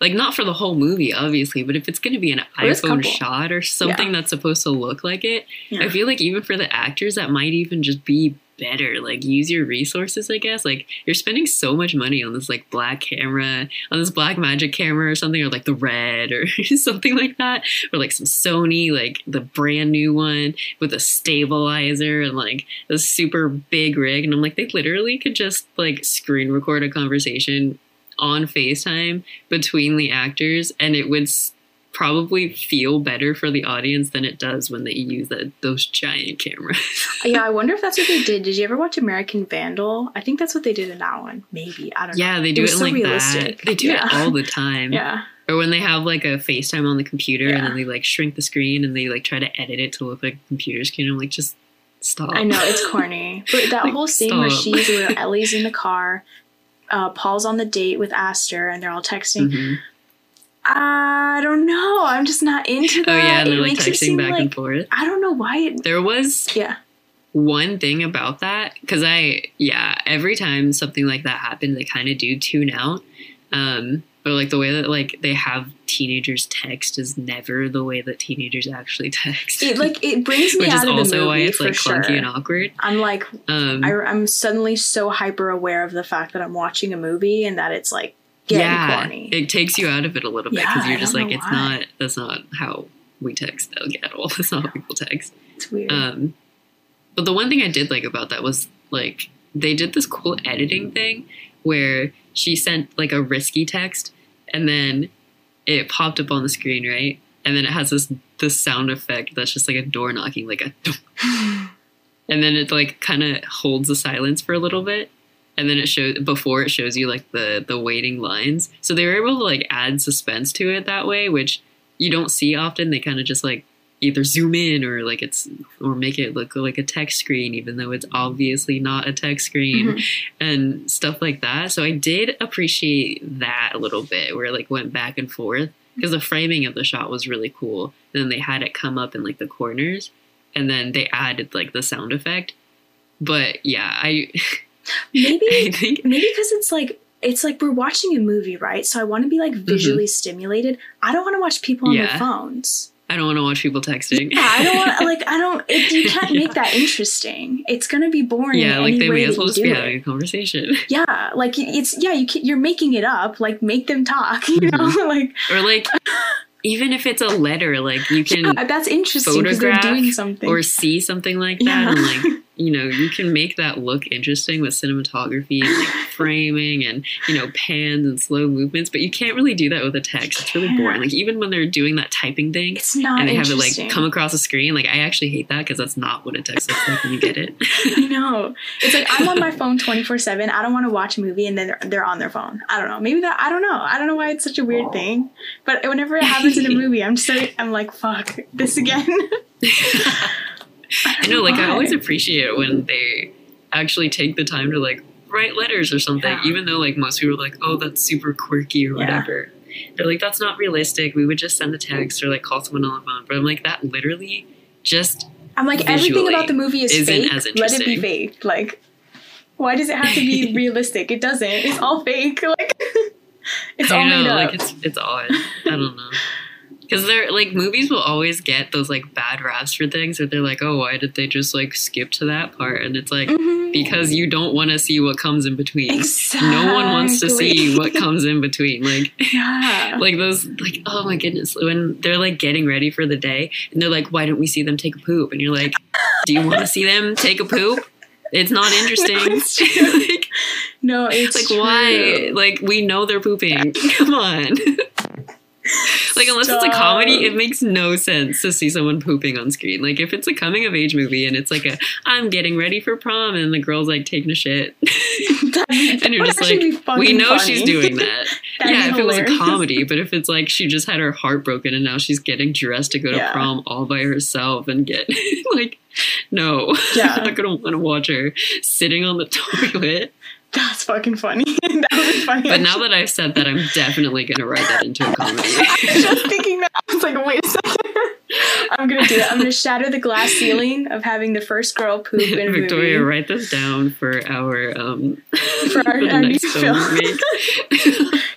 Like 0.00 0.12
not 0.12 0.34
for 0.34 0.44
the 0.44 0.52
whole 0.52 0.74
movie, 0.74 1.12
obviously, 1.14 1.62
but 1.62 1.74
if 1.76 1.88
it's 1.88 1.98
going 1.98 2.14
to 2.14 2.20
be 2.20 2.32
an 2.32 2.42
There's 2.58 2.82
iPhone 2.82 3.02
shot 3.02 3.50
or 3.50 3.62
something 3.62 4.12
that's 4.12 4.30
supposed 4.30 4.62
to 4.64 4.70
look 4.70 5.02
like 5.02 5.24
it, 5.24 5.46
Yeah. 5.70 5.84
I 5.84 5.88
feel 5.88 6.06
like 6.06 6.20
even 6.20 6.42
for 6.42 6.56
the 6.56 6.70
actors, 6.74 7.14
that 7.14 7.30
might 7.30 7.52
even 7.54 7.82
just 7.82 8.04
be 8.04 8.36
better. 8.58 9.00
Like, 9.00 9.24
use 9.24 9.50
your 9.50 9.66
resources, 9.66 10.30
I 10.30 10.38
guess. 10.38 10.64
Like, 10.64 10.86
you're 11.04 11.14
spending 11.14 11.46
so 11.46 11.76
much 11.76 11.94
money 11.94 12.22
on 12.22 12.32
this, 12.32 12.48
like, 12.48 12.68
black 12.70 13.00
camera, 13.00 13.68
on 13.90 13.98
this 13.98 14.10
Blackmagic 14.10 14.72
camera 14.72 15.10
or 15.10 15.14
something, 15.14 15.42
or 15.42 15.48
like 15.48 15.64
the 15.64 15.74
red 15.74 16.32
or 16.32 16.46
something 16.76 17.16
like 17.16 17.36
that, 17.38 17.64
or 17.92 17.98
like 17.98 18.12
some 18.12 18.26
Sony, 18.26 18.90
like 18.92 19.22
the 19.26 19.40
brand 19.40 19.90
new 19.90 20.14
one 20.14 20.54
with 20.80 20.92
a 20.92 21.00
stabilizer 21.00 22.22
and 22.22 22.34
like 22.36 22.66
a 22.90 22.98
super 22.98 23.48
big 23.48 23.96
rig. 23.96 24.24
And 24.24 24.32
I'm 24.32 24.42
like, 24.42 24.56
they 24.56 24.66
literally 24.68 25.18
could 25.18 25.34
just 25.34 25.66
like 25.76 26.04
screen 26.04 26.50
record 26.50 26.82
a 26.82 26.90
conversation 26.90 27.78
on 28.18 28.44
FaceTime 28.44 29.22
between 29.48 29.96
the 29.96 30.10
actors, 30.10 30.72
and 30.80 30.94
it 30.96 31.08
would 31.10 31.24
s- 31.24 31.52
probably 31.92 32.52
feel 32.52 33.00
better 33.00 33.34
for 33.34 33.50
the 33.50 33.64
audience 33.64 34.10
than 34.10 34.24
it 34.24 34.38
does 34.38 34.70
when 34.70 34.84
they 34.84 34.92
use 34.92 35.28
that 35.28 35.50
those 35.62 35.86
giant 35.86 36.38
cameras. 36.38 36.78
Yeah, 37.24 37.42
I 37.44 37.50
wonder 37.50 37.74
if 37.74 37.80
that's 37.80 37.98
what 37.98 38.06
they 38.06 38.22
did. 38.22 38.42
Did 38.44 38.56
you 38.56 38.62
ever 38.64 38.76
watch 38.76 38.98
American 38.98 39.46
Vandal? 39.46 40.12
I 40.14 40.20
think 40.20 40.38
that's 40.38 40.54
what 40.54 40.62
they 40.62 40.72
did 40.74 40.90
in 40.90 40.98
that 40.98 41.22
one. 41.22 41.42
Maybe 41.50 41.92
I 41.96 42.06
don't 42.06 42.16
know. 42.16 42.24
yeah, 42.24 42.40
they 42.40 42.52
do 42.52 42.62
was 42.62 42.72
it, 42.74 42.76
so 42.78 42.84
like 42.84 42.94
realistic. 42.94 43.56
that. 43.58 43.66
They 43.66 43.74
do 43.74 43.88
Yeah. 43.88 44.06
it 44.06 44.14
all 44.14 44.30
the 44.30 44.44
time. 44.44 44.92
Yeah, 44.92 45.22
Or 45.48 45.56
when 45.56 45.70
they 45.70 45.80
have 45.80 46.02
like 46.04 46.24
a 46.24 46.36
FaceTime 46.38 46.88
on 46.88 46.98
the 46.98 47.02
computer 47.04 47.48
and 47.48 47.66
then 47.66 47.74
they 47.74 47.84
like 47.84 48.04
shrink 48.04 48.34
the 48.36 48.42
screen 48.42 48.84
and 48.84 48.94
they 48.96 49.08
like 49.08 49.24
try 49.24 49.38
to 49.40 49.60
edit 49.60 49.80
it 49.80 49.92
to 49.94 50.04
look 50.04 50.22
like 50.22 50.34
a 50.34 50.48
computer 50.48 50.84
screen. 50.84 51.10
I'm 51.10 51.18
like, 51.18 51.30
just 51.30 51.56
stop. 52.00 52.30
I 52.32 52.44
know 52.44 52.60
it's 52.62 52.86
corny, 52.90 53.42
but 53.50 53.70
that 53.70 53.84
Like, 53.84 53.92
whole 53.94 54.06
scene 54.06 54.38
where 54.38 54.50
she's 54.50 54.88
where 54.88 55.18
Ellie's 55.18 55.52
in 55.54 55.64
the 55.64 55.70
car, 55.72 56.22
uh, 56.90 57.10
Paul's 57.10 57.44
on 57.44 57.56
the 57.56 57.64
date 57.64 57.98
with 57.98 58.12
Aster, 58.12 58.68
and 58.68 58.82
they're 58.82 58.90
all 58.90 59.02
texting. 59.02 59.50
Mhm. 59.52 59.78
I 60.64 61.40
don't 61.42 61.64
know. 61.64 62.04
I'm 62.04 62.26
just 62.26 62.42
not 62.42 62.68
into 62.68 63.04
that. 63.04 63.12
Oh 63.12 63.16
yeah, 63.16 63.44
they're 63.44 63.54
like 63.60 63.78
texting 63.78 64.16
back 64.16 64.32
like 64.32 64.40
and 64.40 64.54
forth. 64.54 64.86
I 64.90 65.04
don't 65.04 65.20
know 65.20 65.32
why 65.32 65.58
it. 65.58 65.84
There 65.84 66.02
was 66.02 66.48
Yeah, 66.56 66.76
one 67.32 67.78
thing 67.78 68.02
about 68.02 68.40
that 68.40 68.74
because 68.80 69.04
I 69.04 69.42
yeah 69.58 69.96
every 70.06 70.34
time 70.34 70.72
something 70.72 71.06
like 71.06 71.22
that 71.22 71.38
happens, 71.38 71.78
I 71.78 71.84
kind 71.84 72.08
of 72.08 72.18
do 72.18 72.36
tune 72.38 72.70
out. 72.70 73.02
Um, 73.52 74.02
but 74.26 74.32
like 74.32 74.50
the 74.50 74.58
way 74.58 74.72
that 74.72 74.90
like 74.90 75.14
they 75.20 75.34
have 75.34 75.70
teenagers 75.86 76.46
text 76.46 76.98
is 76.98 77.16
never 77.16 77.68
the 77.68 77.84
way 77.84 78.00
that 78.00 78.18
teenagers 78.18 78.66
actually 78.66 79.08
text. 79.24 79.62
it 79.62 79.78
like 79.78 80.02
it 80.02 80.24
brings 80.24 80.52
me 80.54 80.64
which 80.64 80.68
is 80.74 80.74
out 80.74 80.88
of 80.88 80.94
the 80.96 80.98
also 80.98 81.26
why 81.28 81.38
it's 81.38 81.60
like 81.60 81.74
clunky 81.74 82.06
sure. 82.06 82.16
and 82.16 82.26
awkward. 82.26 82.72
I'm 82.80 82.98
like, 82.98 83.24
Um, 83.46 83.84
I, 83.84 83.92
I'm 83.92 84.26
suddenly 84.26 84.74
so 84.74 85.10
hyper 85.10 85.48
aware 85.48 85.84
of 85.84 85.92
the 85.92 86.02
fact 86.02 86.32
that 86.32 86.42
I'm 86.42 86.54
watching 86.54 86.92
a 86.92 86.96
movie 86.96 87.44
and 87.44 87.56
that 87.58 87.70
it's 87.70 87.92
like 87.92 88.16
getting 88.48 88.66
yeah, 88.66 89.00
corny. 89.04 89.28
it 89.28 89.48
takes 89.48 89.78
you 89.78 89.86
out 89.86 90.04
of 90.04 90.16
it 90.16 90.24
a 90.24 90.28
little 90.28 90.50
bit 90.50 90.58
Yeah, 90.60 90.74
because 90.74 90.88
you're 90.88 90.98
just 90.98 91.14
like 91.14 91.30
it's 91.30 91.44
why. 91.44 91.52
not 91.78 91.86
that's 92.00 92.16
not 92.16 92.40
how 92.58 92.86
we 93.20 93.32
text 93.32 93.72
at 94.02 94.12
all. 94.12 94.26
That's 94.26 94.50
not 94.50 94.66
how 94.66 94.72
people 94.72 94.96
text. 94.96 95.32
it's 95.54 95.70
weird. 95.70 95.92
Um, 95.92 96.34
but 97.14 97.26
the 97.26 97.32
one 97.32 97.48
thing 97.48 97.62
I 97.62 97.68
did 97.70 97.92
like 97.92 98.02
about 98.02 98.30
that 98.30 98.42
was 98.42 98.66
like 98.90 99.30
they 99.54 99.74
did 99.74 99.94
this 99.94 100.04
cool 100.04 100.36
editing 100.44 100.90
thing 100.90 101.28
where 101.62 102.10
she 102.32 102.56
sent 102.56 102.98
like 102.98 103.12
a 103.12 103.22
risky 103.22 103.64
text 103.64 104.12
and 104.52 104.68
then 104.68 105.08
it 105.66 105.88
popped 105.88 106.20
up 106.20 106.30
on 106.30 106.42
the 106.42 106.48
screen, 106.48 106.88
right? 106.88 107.18
And 107.44 107.56
then 107.56 107.64
it 107.64 107.72
has 107.72 107.90
this 107.90 108.12
this 108.38 108.58
sound 108.58 108.90
effect 108.90 109.34
that's 109.34 109.52
just 109.52 109.68
like 109.68 109.76
a 109.76 109.82
door 109.82 110.12
knocking, 110.12 110.46
like 110.46 110.60
a 110.60 110.72
and 112.28 112.42
then 112.42 112.56
it 112.56 112.70
like 112.70 113.00
kind 113.00 113.22
of 113.22 113.44
holds 113.44 113.88
the 113.88 113.96
silence 113.96 114.40
for 114.40 114.52
a 114.52 114.58
little 114.58 114.82
bit. 114.82 115.10
And 115.58 115.70
then 115.70 115.78
it 115.78 115.88
shows 115.88 116.18
before 116.18 116.62
it 116.62 116.70
shows 116.70 116.96
you 116.96 117.08
like 117.08 117.30
the 117.32 117.64
the 117.66 117.78
waiting 117.78 118.20
lines. 118.20 118.70
So 118.80 118.94
they 118.94 119.06
were 119.06 119.16
able 119.16 119.38
to 119.38 119.44
like 119.44 119.66
add 119.70 120.02
suspense 120.02 120.52
to 120.54 120.70
it 120.70 120.86
that 120.86 121.06
way 121.06 121.28
which 121.28 121.62
you 121.98 122.10
don't 122.10 122.30
see 122.30 122.54
often. 122.54 122.90
They 122.90 123.00
kind 123.00 123.18
of 123.18 123.26
just 123.26 123.42
like 123.42 123.64
either 124.00 124.24
zoom 124.24 124.54
in 124.54 124.84
or 124.84 125.02
like 125.02 125.22
it's 125.22 125.48
or 125.80 125.94
make 125.94 126.18
it 126.18 126.34
look 126.34 126.54
like 126.54 126.76
a 126.78 126.82
text 126.82 127.18
screen 127.18 127.54
even 127.54 127.76
though 127.78 127.90
it's 127.92 128.04
obviously 128.12 128.78
not 128.78 129.08
a 129.08 129.12
text 129.12 129.46
screen 129.46 129.86
Mhm. 129.88 130.02
and 130.40 130.90
stuff 130.90 131.22
like 131.22 131.40
that 131.40 131.72
so 131.72 131.82
i 131.82 131.90
did 131.92 132.36
appreciate 132.40 133.20
that 133.40 133.72
a 133.74 133.78
little 133.78 134.02
bit 134.02 134.36
where 134.36 134.44
it 134.46 134.52
like 134.52 134.68
went 134.70 134.92
back 134.92 135.16
and 135.16 135.32
forth 135.32 135.70
because 135.94 136.10
the 136.10 136.20
framing 136.20 136.66
of 136.66 136.74
the 136.74 136.84
shot 136.84 137.10
was 137.10 137.26
really 137.26 137.48
cool 137.58 137.94
and 138.12 138.22
then 138.24 138.28
they 138.28 138.38
had 138.38 138.62
it 138.62 138.74
come 138.74 138.98
up 138.98 139.14
in 139.14 139.24
like 139.24 139.38
the 139.38 139.46
corners 139.46 140.10
and 140.54 140.68
then 140.68 140.92
they 140.92 141.08
added 141.12 141.54
like 141.54 141.72
the 141.72 141.82
sound 141.82 142.12
effect 142.12 142.52
but 143.20 143.64
yeah 143.64 143.90
i 144.02 144.30
maybe 145.14 145.46
i 145.52 145.70
think 145.72 146.04
maybe 146.04 146.26
because 146.34 146.52
it's 146.52 146.70
like 146.70 147.00
it's 147.22 147.42
like 147.42 147.60
we're 147.62 147.72
watching 147.72 148.14
a 148.14 148.20
movie, 148.20 148.58
right? 148.58 148.84
So 148.84 149.00
I 149.00 149.04
want 149.04 149.24
to 149.24 149.28
be 149.28 149.38
like 149.40 149.54
visually 149.54 150.06
stimulated. 150.06 150.76
I 151.02 151.12
don't 151.14 151.24
want 151.24 151.34
to 151.34 151.40
watch 151.40 151.62
people 151.62 151.88
on 151.88 151.94
Mm-hmm. 151.94 152.02
Yeah. 152.04 152.10
their 152.10 152.18
phones. 152.18 152.92
I 153.08 153.16
don't 153.16 153.26
want 153.26 153.36
to 153.38 153.42
watch 153.42 153.62
people 153.62 153.80
texting 153.80 154.28
Yeah, 154.32 154.40
I 154.58 154.64
don't 154.64 154.76
want 154.76 155.00
like 155.04 155.22
I 155.28 155.38
don't. 155.38 155.64
It, 155.68 155.92
you 155.92 156.08
can't 156.10 156.32
make 156.32 156.54
that 156.54 156.74
interesting. 156.74 157.62
It's 157.68 157.86
gonna 157.86 158.10
be 158.10 158.22
boring. 158.22 158.58
yeah 158.60 158.78
like 158.80 158.98
they 158.98 159.08
may 159.08 159.24
as 159.24 159.38
well 159.38 159.46
just 159.46 159.62
be 159.62 159.68
do 159.68 159.74
having 159.74 159.98
a 159.98 160.00
conversation 160.00 160.74
Yeah, 160.88 161.30
like 161.34 161.54
it's 161.58 161.96
yeah. 162.02 162.12
You 162.12 162.26
can, 162.26 162.44
you're 162.44 162.56
making 162.56 162.94
it 162.94 163.04
up. 163.04 163.38
Like 163.40 163.62
make 163.62 163.86
them 163.86 164.04
talk. 164.04 164.48
You 164.48 164.60
know, 164.70 164.78
Mm-hmm. 164.88 165.08
like 165.08 165.34
or 165.50 165.62
like 165.62 165.86
even 166.64 166.92
if 166.92 167.06
it's 167.06 167.22
a 167.22 167.28
letter 167.28 167.80
like 167.80 168.10
you 168.10 168.24
can 168.24 168.44
yeah, 168.44 168.64
that's 168.64 168.88
interesting 168.88 169.42
because 169.42 169.58
they're 169.60 169.76
doing 169.76 170.10
something. 170.10 170.48
or 170.48 170.62
see 170.62 170.98
something 171.00 171.38
like 171.38 171.58
that 171.60 171.64
Yeah. 171.64 171.90
and 171.90 172.00
like 172.34 172.42
you 172.56 172.70
know 172.70 172.84
you 172.84 173.08
can 173.10 173.32
make 173.32 173.56
that 173.56 173.78
look 173.78 174.06
interesting 174.08 174.60
with 174.60 174.72
cinematography 174.72 175.62
and 175.62 175.78
like 175.78 175.88
framing 176.10 176.84
and 176.84 177.04
you 177.28 177.36
know 177.36 177.50
pans 177.54 178.06
and 178.06 178.20
slow 178.20 178.46
movements 178.48 178.90
but 178.90 179.00
you 179.00 179.10
can't 179.10 179.34
really 179.34 179.54
do 179.54 179.68
that 179.68 179.84
with 179.84 179.94
a 179.94 180.00
text 180.00 180.40
it's 180.40 180.54
really 180.54 180.74
boring 180.76 181.00
like 181.00 181.14
even 181.14 181.38
when 181.38 181.50
they're 181.50 181.66
doing 181.66 181.96
that 181.96 182.10
typing 182.10 182.52
thing 182.52 182.76
it's 182.76 182.96
not 182.96 183.20
and 183.20 183.28
they 183.28 183.34
have 183.34 183.48
it 183.50 183.56
like 183.56 183.90
come 183.90 184.04
across 184.04 184.32
the 184.32 184.38
screen 184.38 184.74
like 184.74 184.86
i 184.86 184.98
actually 184.98 185.28
hate 185.28 185.48
that 185.48 185.58
because 185.58 185.78
that's 185.78 185.96
not 185.96 186.24
what 186.24 186.36
a 186.36 186.42
text 186.42 186.68
looks 186.68 186.88
like 186.88 187.04
when 187.04 187.12
you 187.12 187.20
get 187.20 187.36
it 187.36 187.54
I 187.96 188.00
know. 188.06 188.54
It's 188.82 188.94
like 188.94 189.06
I'm 189.08 189.28
on 189.28 189.38
my 189.40 189.50
phone 189.50 189.78
24 189.78 190.18
seven. 190.18 190.50
I 190.50 190.62
don't 190.62 190.72
want 190.72 190.86
to 190.86 190.90
watch 190.90 191.18
a 191.18 191.20
movie 191.20 191.46
and 191.46 191.56
then 191.56 191.68
they're, 191.68 191.78
they're 191.82 192.04
on 192.04 192.18
their 192.18 192.30
phone. 192.30 192.62
I 192.68 192.78
don't 192.78 192.88
know. 192.88 193.00
Maybe 193.00 193.20
that 193.20 193.38
I 193.40 193.50
don't 193.50 193.62
know. 193.62 193.80
I 193.80 193.98
don't 193.98 194.06
know 194.06 194.16
why 194.16 194.30
it's 194.30 194.44
such 194.44 194.58
a 194.58 194.64
weird 194.64 194.92
thing. 194.92 195.30
But 195.64 195.86
whenever 195.86 196.16
it 196.16 196.24
happens 196.24 196.58
in 196.58 196.66
a 196.66 196.70
movie, 196.74 197.02
I'm 197.02 197.16
just 197.16 197.28
like 197.28 197.54
I'm 197.58 197.72
like 197.72 197.92
fuck 197.92 198.38
this 198.52 198.76
again. 198.76 199.06
I 201.04 201.26
know, 201.28 201.42
like 201.42 201.54
I 201.54 201.70
always 201.70 201.92
appreciate 201.92 202.44
it 202.46 202.56
when 202.56 202.84
they 202.86 203.32
actually 203.72 204.08
take 204.08 204.36
the 204.36 204.44
time 204.44 204.70
to 204.70 204.78
like 204.78 205.02
write 205.28 205.56
letters 205.56 205.92
or 205.92 205.98
something, 205.98 206.30
Yeah. 206.30 206.44
even 206.44 206.64
though 206.66 206.78
like 206.78 206.96
most 206.96 207.20
people 207.20 207.34
are 207.34 207.42
like, 207.42 207.56
oh, 207.62 207.76
that's 207.76 208.00
super 208.02 208.32
quirky 208.32 208.86
or 208.86 208.90
Yeah. 208.92 208.96
whatever. 208.96 209.50
They're 209.96 210.06
like, 210.06 210.20
that's 210.20 210.40
not 210.40 210.56
realistic. 210.58 211.14
We 211.14 211.26
would 211.26 211.36
just 211.38 211.56
send 211.58 211.74
a 211.74 211.78
text 211.78 212.22
or 212.22 212.28
like 212.28 212.42
call 212.42 212.62
someone 212.64 212.84
on 212.84 213.00
the 213.00 213.06
phone. 213.06 213.24
But 213.28 213.36
I'm 213.36 213.44
like, 213.44 213.62
that 213.64 213.84
literally 213.84 214.46
just 214.82 215.26
I'm 215.56 215.66
like 215.66 215.88
everything 215.88 216.28
about 216.28 216.46
the 216.46 216.54
movie 216.54 216.82
is 216.82 216.92
fake. 217.06 217.30
Let 217.56 217.72
it 217.72 217.84
be 217.84 217.96
fake. 218.00 218.44
Like 218.44 218.80
why 219.56 219.74
does 219.74 219.88
it 219.88 219.96
have 219.96 220.14
to 220.14 220.20
be 220.20 220.52
realistic? 220.54 221.10
It 221.10 221.20
doesn't. 221.20 221.48
It's 221.50 221.78
all 221.78 222.04
fake. 222.04 222.42
Like 222.58 222.72
it's 223.78 223.92
I 223.92 223.98
all 223.98 224.04
know, 224.06 224.22
made 224.22 224.28
up. 224.28 224.36
like 224.36 224.54
it's 224.54 224.74
it's 224.82 224.98
odd. 224.98 225.26
I 225.30 225.70
don't 225.70 225.96
know. 225.96 226.10
Because 226.88 227.06
they're 227.06 227.30
like 227.32 227.52
movies 227.52 227.90
will 227.90 227.98
always 228.00 228.40
get 228.40 228.70
those 228.72 228.88
like 228.88 229.12
bad 229.14 229.40
raps 229.40 229.74
for 229.74 229.86
things 229.88 230.18
that 230.18 230.30
they're 230.30 230.40
like, 230.40 230.62
oh, 230.62 230.78
why 230.78 230.96
did 230.98 231.14
they 231.14 231.26
just 231.26 231.54
like 231.54 231.74
skip 231.74 232.10
to 232.12 232.26
that 232.26 232.56
part? 232.56 232.82
And 232.82 232.96
it's 232.96 233.10
like 233.10 233.28
Mhm. 233.28 233.72
because 233.72 234.12
you 234.14 234.28
don't 234.28 234.54
want 234.54 234.70
to 234.70 234.78
see 234.78 235.00
what 235.00 235.18
comes 235.18 235.46
in 235.46 235.56
between. 235.56 235.92
Exactly. 235.92 236.48
No 236.48 236.74
one 236.74 236.92
wants 236.92 237.18
to 237.20 237.30
see 237.30 237.76
what 237.76 237.92
comes 237.94 238.24
in 238.24 238.40
between. 238.40 238.82
Like 238.84 239.12
Yeah. 239.32 239.96
like 240.00 240.16
those 240.16 240.46
like 240.60 240.80
oh 240.86 241.04
my 241.04 241.16
goodness 241.16 241.54
when 241.56 242.00
they're 242.00 242.18
like 242.18 242.38
getting 242.38 242.66
ready 242.66 242.90
for 242.90 243.06
the 243.06 243.16
day 243.16 243.50
and 243.72 243.82
they're 243.82 243.88
like 243.90 244.08
why 244.12 244.24
don't 244.26 244.38
we 244.38 244.46
see 244.46 244.62
them 244.62 244.76
take 244.76 244.94
a 244.96 245.00
poop 245.00 245.32
and 245.32 245.40
you're 245.40 245.54
like 245.54 245.74
do 246.26 246.32
you 246.34 246.46
want 246.46 246.60
to 246.60 246.66
see 246.66 246.84
them 246.84 247.14
take 247.16 247.40
a 247.40 247.44
poop 247.44 247.80
it's 248.32 248.50
not 248.50 248.70
interesting 248.80 249.16
it's 249.20 249.56
true. 249.56 249.98
like, 250.08 250.26
no, 250.82 251.08
it's 251.10 251.34
like 251.34 251.46
true. 251.46 251.58
why 251.60 252.30
like 252.34 252.60
we 252.62 252.82
know 252.86 253.06
they're 253.06 253.20
pooping 253.20 253.72
come 253.96 254.14
on 254.14 254.54
like 256.16 256.28
unless 256.28 256.48
it's 256.48 256.64
a 256.64 256.70
comedy 256.70 257.24
it 257.24 257.34
makes 257.34 257.62
no 257.62 257.96
sense 257.96 258.42
to 258.42 258.52
see 258.52 258.68
someone 258.70 259.00
pooping 259.00 259.38
on 259.38 259.50
screen 259.50 259.82
like 259.82 260.00
if 260.00 260.12
it's 260.12 260.26
a 260.26 260.34
coming 260.34 260.64
of 260.66 260.74
age 260.74 260.94
movie 260.94 261.26
and 261.26 261.36
it's 261.36 261.50
like 261.50 261.64
a 261.64 261.76
i'm 262.04 262.30
getting 262.30 262.56
ready 262.56 262.80
for 262.80 262.96
prom 262.96 263.34
and 263.34 263.52
the 263.52 263.58
girl's 263.58 263.88
like 263.88 264.04
taking 264.04 264.30
a 264.30 264.34
shit 264.34 264.76
That 265.56 265.66
and 266.04 266.12
you're 266.14 266.26
just 266.26 266.40
like 266.40 266.98
we 266.98 267.12
know 267.12 267.28
funny. 267.38 267.40
she's 267.54 267.62
doing 267.62 267.96
that 267.96 268.26
yeah, 268.64 268.90
if 268.90 268.96
it 268.96 269.04
was 269.04 269.18
a 269.18 269.24
comedy, 269.38 269.84
but 269.84 269.98
if 269.98 270.12
it's 270.12 270.28
like 270.28 270.48
she 270.48 270.66
just 270.66 270.86
had 270.88 270.98
her 270.98 271.12
heart 271.12 271.44
broken 271.44 271.74
and 271.74 271.84
now 271.84 271.98
she's 271.98 272.18
getting 272.18 272.52
dressed 272.52 272.92
to 272.92 272.98
go 272.98 273.10
to 273.10 273.16
Yeah. 273.18 273.32
prom 273.32 273.62
all 273.66 273.84
by 273.86 274.02
herself 274.02 274.66
and 274.68 274.86
get 274.86 275.08
like, 275.54 275.78
no, 276.30 276.74
Yeah. 276.94 277.14
I'm 277.16 277.24
not 277.24 277.34
gonna 277.36 277.54
want 277.54 277.72
to 277.72 277.78
watch 277.78 278.08
her 278.08 278.32
sitting 278.62 279.04
on 279.04 279.18
the 279.18 279.26
toilet. 279.26 280.12
That's 280.56 280.84
fucking 280.84 281.16
funny. 281.16 281.44
that 281.62 281.86
would 281.92 282.12
be 282.12 282.20
funny. 282.24 282.48
But 282.48 282.60
now 282.60 282.78
that 282.78 282.92
I've 282.92 283.10
said 283.10 283.34
that, 283.34 283.46
I'm 283.46 283.60
definitely 283.74 284.24
gonna 284.24 284.46
write 284.48 284.66
that 284.68 284.84
into 284.84 285.08
a 285.08 285.14
comedy. 285.16 285.42
I 285.46 285.90
was 285.94 286.02
just 286.02 286.26
thinking 286.28 286.60
that. 286.60 286.70
I 286.88 286.94
was 286.94 287.02
like, 287.02 287.24
wait 287.26 287.44
a 287.44 287.48
second. 287.48 287.76
I'm 288.78 288.88
gonna 288.88 289.06
do 289.06 289.14
it. 289.16 289.30
I'm 289.32 289.38
gonna 289.38 289.52
shatter 289.52 289.88
the 289.90 289.98
glass 290.00 290.30
ceiling 290.30 290.86
of 290.90 291.04
having 291.04 291.32
the 291.34 291.40
first 291.40 291.76
girl 291.76 292.00
poop 292.00 292.20
in 292.20 292.52
Victoria, 292.52 292.98
movie. 292.98 293.04
write 293.04 293.28
this 293.28 293.50
down 293.50 293.90
for 293.90 294.20
our 294.26 294.76
um 294.78 295.22
For 295.72 295.86
our- 295.86 295.94
our 295.94 296.00
new 296.00 296.28
next 296.30 296.46
film. 296.46 296.76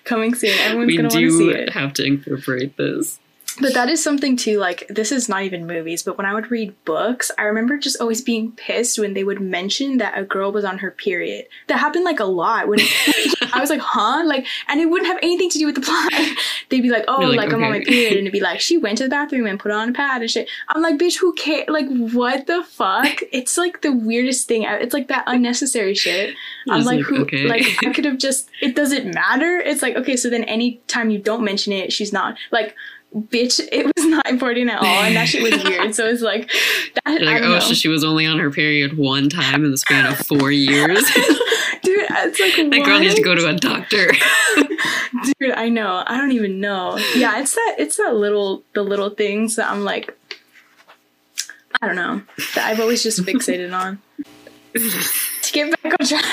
Coming 0.04 0.36
soon. 0.36 0.58
Everyone's 0.60 0.88
we 0.88 0.98
gonna 0.98 1.10
want 1.10 1.20
to 1.20 1.32
see 1.32 1.50
it. 1.50 1.58
We 1.60 1.66
do 1.66 1.72
have 1.72 1.94
to 1.94 2.04
incorporate 2.06 2.78
this. 2.78 3.20
But 3.62 3.74
that 3.74 3.90
is 3.90 4.04
something 4.04 4.36
too, 4.36 4.58
like, 4.58 4.88
this 4.90 5.12
is 5.12 5.28
not 5.28 5.44
even 5.44 5.68
movies, 5.68 6.04
but 6.04 6.18
when 6.18 6.26
I 6.26 6.34
would 6.34 6.52
read 6.52 6.74
books, 6.86 7.32
I 7.38 7.44
remember 7.44 7.78
just 7.78 8.00
always 8.00 8.22
being 8.22 8.52
pissed 8.54 9.00
when 9.00 9.14
they 9.14 9.24
would 9.24 9.42
mention 9.42 9.98
that 9.98 10.18
a 10.18 10.24
girl 10.24 10.52
was 10.52 10.66
on 10.66 10.78
her 10.80 10.92
period. 10.92 11.46
That 11.68 11.80
happened 11.80 12.06
like 12.06 12.20
a 12.20 12.26
lot 12.26 12.68
when 12.68 12.80
I 13.54 13.60
was 13.60 13.70
like, 13.70 13.82
huh? 13.82 14.24
Like, 14.26 14.46
and 14.68 14.80
it 14.80 14.90
wouldn't 14.90 15.08
have 15.08 15.20
anything 15.22 15.50
to 15.50 15.58
do 15.58 15.66
with 15.66 15.76
the 15.76 15.82
plot. 15.82 16.12
They'd 16.70 16.82
be 16.82 16.90
like, 16.90 17.06
oh, 17.08 17.22
like, 17.22 17.38
like, 17.38 17.54
I'm 17.54 17.64
on 17.64 17.72
my 17.72 17.84
period. 17.84 18.14
And 18.14 18.22
it'd 18.28 18.34
be 18.34 18.40
like, 18.40 18.60
she 18.60 18.78
went 18.78 18.98
to 19.00 19.04
the 19.04 19.10
bathroom 19.10 19.48
and 19.48 19.60
put 19.60 19.72
on 19.72 19.90
a 19.90 19.94
pad 19.94 20.22
and 20.22 20.30
shit. 20.30 20.50
I'm 20.70 20.82
like, 20.82 20.98
bitch, 20.98 21.18
who 21.18 21.34
cares? 21.34 21.70
Like, 21.70 21.88
what 21.90 22.48
the 22.48 22.64
fuck? 22.64 23.22
It's 23.32 23.58
like 23.58 23.82
the 23.82 23.92
weirdest 23.92 24.48
thing. 24.48 24.64
It's 24.64 24.94
like 24.94 25.08
that 25.08 25.24
unnecessary 25.28 25.96
shit. 25.96 26.36
I'm 26.70 26.84
like, 26.84 26.98
like, 26.98 27.06
who? 27.06 27.22
okay. 27.24 27.48
Like, 27.48 27.66
I 27.86 27.92
could 27.92 28.06
have 28.06 28.18
just. 28.18 28.50
It 28.62 28.76
doesn't 28.76 29.14
matter. 29.14 29.58
It's 29.58 29.82
like, 29.82 29.96
okay, 29.96 30.16
so 30.16 30.30
then 30.30 30.44
anytime 30.46 31.10
you 31.10 31.20
don't 31.20 31.44
mention 31.44 31.74
it, 31.74 31.92
she's 31.92 32.14
not 32.14 32.38
like, 32.52 32.76
bitch. 33.16 33.60
It 33.72 33.86
was 33.86 34.06
not 34.06 34.28
important 34.30 34.70
at 34.70 34.80
all, 34.80 34.86
and 34.86 35.16
that 35.16 35.28
shit 35.28 35.42
was 35.42 35.64
weird. 35.64 35.96
So 35.96 36.08
it's 36.08 36.22
like, 36.22 36.52
that. 37.06 37.22
Like, 37.22 37.42
oh, 37.42 37.50
know. 37.50 37.60
so 37.60 37.74
she 37.74 37.88
was 37.88 38.04
only 38.04 38.26
on 38.26 38.40
her 38.40 38.52
period 38.52 38.98
one 38.98 39.30
time 39.30 39.66
in 39.66 39.72
the 39.72 39.78
span 39.78 40.06
of 40.06 40.18
four 40.20 40.52
years. 40.52 41.00
dude, 41.84 42.06
it's 42.10 42.40
like 42.40 42.70
that 42.70 42.82
girl 42.86 43.00
needs 43.00 43.16
to 43.16 43.22
go 43.22 43.36
to 43.36 43.48
a 43.48 43.56
doctor. 43.56 44.12
Dude, 45.40 45.52
I 45.52 45.70
know. 45.70 46.04
I 46.06 46.18
don't 46.18 46.32
even 46.32 46.60
know. 46.60 46.98
Yeah, 47.16 47.40
it's 47.40 47.56
that. 47.56 47.76
It's 47.78 47.98
that 47.98 48.16
little. 48.16 48.64
The 48.74 48.84
little 48.84 49.10
things 49.10 49.56
that 49.56 49.70
I'm 49.70 49.84
like. 49.84 50.16
I 51.82 51.88
don't 51.88 51.96
know. 51.96 52.22
That 52.56 52.68
I've 52.68 52.80
always 52.80 53.04
just 53.04 53.22
fixated 53.22 53.74
on. 53.74 54.02
To 54.74 55.52
get 55.54 55.82
back 55.82 55.96
on 56.00 56.06
track. 56.06 56.24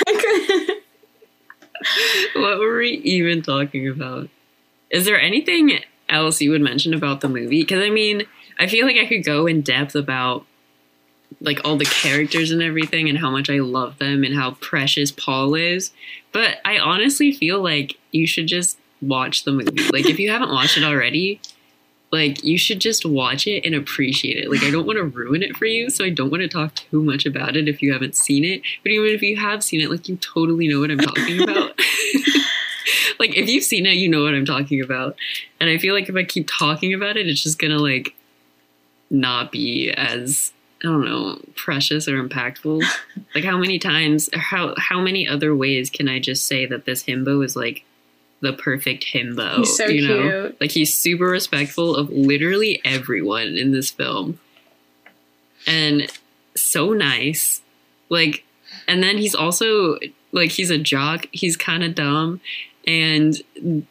what 2.35 2.59
were 2.59 2.77
we 2.79 2.89
even 3.03 3.41
talking 3.41 3.87
about? 3.87 4.29
Is 4.89 5.05
there 5.05 5.19
anything 5.19 5.79
else 6.09 6.41
you 6.41 6.51
would 6.51 6.61
mention 6.61 6.93
about 6.93 7.21
the 7.21 7.29
movie? 7.29 7.61
Because 7.61 7.83
I 7.83 7.89
mean, 7.89 8.23
I 8.59 8.67
feel 8.67 8.85
like 8.85 8.97
I 8.97 9.05
could 9.05 9.23
go 9.23 9.45
in 9.47 9.61
depth 9.61 9.95
about 9.95 10.45
like 11.41 11.59
all 11.65 11.77
the 11.77 11.85
characters 11.85 12.51
and 12.51 12.61
everything 12.61 13.09
and 13.09 13.17
how 13.17 13.29
much 13.29 13.49
I 13.49 13.59
love 13.59 13.97
them 13.99 14.23
and 14.23 14.35
how 14.35 14.51
precious 14.51 15.11
Paul 15.11 15.55
is. 15.55 15.91
But 16.31 16.59
I 16.65 16.79
honestly 16.79 17.31
feel 17.31 17.61
like 17.61 17.97
you 18.11 18.25
should 18.25 18.47
just 18.47 18.79
watch 19.01 19.43
the 19.43 19.51
movie. 19.51 19.89
Like 19.91 20.05
if 20.05 20.19
you 20.19 20.31
haven't 20.31 20.49
watched 20.49 20.77
it 20.77 20.83
already, 20.83 21.39
like 22.11 22.43
you 22.43 22.57
should 22.57 22.79
just 22.79 23.05
watch 23.05 23.47
it 23.47 23.65
and 23.65 23.75
appreciate 23.75 24.43
it. 24.43 24.49
Like 24.49 24.63
I 24.63 24.71
don't 24.71 24.85
want 24.85 24.97
to 24.97 25.03
ruin 25.03 25.43
it 25.43 25.57
for 25.57 25.65
you, 25.65 25.89
so 25.89 26.05
I 26.05 26.09
don't 26.09 26.31
want 26.31 26.41
to 26.41 26.47
talk 26.47 26.75
too 26.75 27.03
much 27.03 27.25
about 27.25 27.57
it 27.57 27.67
if 27.67 27.81
you 27.81 27.91
haven't 27.93 28.15
seen 28.15 28.45
it. 28.45 28.61
But 28.81 28.91
even 28.91 29.09
if 29.09 29.21
you 29.21 29.35
have 29.37 29.63
seen 29.63 29.81
it, 29.81 29.91
like 29.91 30.07
you 30.07 30.15
totally 30.17 30.67
know 30.67 30.79
what 30.79 30.91
I'm 30.91 30.97
talking 30.99 31.41
about. 31.41 31.77
like 33.19 33.35
if 33.35 33.49
you've 33.49 33.63
seen 33.63 33.85
it, 33.85 33.93
you 33.93 34.09
know 34.09 34.23
what 34.23 34.33
I'm 34.33 34.45
talking 34.45 34.81
about. 34.81 35.15
And 35.59 35.69
I 35.69 35.77
feel 35.77 35.93
like 35.93 36.09
if 36.09 36.15
I 36.15 36.23
keep 36.23 36.47
talking 36.47 36.93
about 36.93 37.17
it, 37.17 37.27
it's 37.27 37.41
just 37.41 37.59
gonna 37.59 37.79
like 37.79 38.15
not 39.09 39.51
be 39.51 39.91
as 39.91 40.51
I 40.83 40.87
don't 40.87 41.05
know 41.05 41.39
precious 41.55 42.07
or 42.07 42.23
impactful. 42.23 42.83
like 43.35 43.43
how 43.43 43.57
many 43.57 43.79
times, 43.79 44.29
how 44.33 44.75
how 44.77 45.01
many 45.01 45.27
other 45.27 45.55
ways 45.55 45.89
can 45.89 46.07
I 46.07 46.19
just 46.19 46.45
say 46.45 46.65
that 46.65 46.85
this 46.85 47.03
himbo 47.03 47.43
is 47.43 47.55
like 47.55 47.83
the 48.41 48.53
perfect 48.53 49.05
himbo? 49.05 49.55
He's 49.57 49.75
so 49.75 49.85
you 49.85 50.07
know, 50.07 50.21
cute. 50.21 50.61
like 50.61 50.71
he's 50.71 50.93
super 50.93 51.25
respectful 51.25 51.95
of 51.95 52.09
literally 52.09 52.81
everyone 52.85 53.57
in 53.57 53.71
this 53.71 53.89
film, 53.89 54.39
and 55.65 56.11
so 56.55 56.93
nice. 56.93 57.61
Like, 58.09 58.45
and 58.87 59.01
then 59.01 59.17
he's 59.17 59.35
also 59.35 59.97
like 60.31 60.51
he's 60.51 60.69
a 60.69 60.77
jock. 60.77 61.25
He's 61.31 61.57
kind 61.57 61.83
of 61.83 61.95
dumb, 61.95 62.39
and 62.87 63.35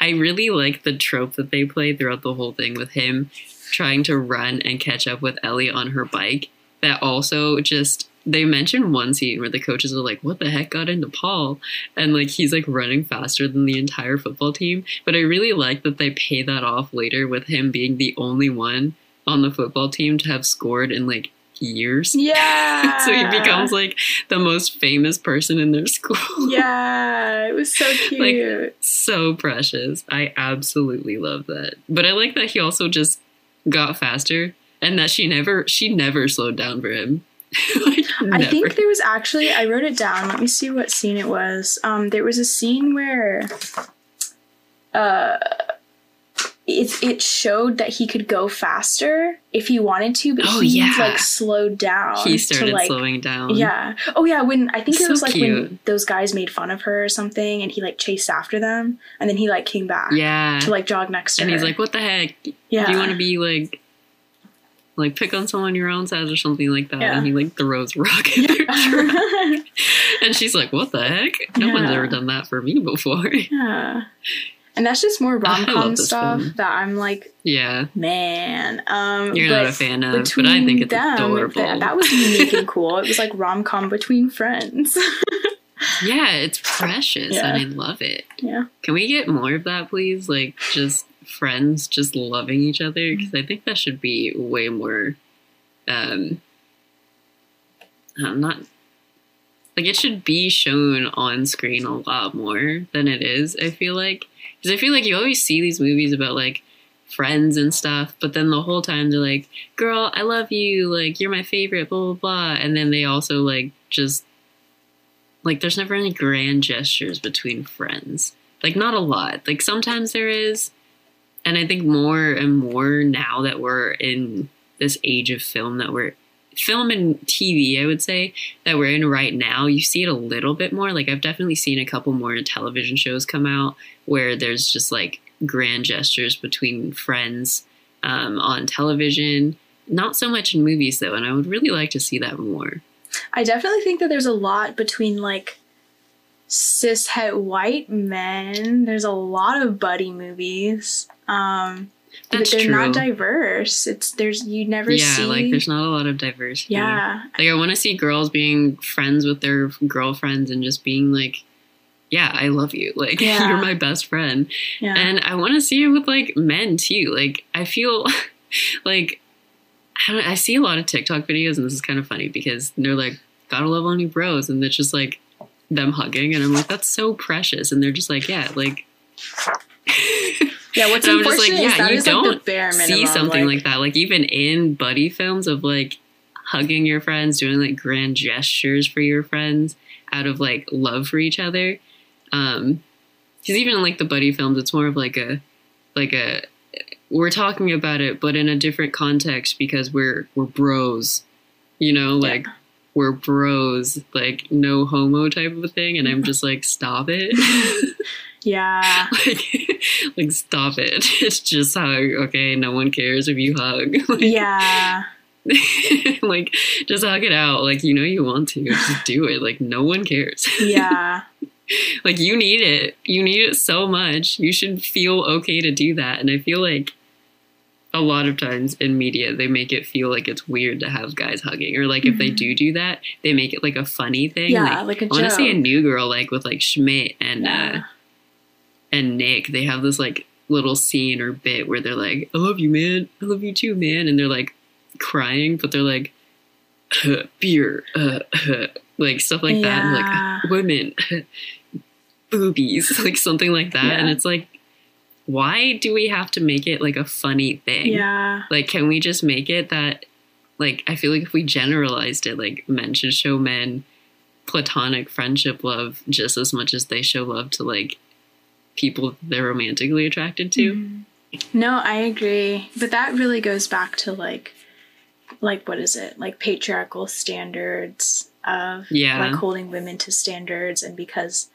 I 0.00 0.10
really 0.10 0.50
like 0.50 0.82
the 0.82 0.96
trope 0.96 1.34
that 1.34 1.50
they 1.50 1.64
play 1.64 1.96
throughout 1.96 2.22
the 2.22 2.34
whole 2.34 2.52
thing 2.52 2.74
with 2.74 2.90
him 2.90 3.30
trying 3.70 4.04
to 4.04 4.16
run 4.16 4.60
and 4.62 4.78
catch 4.78 5.08
up 5.08 5.20
with 5.20 5.38
Ellie 5.42 5.70
on 5.70 5.90
her 5.90 6.04
bike. 6.04 6.50
That 6.82 7.02
also 7.02 7.58
just 7.60 8.08
they 8.26 8.44
mentioned 8.44 8.92
one 8.92 9.12
scene 9.12 9.40
where 9.40 9.50
the 9.50 9.58
coaches 9.58 9.92
are 9.92 10.00
like, 10.00 10.20
"What 10.20 10.38
the 10.38 10.50
heck 10.50 10.70
got 10.70 10.88
into 10.88 11.08
Paul?" 11.08 11.58
and 11.96 12.14
like 12.14 12.30
he's 12.30 12.52
like 12.52 12.64
running 12.68 13.04
faster 13.04 13.48
than 13.48 13.64
the 13.64 13.78
entire 13.78 14.18
football 14.18 14.52
team. 14.52 14.84
But 15.04 15.14
I 15.14 15.20
really 15.20 15.52
like 15.52 15.82
that 15.82 15.98
they 15.98 16.10
pay 16.10 16.42
that 16.42 16.62
off 16.62 16.92
later 16.92 17.26
with 17.26 17.46
him 17.46 17.70
being 17.70 17.96
the 17.96 18.14
only 18.16 18.50
one 18.50 18.94
on 19.26 19.42
the 19.42 19.50
football 19.50 19.88
team 19.88 20.18
to 20.18 20.28
have 20.28 20.46
scored 20.46 20.92
in 20.92 21.06
like 21.06 21.30
years. 21.60 22.14
Yeah. 22.14 22.98
so 23.04 23.12
he 23.12 23.24
becomes 23.26 23.72
like 23.72 23.98
the 24.28 24.38
most 24.38 24.78
famous 24.78 25.18
person 25.18 25.58
in 25.58 25.72
their 25.72 25.86
school. 25.88 26.16
Yeah, 26.50 27.46
it 27.46 27.54
was 27.54 27.76
so 27.76 27.90
cute. 28.08 28.76
so 28.84 29.34
precious. 29.34 30.04
I 30.10 30.32
absolutely 30.36 31.18
love 31.18 31.46
that. 31.46 31.74
But 31.88 32.06
I 32.06 32.12
like 32.12 32.34
that 32.34 32.50
he 32.50 32.60
also 32.60 32.88
just 32.88 33.20
got 33.68 33.96
faster 33.96 34.54
and 34.82 34.98
that 34.98 35.10
she 35.10 35.26
never 35.26 35.66
she 35.66 35.94
never 35.94 36.28
slowed 36.28 36.56
down 36.56 36.80
for 36.80 36.90
him. 36.90 37.24
like, 37.86 38.04
I 38.32 38.44
think 38.44 38.74
there 38.74 38.88
was 38.88 39.00
actually 39.00 39.52
I 39.52 39.64
wrote 39.66 39.84
it 39.84 39.96
down. 39.96 40.28
Let 40.28 40.40
me 40.40 40.46
see 40.46 40.70
what 40.70 40.90
scene 40.90 41.16
it 41.16 41.28
was. 41.28 41.78
Um, 41.84 42.10
there 42.10 42.24
was 42.24 42.38
a 42.38 42.44
scene 42.44 42.94
where, 42.94 43.48
uh, 44.92 45.38
it 46.66 47.02
it 47.02 47.20
showed 47.20 47.76
that 47.76 47.90
he 47.90 48.06
could 48.06 48.26
go 48.26 48.48
faster 48.48 49.38
if 49.52 49.68
he 49.68 49.78
wanted 49.78 50.14
to, 50.16 50.34
but 50.34 50.46
Oh, 50.48 50.60
he 50.60 50.78
yeah. 50.78 50.94
like 50.98 51.18
slowed 51.18 51.76
down. 51.76 52.16
he 52.18 52.32
to, 52.32 52.38
started 52.38 52.72
like, 52.72 52.86
slowing 52.86 53.20
down. 53.20 53.54
Yeah. 53.54 53.94
Oh 54.16 54.24
yeah. 54.24 54.40
When 54.40 54.70
I 54.70 54.80
think 54.80 54.98
it 54.98 55.10
was 55.10 55.20
like 55.20 55.34
when 55.34 55.78
those 55.84 56.06
guys 56.06 56.32
made 56.32 56.48
fun 56.50 56.70
of 56.70 56.82
her 56.82 57.04
or 57.04 57.08
something, 57.10 57.62
and 57.62 57.70
he 57.70 57.82
like 57.82 57.98
chased 57.98 58.30
after 58.30 58.58
them, 58.58 58.98
and 59.20 59.28
then 59.28 59.36
he 59.36 59.48
like 59.50 59.66
came 59.66 59.86
back. 59.86 60.12
Yeah. 60.12 60.58
To 60.62 60.70
like 60.70 60.86
jog 60.86 61.10
next 61.10 61.36
to 61.36 61.42
and 61.42 61.50
her. 61.50 61.56
And 61.56 61.62
he's 61.62 61.68
like, 61.70 61.78
"What 61.78 61.92
the 61.92 62.00
heck? 62.00 62.34
yeah. 62.70 62.86
Do 62.86 62.92
you 62.92 62.98
want 62.98 63.10
to 63.10 63.16
be 63.16 63.36
like 63.36 63.80
like 64.96 65.16
pick 65.16 65.34
on 65.34 65.48
someone 65.48 65.74
your 65.74 65.88
own 65.90 66.06
size 66.06 66.30
or 66.30 66.36
something 66.36 66.70
like 66.70 66.88
that?" 66.88 67.00
Yeah. 67.02 67.18
And 67.18 67.26
he 67.26 67.32
like 67.34 67.54
throws 67.58 67.94
rock 67.94 68.26
at 68.38 68.48
her. 68.50 69.54
and 70.22 70.34
she's 70.34 70.54
like, 70.54 70.72
"What 70.72 70.92
the 70.92 71.02
heck? 71.06 71.34
No 71.58 71.68
one's 71.74 71.90
ever 71.90 72.06
done 72.06 72.26
that 72.28 72.46
for 72.46 72.62
me 72.62 72.78
before." 72.78 73.26
yeah. 73.34 74.04
And 74.76 74.84
that's 74.84 75.00
just 75.00 75.20
more 75.20 75.38
rom 75.38 75.66
com 75.66 75.94
stuff 75.96 76.42
that 76.56 76.70
I'm 76.78 76.96
like, 76.96 77.32
yeah. 77.44 77.86
man. 77.94 78.82
Um, 78.88 79.34
You're 79.36 79.48
not 79.48 79.66
a 79.66 79.72
fan 79.72 80.02
of, 80.02 80.28
but 80.34 80.46
I 80.46 80.64
think 80.64 80.80
it's 80.80 80.90
them, 80.90 81.14
adorable. 81.14 81.62
That, 81.62 81.78
that 81.80 81.96
was 81.96 82.10
unique 82.10 82.52
and 82.52 82.66
cool. 82.66 82.98
It 82.98 83.06
was 83.06 83.18
like 83.18 83.30
rom 83.34 83.62
com 83.62 83.88
between 83.88 84.30
friends. 84.30 84.98
Yeah, 86.02 86.30
it's 86.30 86.60
precious 86.62 87.34
Yeah. 87.34 87.54
and 87.54 87.58
I 87.60 87.64
love 87.64 88.00
it. 88.00 88.24
yeah. 88.38 88.64
Can 88.82 88.94
we 88.94 89.06
get 89.06 89.28
more 89.28 89.52
of 89.54 89.64
that, 89.64 89.90
please? 89.90 90.28
Like 90.30 90.54
just 90.72 91.04
friends 91.26 91.86
just 91.88 92.16
loving 92.16 92.60
each 92.60 92.80
other 92.80 93.14
because 93.14 93.34
I 93.34 93.42
think 93.42 93.64
that 93.64 93.76
should 93.76 94.00
be 94.00 94.32
way 94.34 94.70
more. 94.70 95.16
Um, 95.86 96.40
I'm 98.24 98.40
not 98.40 98.58
like 99.76 99.86
it 99.86 99.96
should 99.96 100.24
be 100.24 100.48
shown 100.48 101.06
on 101.14 101.44
screen 101.44 101.84
a 101.84 101.98
lot 101.98 102.34
more 102.34 102.86
than 102.92 103.06
it 103.08 103.20
is. 103.20 103.54
I 103.60 103.70
feel 103.70 103.94
like 103.94 104.24
because 104.64 104.74
I 104.74 104.80
feel 104.80 104.94
like 104.94 105.04
you 105.04 105.14
always 105.14 105.44
see 105.44 105.60
these 105.60 105.78
movies 105.78 106.14
about 106.14 106.34
like 106.34 106.62
friends 107.06 107.58
and 107.58 107.74
stuff, 107.74 108.14
but 108.18 108.32
then 108.32 108.48
the 108.48 108.62
whole 108.62 108.80
time 108.80 109.10
they're 109.10 109.20
like, 109.20 109.46
"Girl, 109.76 110.10
I 110.14 110.22
love 110.22 110.50
you," 110.50 110.88
like 110.88 111.20
you're 111.20 111.30
my 111.30 111.42
favorite, 111.42 111.90
blah 111.90 112.00
blah 112.00 112.14
blah, 112.14 112.52
and 112.54 112.74
then 112.74 112.90
they 112.90 113.04
also 113.04 113.42
like 113.42 113.72
just 113.90 114.24
like 115.42 115.60
there's 115.60 115.76
never 115.76 115.94
any 115.94 116.12
grand 116.12 116.62
gestures 116.62 117.18
between 117.20 117.64
friends. 117.64 118.34
Like 118.62 118.74
not 118.74 118.94
a 118.94 119.00
lot. 119.00 119.46
Like 119.46 119.60
sometimes 119.60 120.12
there 120.12 120.30
is 120.30 120.70
and 121.44 121.58
i 121.58 121.66
think 121.66 121.84
more 121.84 122.32
and 122.32 122.56
more 122.56 123.02
now 123.02 123.42
that 123.42 123.60
we're 123.60 123.90
in 123.92 124.48
this 124.78 124.98
age 125.04 125.30
of 125.30 125.42
film 125.42 125.78
that 125.78 125.92
we're 125.92 126.14
film 126.56 126.90
and 126.90 127.18
tv 127.20 127.82
i 127.82 127.86
would 127.86 128.02
say 128.02 128.32
that 128.64 128.76
we're 128.78 128.94
in 128.94 129.08
right 129.08 129.34
now 129.34 129.66
you 129.66 129.80
see 129.80 130.02
it 130.02 130.08
a 130.08 130.14
little 130.14 130.54
bit 130.54 130.72
more 130.72 130.92
like 130.92 131.08
i've 131.08 131.20
definitely 131.20 131.54
seen 131.54 131.78
a 131.78 131.84
couple 131.84 132.12
more 132.12 132.40
television 132.42 132.96
shows 132.96 133.26
come 133.26 133.46
out 133.46 133.76
where 134.06 134.36
there's 134.36 134.70
just 134.70 134.92
like 134.92 135.20
grand 135.44 135.84
gestures 135.84 136.36
between 136.36 136.92
friends 136.92 137.64
um, 138.02 138.38
on 138.38 138.66
television 138.66 139.56
not 139.86 140.16
so 140.16 140.28
much 140.28 140.54
in 140.54 140.64
movies 140.64 140.98
though 140.98 141.14
and 141.14 141.26
i 141.26 141.32
would 141.32 141.46
really 141.46 141.70
like 141.70 141.90
to 141.90 142.00
see 142.00 142.18
that 142.18 142.38
more 142.38 142.82
I 143.32 143.44
definitely 143.44 143.82
think 143.82 144.00
that 144.00 144.08
there's 144.08 144.26
a 144.26 144.32
lot 144.32 144.76
between 144.76 145.18
like 145.18 145.58
cishet 146.48 147.40
white 147.40 147.88
men. 147.88 148.84
There's 148.84 149.04
a 149.04 149.10
lot 149.10 149.62
of 149.62 149.78
buddy 149.78 150.12
movies. 150.12 151.08
Um, 151.28 151.90
That's 152.30 152.50
but 152.50 152.56
they're 152.58 152.66
true. 152.66 152.74
not 152.74 152.92
diverse. 152.94 153.86
It's 153.86 154.12
there's 154.12 154.46
you 154.46 154.66
never 154.66 154.90
see 154.92 154.98
yeah, 155.04 155.16
see. 155.16 155.24
like 155.24 155.50
there's 155.50 155.68
not 155.68 155.84
a 155.86 155.90
lot 155.90 156.06
of 156.06 156.18
diversity. 156.18 156.74
yeah, 156.74 157.22
Like 157.38 157.48
I 157.48 157.54
want 157.54 157.70
to 157.70 157.76
see 157.76 157.96
girls 157.96 158.30
being 158.30 158.76
friends 158.78 159.24
with 159.26 159.40
their 159.40 159.68
girlfriends 159.86 160.50
and 160.50 160.62
just 160.62 160.84
being 160.84 161.12
like, 161.12 161.36
"Yeah, 162.10 162.30
I 162.34 162.48
love 162.48 162.74
you. 162.74 162.92
Like 162.96 163.20
Yeah. 163.20 163.48
you're 163.48 163.58
my 163.58 163.74
best 163.74 164.06
friend." 164.06 164.46
yeah, 164.80 164.94
And 164.96 165.20
I 165.20 165.34
want 165.34 165.54
to 165.54 165.60
see 165.60 165.82
it 165.82 165.88
with 165.88 166.06
like 166.08 166.36
men 166.36 166.76
too. 166.76 167.12
Like 167.16 167.44
I 167.54 167.64
feel 167.64 168.06
like 168.84 169.20
I, 170.08 170.12
don't, 170.12 170.26
I 170.26 170.34
see 170.34 170.56
a 170.56 170.60
lot 170.60 170.78
of 170.78 170.86
TikTok 170.86 171.26
videos, 171.26 171.56
and 171.56 171.64
this 171.66 171.72
is 171.72 171.80
kind 171.80 171.98
of 171.98 172.06
funny 172.06 172.28
because 172.28 172.72
they're 172.76 172.94
like, 172.96 173.18
"Gotta 173.48 173.66
love 173.68 173.86
on 173.86 174.00
you, 174.00 174.08
bros," 174.08 174.48
and 174.50 174.62
it's 174.64 174.76
just 174.76 174.92
like 174.92 175.20
them 175.70 175.92
hugging, 175.92 176.34
and 176.34 176.42
I'm 176.44 176.52
like, 176.52 176.66
"That's 176.68 176.88
so 176.88 177.14
precious," 177.14 177.70
and 177.72 177.82
they're 177.82 177.92
just 177.92 178.10
like, 178.10 178.28
"Yeah, 178.28 178.50
like." 178.56 178.84
Yeah. 180.74 180.90
What's 180.90 181.06
and 181.06 181.18
just 181.18 181.30
unfortunate 181.30 181.58
like, 181.58 181.66
is 181.66 181.72
yeah, 181.72 181.78
that 181.78 181.90
you 181.90 181.98
is, 181.98 182.04
don't 182.04 182.44
the 182.44 182.44
bare 182.44 182.72
minimum. 182.72 182.86
see 182.86 183.06
something 183.06 183.46
like, 183.46 183.64
that. 183.64 183.76
Like 183.80 183.96
even 183.96 184.24
in 184.24 184.74
buddy 184.74 185.08
films 185.08 185.46
of 185.46 185.64
like 185.64 185.98
hugging 186.46 186.86
your 186.86 187.00
friends, 187.00 187.38
doing 187.38 187.58
like 187.58 187.76
grand 187.76 188.16
gestures 188.16 188.86
for 188.86 189.00
your 189.00 189.22
friends 189.22 189.76
out 190.12 190.26
of 190.26 190.40
like 190.40 190.68
love 190.70 191.08
for 191.08 191.18
each 191.18 191.38
other. 191.38 191.78
Um, 192.32 192.82
because 193.40 193.56
even 193.56 193.74
in 193.74 193.82
like 193.82 193.98
the 193.98 194.04
buddy 194.04 194.32
films, 194.32 194.56
it's 194.58 194.72
more 194.72 194.86
of 194.86 194.96
like 194.96 195.16
a 195.16 195.40
like 195.94 196.12
a 196.12 196.42
we're 197.10 197.30
talking 197.30 197.70
about 197.72 198.00
it, 198.00 198.20
but 198.20 198.34
in 198.34 198.48
a 198.48 198.56
different 198.56 198.92
context 198.92 199.58
because 199.58 199.92
we're 199.92 200.28
we're 200.34 200.46
bros, 200.46 201.24
you 201.78 201.92
know, 201.92 202.16
Yeah. 202.46 202.52
We're 202.94 203.12
bros, 203.12 204.00
like 204.14 204.50
no 204.50 204.86
homo 204.86 205.28
type 205.28 205.52
of 205.52 205.64
a 205.64 205.68
thing, 205.68 205.98
and 205.98 206.06
I'm 206.06 206.22
just 206.22 206.42
like, 206.42 206.62
stop 206.62 207.06
it. 207.08 207.34
yeah, 208.44 209.08
like 209.26 209.82
like 210.16 210.32
stop 210.32 210.78
it. 210.78 211.02
Just 211.02 211.46
just 211.46 211.76
hug 211.76 212.02
okay 212.26 212.54
no 212.56 212.72
one 212.72 212.90
cares 212.90 213.28
if 213.28 213.36
you 213.36 213.54
hug. 213.56 213.96
Like, 214.08 214.20
yeah, 214.20 215.04
like 216.22 216.54
just 216.86 217.04
hug 217.04 217.24
it 217.24 217.32
out. 217.32 217.62
Like 217.62 217.82
you 217.82 217.94
know 217.94 218.02
you 218.02 218.24
want 218.24 218.48
to. 218.50 218.64
Just 218.64 219.04
do 219.04 219.24
it. 219.26 219.42
Like 219.42 219.60
no 219.60 219.82
one 219.82 220.04
cares. 220.04 220.46
Yeah, 220.60 221.22
like 222.04 222.18
you 222.18 222.36
need 222.36 222.60
it. 222.60 222.96
You 223.04 223.22
need 223.22 223.40
it 223.40 223.56
so 223.56 223.88
much. 223.88 224.38
You 224.38 224.52
should 224.52 224.84
feel 224.84 225.20
okay 225.22 225.60
to 225.60 225.70
do 225.70 225.94
that. 225.94 226.20
And 226.20 226.30
i 226.30 226.38
feel 226.38 226.60
like 226.60 226.92
a 227.94 228.00
lot 228.00 228.26
of 228.26 228.36
times 228.36 228.74
in 228.74 228.98
media 228.98 229.34
they 229.34 229.46
make 229.46 229.72
it 229.72 229.86
feel 229.86 230.10
like 230.10 230.28
it's 230.28 230.46
weird 230.46 230.80
to 230.80 230.90
have 230.90 231.14
guys 231.14 231.40
hugging 231.42 231.76
or 231.76 231.86
like 231.86 232.04
if 232.04 232.18
they 232.18 232.28
Mhm. 232.30 232.36
do 232.36 232.54
do 232.54 232.72
that 232.74 233.00
they 233.22 233.32
make 233.32 233.54
it 233.54 233.62
like 233.62 233.76
a 233.76 233.84
funny 233.86 234.28
thing 234.28 234.50
yeah. 234.50 234.82
like 234.82 235.00
Like 235.00 235.02
a 235.02 235.04
i 235.06 235.08
want 235.16 235.24
to 235.24 235.30
see 235.30 235.50
a 235.50 235.54
new 235.54 235.80
girl 235.80 236.08
like 236.08 236.30
with 236.30 236.44
like 236.44 236.60
schmidt 236.60 237.14
and 237.20 237.46
uh 237.46 237.80
and 238.92 239.16
Nick, 239.16 239.48
they 239.48 239.64
have 239.64 239.82
this 239.82 239.98
like 239.98 240.26
little 240.48 240.76
scene 240.76 241.20
or 241.20 241.32
bit 241.32 241.66
where 241.66 241.80
they're 241.80 241.96
like, 241.96 242.30
"I 242.32 242.38
love 242.38 242.60
you, 242.60 242.70
man. 242.70 243.08
I 243.20 243.24
love 243.24 243.42
you 243.42 243.52
too, 243.52 243.74
man," 243.74 244.06
and 244.06 244.16
they're 244.16 244.28
like 244.28 244.54
crying, 245.00 245.56
but 245.56 245.72
they're 245.72 245.80
like, 245.82 246.12
uh, 247.04 247.24
"Beer, 247.40 247.82
uh, 247.96 248.20
uh," 248.48 248.66
like 248.98 249.20
stuff 249.20 249.42
like 249.42 249.60
that, 249.62 249.84
and 249.84 249.94
like 249.94 250.50
women, 250.50 250.94
boobies, 252.30 252.98
like 253.04 253.16
something 253.16 253.50
like 253.52 253.72
that, 253.72 253.98
and 253.98 254.08
it's 254.08 254.24
like, 254.24 254.46
why 255.26 255.78
do 255.78 255.94
we 255.94 256.08
have 256.08 256.30
to 256.32 256.40
make 256.40 256.66
it 256.66 256.80
like 256.80 256.96
a 256.96 257.04
funny 257.04 257.56
thing? 257.64 257.86
yeah, 257.92 258.42
Like, 258.50 258.68
can 258.68 258.88
we 258.88 259.00
just 259.00 259.22
make 259.22 259.48
it 259.48 259.70
that, 259.70 260.04
like, 260.58 260.82
I 260.86 260.96
feel 260.96 261.10
like 261.12 261.22
if 261.22 261.32
we 261.32 261.42
generalized 261.42 262.26
it, 262.26 262.36
like, 262.38 262.64
men 262.68 262.94
should 262.94 263.14
show 263.14 263.38
men 263.38 263.84
platonic 264.46 265.08
friendship 265.08 265.64
love 265.64 266.02
just 266.08 266.36
as 266.36 266.52
much 266.52 266.74
as 266.74 266.86
they 266.86 267.00
show 267.02 267.24
love 267.24 267.50
to, 267.52 267.62
like, 267.62 267.96
people 268.76 269.16
they're 269.22 269.46
romantically 269.46 270.04
attracted 270.04 270.50
to. 270.52 270.74
Mhm. 270.74 271.04
No, 271.52 271.78
I 271.82 271.94
agree. 271.96 272.70
But 272.78 272.90
that 272.90 273.14
really 273.14 273.40
goes 273.40 273.66
back 273.66 273.96
to 273.98 274.12
like 274.12 274.52
like 275.40 275.66
what 275.68 275.78
is 275.78 275.96
it? 275.96 276.18
Like 276.18 276.38
patriarchal 276.38 277.06
standards 277.06 278.28
of 278.44 278.86
Yeah. 278.90 279.18
like 279.18 279.34
holding 279.34 279.70
women 279.70 279.96
to 279.98 280.12
standards 280.12 280.82
and 280.82 280.96
because 280.96 281.48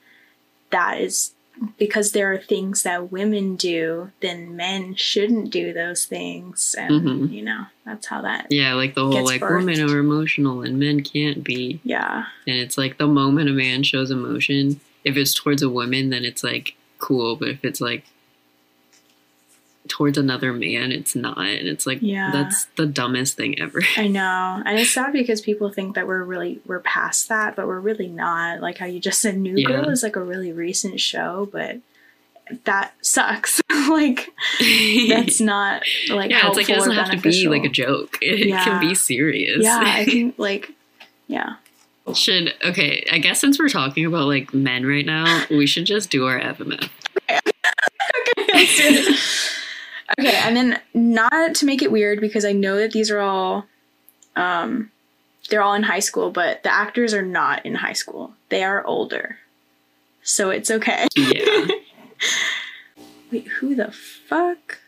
that 0.71 0.99
is 0.99 1.31
because 1.77 2.11
there 2.11 2.31
are 2.31 2.37
things 2.37 2.83
that 2.83 3.11
women 3.11 3.55
do, 3.55 4.11
then 4.21 4.55
men 4.55 4.95
shouldn't 4.95 5.49
do 5.51 5.73
those 5.73 6.05
things 6.05 6.75
and 6.77 7.01
Mhm. 7.01 7.31
you 7.31 7.41
know, 7.41 7.65
that's 7.85 8.07
how 8.07 8.21
that 8.21 8.47
Yeah, 8.49 8.73
like 8.75 8.93
the 8.95 9.05
whole, 9.05 9.23
like, 9.25 9.41
birthed. 9.41 9.57
women 9.65 9.81
are 9.81 9.97
emotional 9.99 10.61
and 10.61 10.79
men 10.79 11.01
can't 11.01 11.43
be. 11.43 11.79
yeah. 11.83 12.25
And 12.47 12.57
it's 12.57 12.77
like 12.77 12.97
the 12.97 13.07
moment 13.07 13.49
a 13.49 13.53
man 13.53 13.83
shows 13.83 14.11
emotion, 14.11 14.79
if 15.03 15.17
it's 15.17 15.33
towards 15.33 15.61
a 15.61 15.69
woman, 15.69 16.09
then 16.09 16.23
it's 16.25 16.43
like 16.43 16.75
cool. 16.97 17.35
But 17.35 17.49
if 17.49 17.63
it's 17.65 17.81
like 17.81 18.05
towards 19.89 20.17
another 20.17 20.53
man, 20.53 20.91
it's 20.93 21.15
not. 21.15 21.37
And 21.39 21.67
it's 21.67 21.85
like, 21.85 21.99
Yeah. 22.01 22.29
that's 22.31 22.65
the 22.77 22.85
dumbest 22.85 23.35
thing 23.35 23.59
ever. 23.59 23.81
I 23.97 24.07
know. 24.19 24.61
And 24.65 24.79
it's 24.79 24.91
sad 24.91 25.11
because 25.11 25.41
people 25.41 25.69
think 25.71 25.95
that 25.95 26.07
we're 26.07 26.23
really 26.23 26.61
we're 26.65 26.79
past 26.79 27.27
that, 27.29 27.55
but 27.57 27.67
we're 27.67 27.79
really 27.81 28.07
not. 28.07 28.61
Like 28.61 28.77
how 28.77 28.85
you 28.85 28.99
just 28.99 29.21
said 29.21 29.37
New 29.37 29.65
Girl 29.65 29.89
is 29.89 30.03
like 30.03 30.15
a 30.15 30.23
really 30.23 30.53
recent 30.53 30.99
show, 31.01 31.49
but 31.51 31.79
that 32.65 32.93
sucks. 33.01 33.61
like 33.89 34.29
that's 35.09 35.39
not 35.41 35.83
like 36.09 36.31
yeah, 36.31 36.47
it's 36.47 36.57
like 36.57 36.69
it 36.69 36.75
doesn't 36.75 36.93
have 36.93 37.11
to 37.11 37.17
be 37.17 37.47
like 37.47 37.63
a 37.65 37.69
joke. 37.69 38.17
It 38.21 38.47
Yeah. 38.47 38.63
can 38.63 38.79
be 38.79 38.95
serious. 38.95 39.63
Yeah, 39.63 39.81
I 39.83 40.05
think 40.05 40.35
like 40.37 40.71
yeah. 41.27 41.55
should 42.15 42.53
okay, 42.63 43.05
I 43.11 43.19
guess 43.19 43.39
since 43.41 43.59
we're 43.59 43.69
talking 43.69 44.05
about 44.05 44.27
like 44.27 44.53
men 44.53 44.85
right 44.85 45.05
now, 45.05 45.45
we 45.49 45.65
should 45.67 45.85
just 45.85 46.09
do 46.09 46.25
our 46.25 46.39
FMF. 46.39 46.89
Do 47.29 47.35
it. 48.47 49.09
Okay, 50.19 50.35
and 50.37 50.55
then 50.55 50.79
not 50.93 51.55
to 51.55 51.65
make 51.65 51.81
it 51.81 51.91
weird 51.91 52.21
because 52.21 52.45
I 52.45 52.51
know 52.53 52.77
that 52.77 52.91
these 52.91 53.11
are 53.11 53.19
all 53.19 53.65
um 54.35 54.91
they're 55.49 55.61
all 55.61 55.73
in 55.73 55.83
high 55.83 55.99
school, 55.99 56.29
but 56.31 56.63
the 56.63 56.71
actors 56.73 57.13
are 57.13 57.21
not 57.23 57.65
in 57.65 57.75
high 57.75 57.93
school. 57.93 58.33
They 58.49 58.63
are 58.63 58.85
older. 58.85 59.37
So 60.23 60.49
it's 60.51 60.69
okay. 60.69 61.07
Yeah. 61.15 61.67
Wait, 63.31 63.47
who 63.47 63.73
the 63.75 63.91
fuck? 63.91 64.79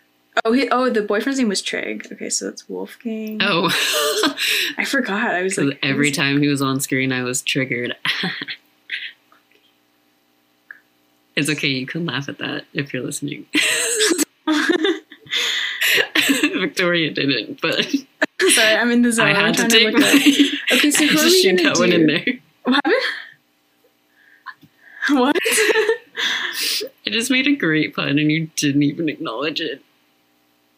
Oh, 0.45 0.51
he, 0.53 0.69
oh, 0.69 0.89
the 0.89 1.01
boyfriend's 1.01 1.39
name 1.39 1.49
was 1.49 1.61
Trig. 1.61 2.07
Okay, 2.11 2.30
so 2.30 2.47
it's 2.47 2.67
Wolfgang. 2.69 3.39
oh. 3.41 3.69
I 4.78 4.86
forgot. 4.86 5.36
I 5.36 5.41
was 5.41 5.57
like, 5.57 5.78
every 5.84 6.07
who's- 6.07 6.17
time 6.17 6.41
he 6.41 6.47
was 6.47 6.61
on 6.61 6.80
screen 6.80 7.11
I 7.11 7.24
was 7.24 7.41
triggered. 7.41 7.95
it's 11.36 11.49
okay, 11.49 11.67
you 11.67 11.86
can 11.86 12.05
laugh 12.05 12.30
at 12.30 12.38
that 12.39 12.65
if 12.74 12.93
you're 12.93 13.03
listening. 13.03 13.45
Victoria 16.62 17.12
didn't, 17.12 17.59
but 17.62 17.86
Sorry, 18.53 18.76
I'm 18.76 18.91
in 18.91 19.01
the 19.01 19.12
zone. 19.18 19.28
I 19.28 19.34
had 19.34 19.55
to 19.57 19.68
take 19.68 19.93
my. 19.93 19.99
Okay, 20.78 20.89
so 20.91 21.03
I 21.03 21.07
who 21.07 21.20
are 21.20 21.24
we 21.26 21.41
shoot 21.41 21.62
that 21.64 21.78
one 21.78 21.91
in 21.91 22.07
do? 22.07 22.14
there. 22.26 22.34
What? 22.64 22.86
What? 25.09 25.36
I 27.05 27.09
just 27.09 27.32
made 27.32 27.47
a 27.47 27.55
great 27.55 27.95
pun 27.95 28.20
and 28.20 28.32
you 28.32 28.49
didn't 28.55 28.84
even 28.84 29.09
acknowledge 29.09 29.59
it. 29.59 29.82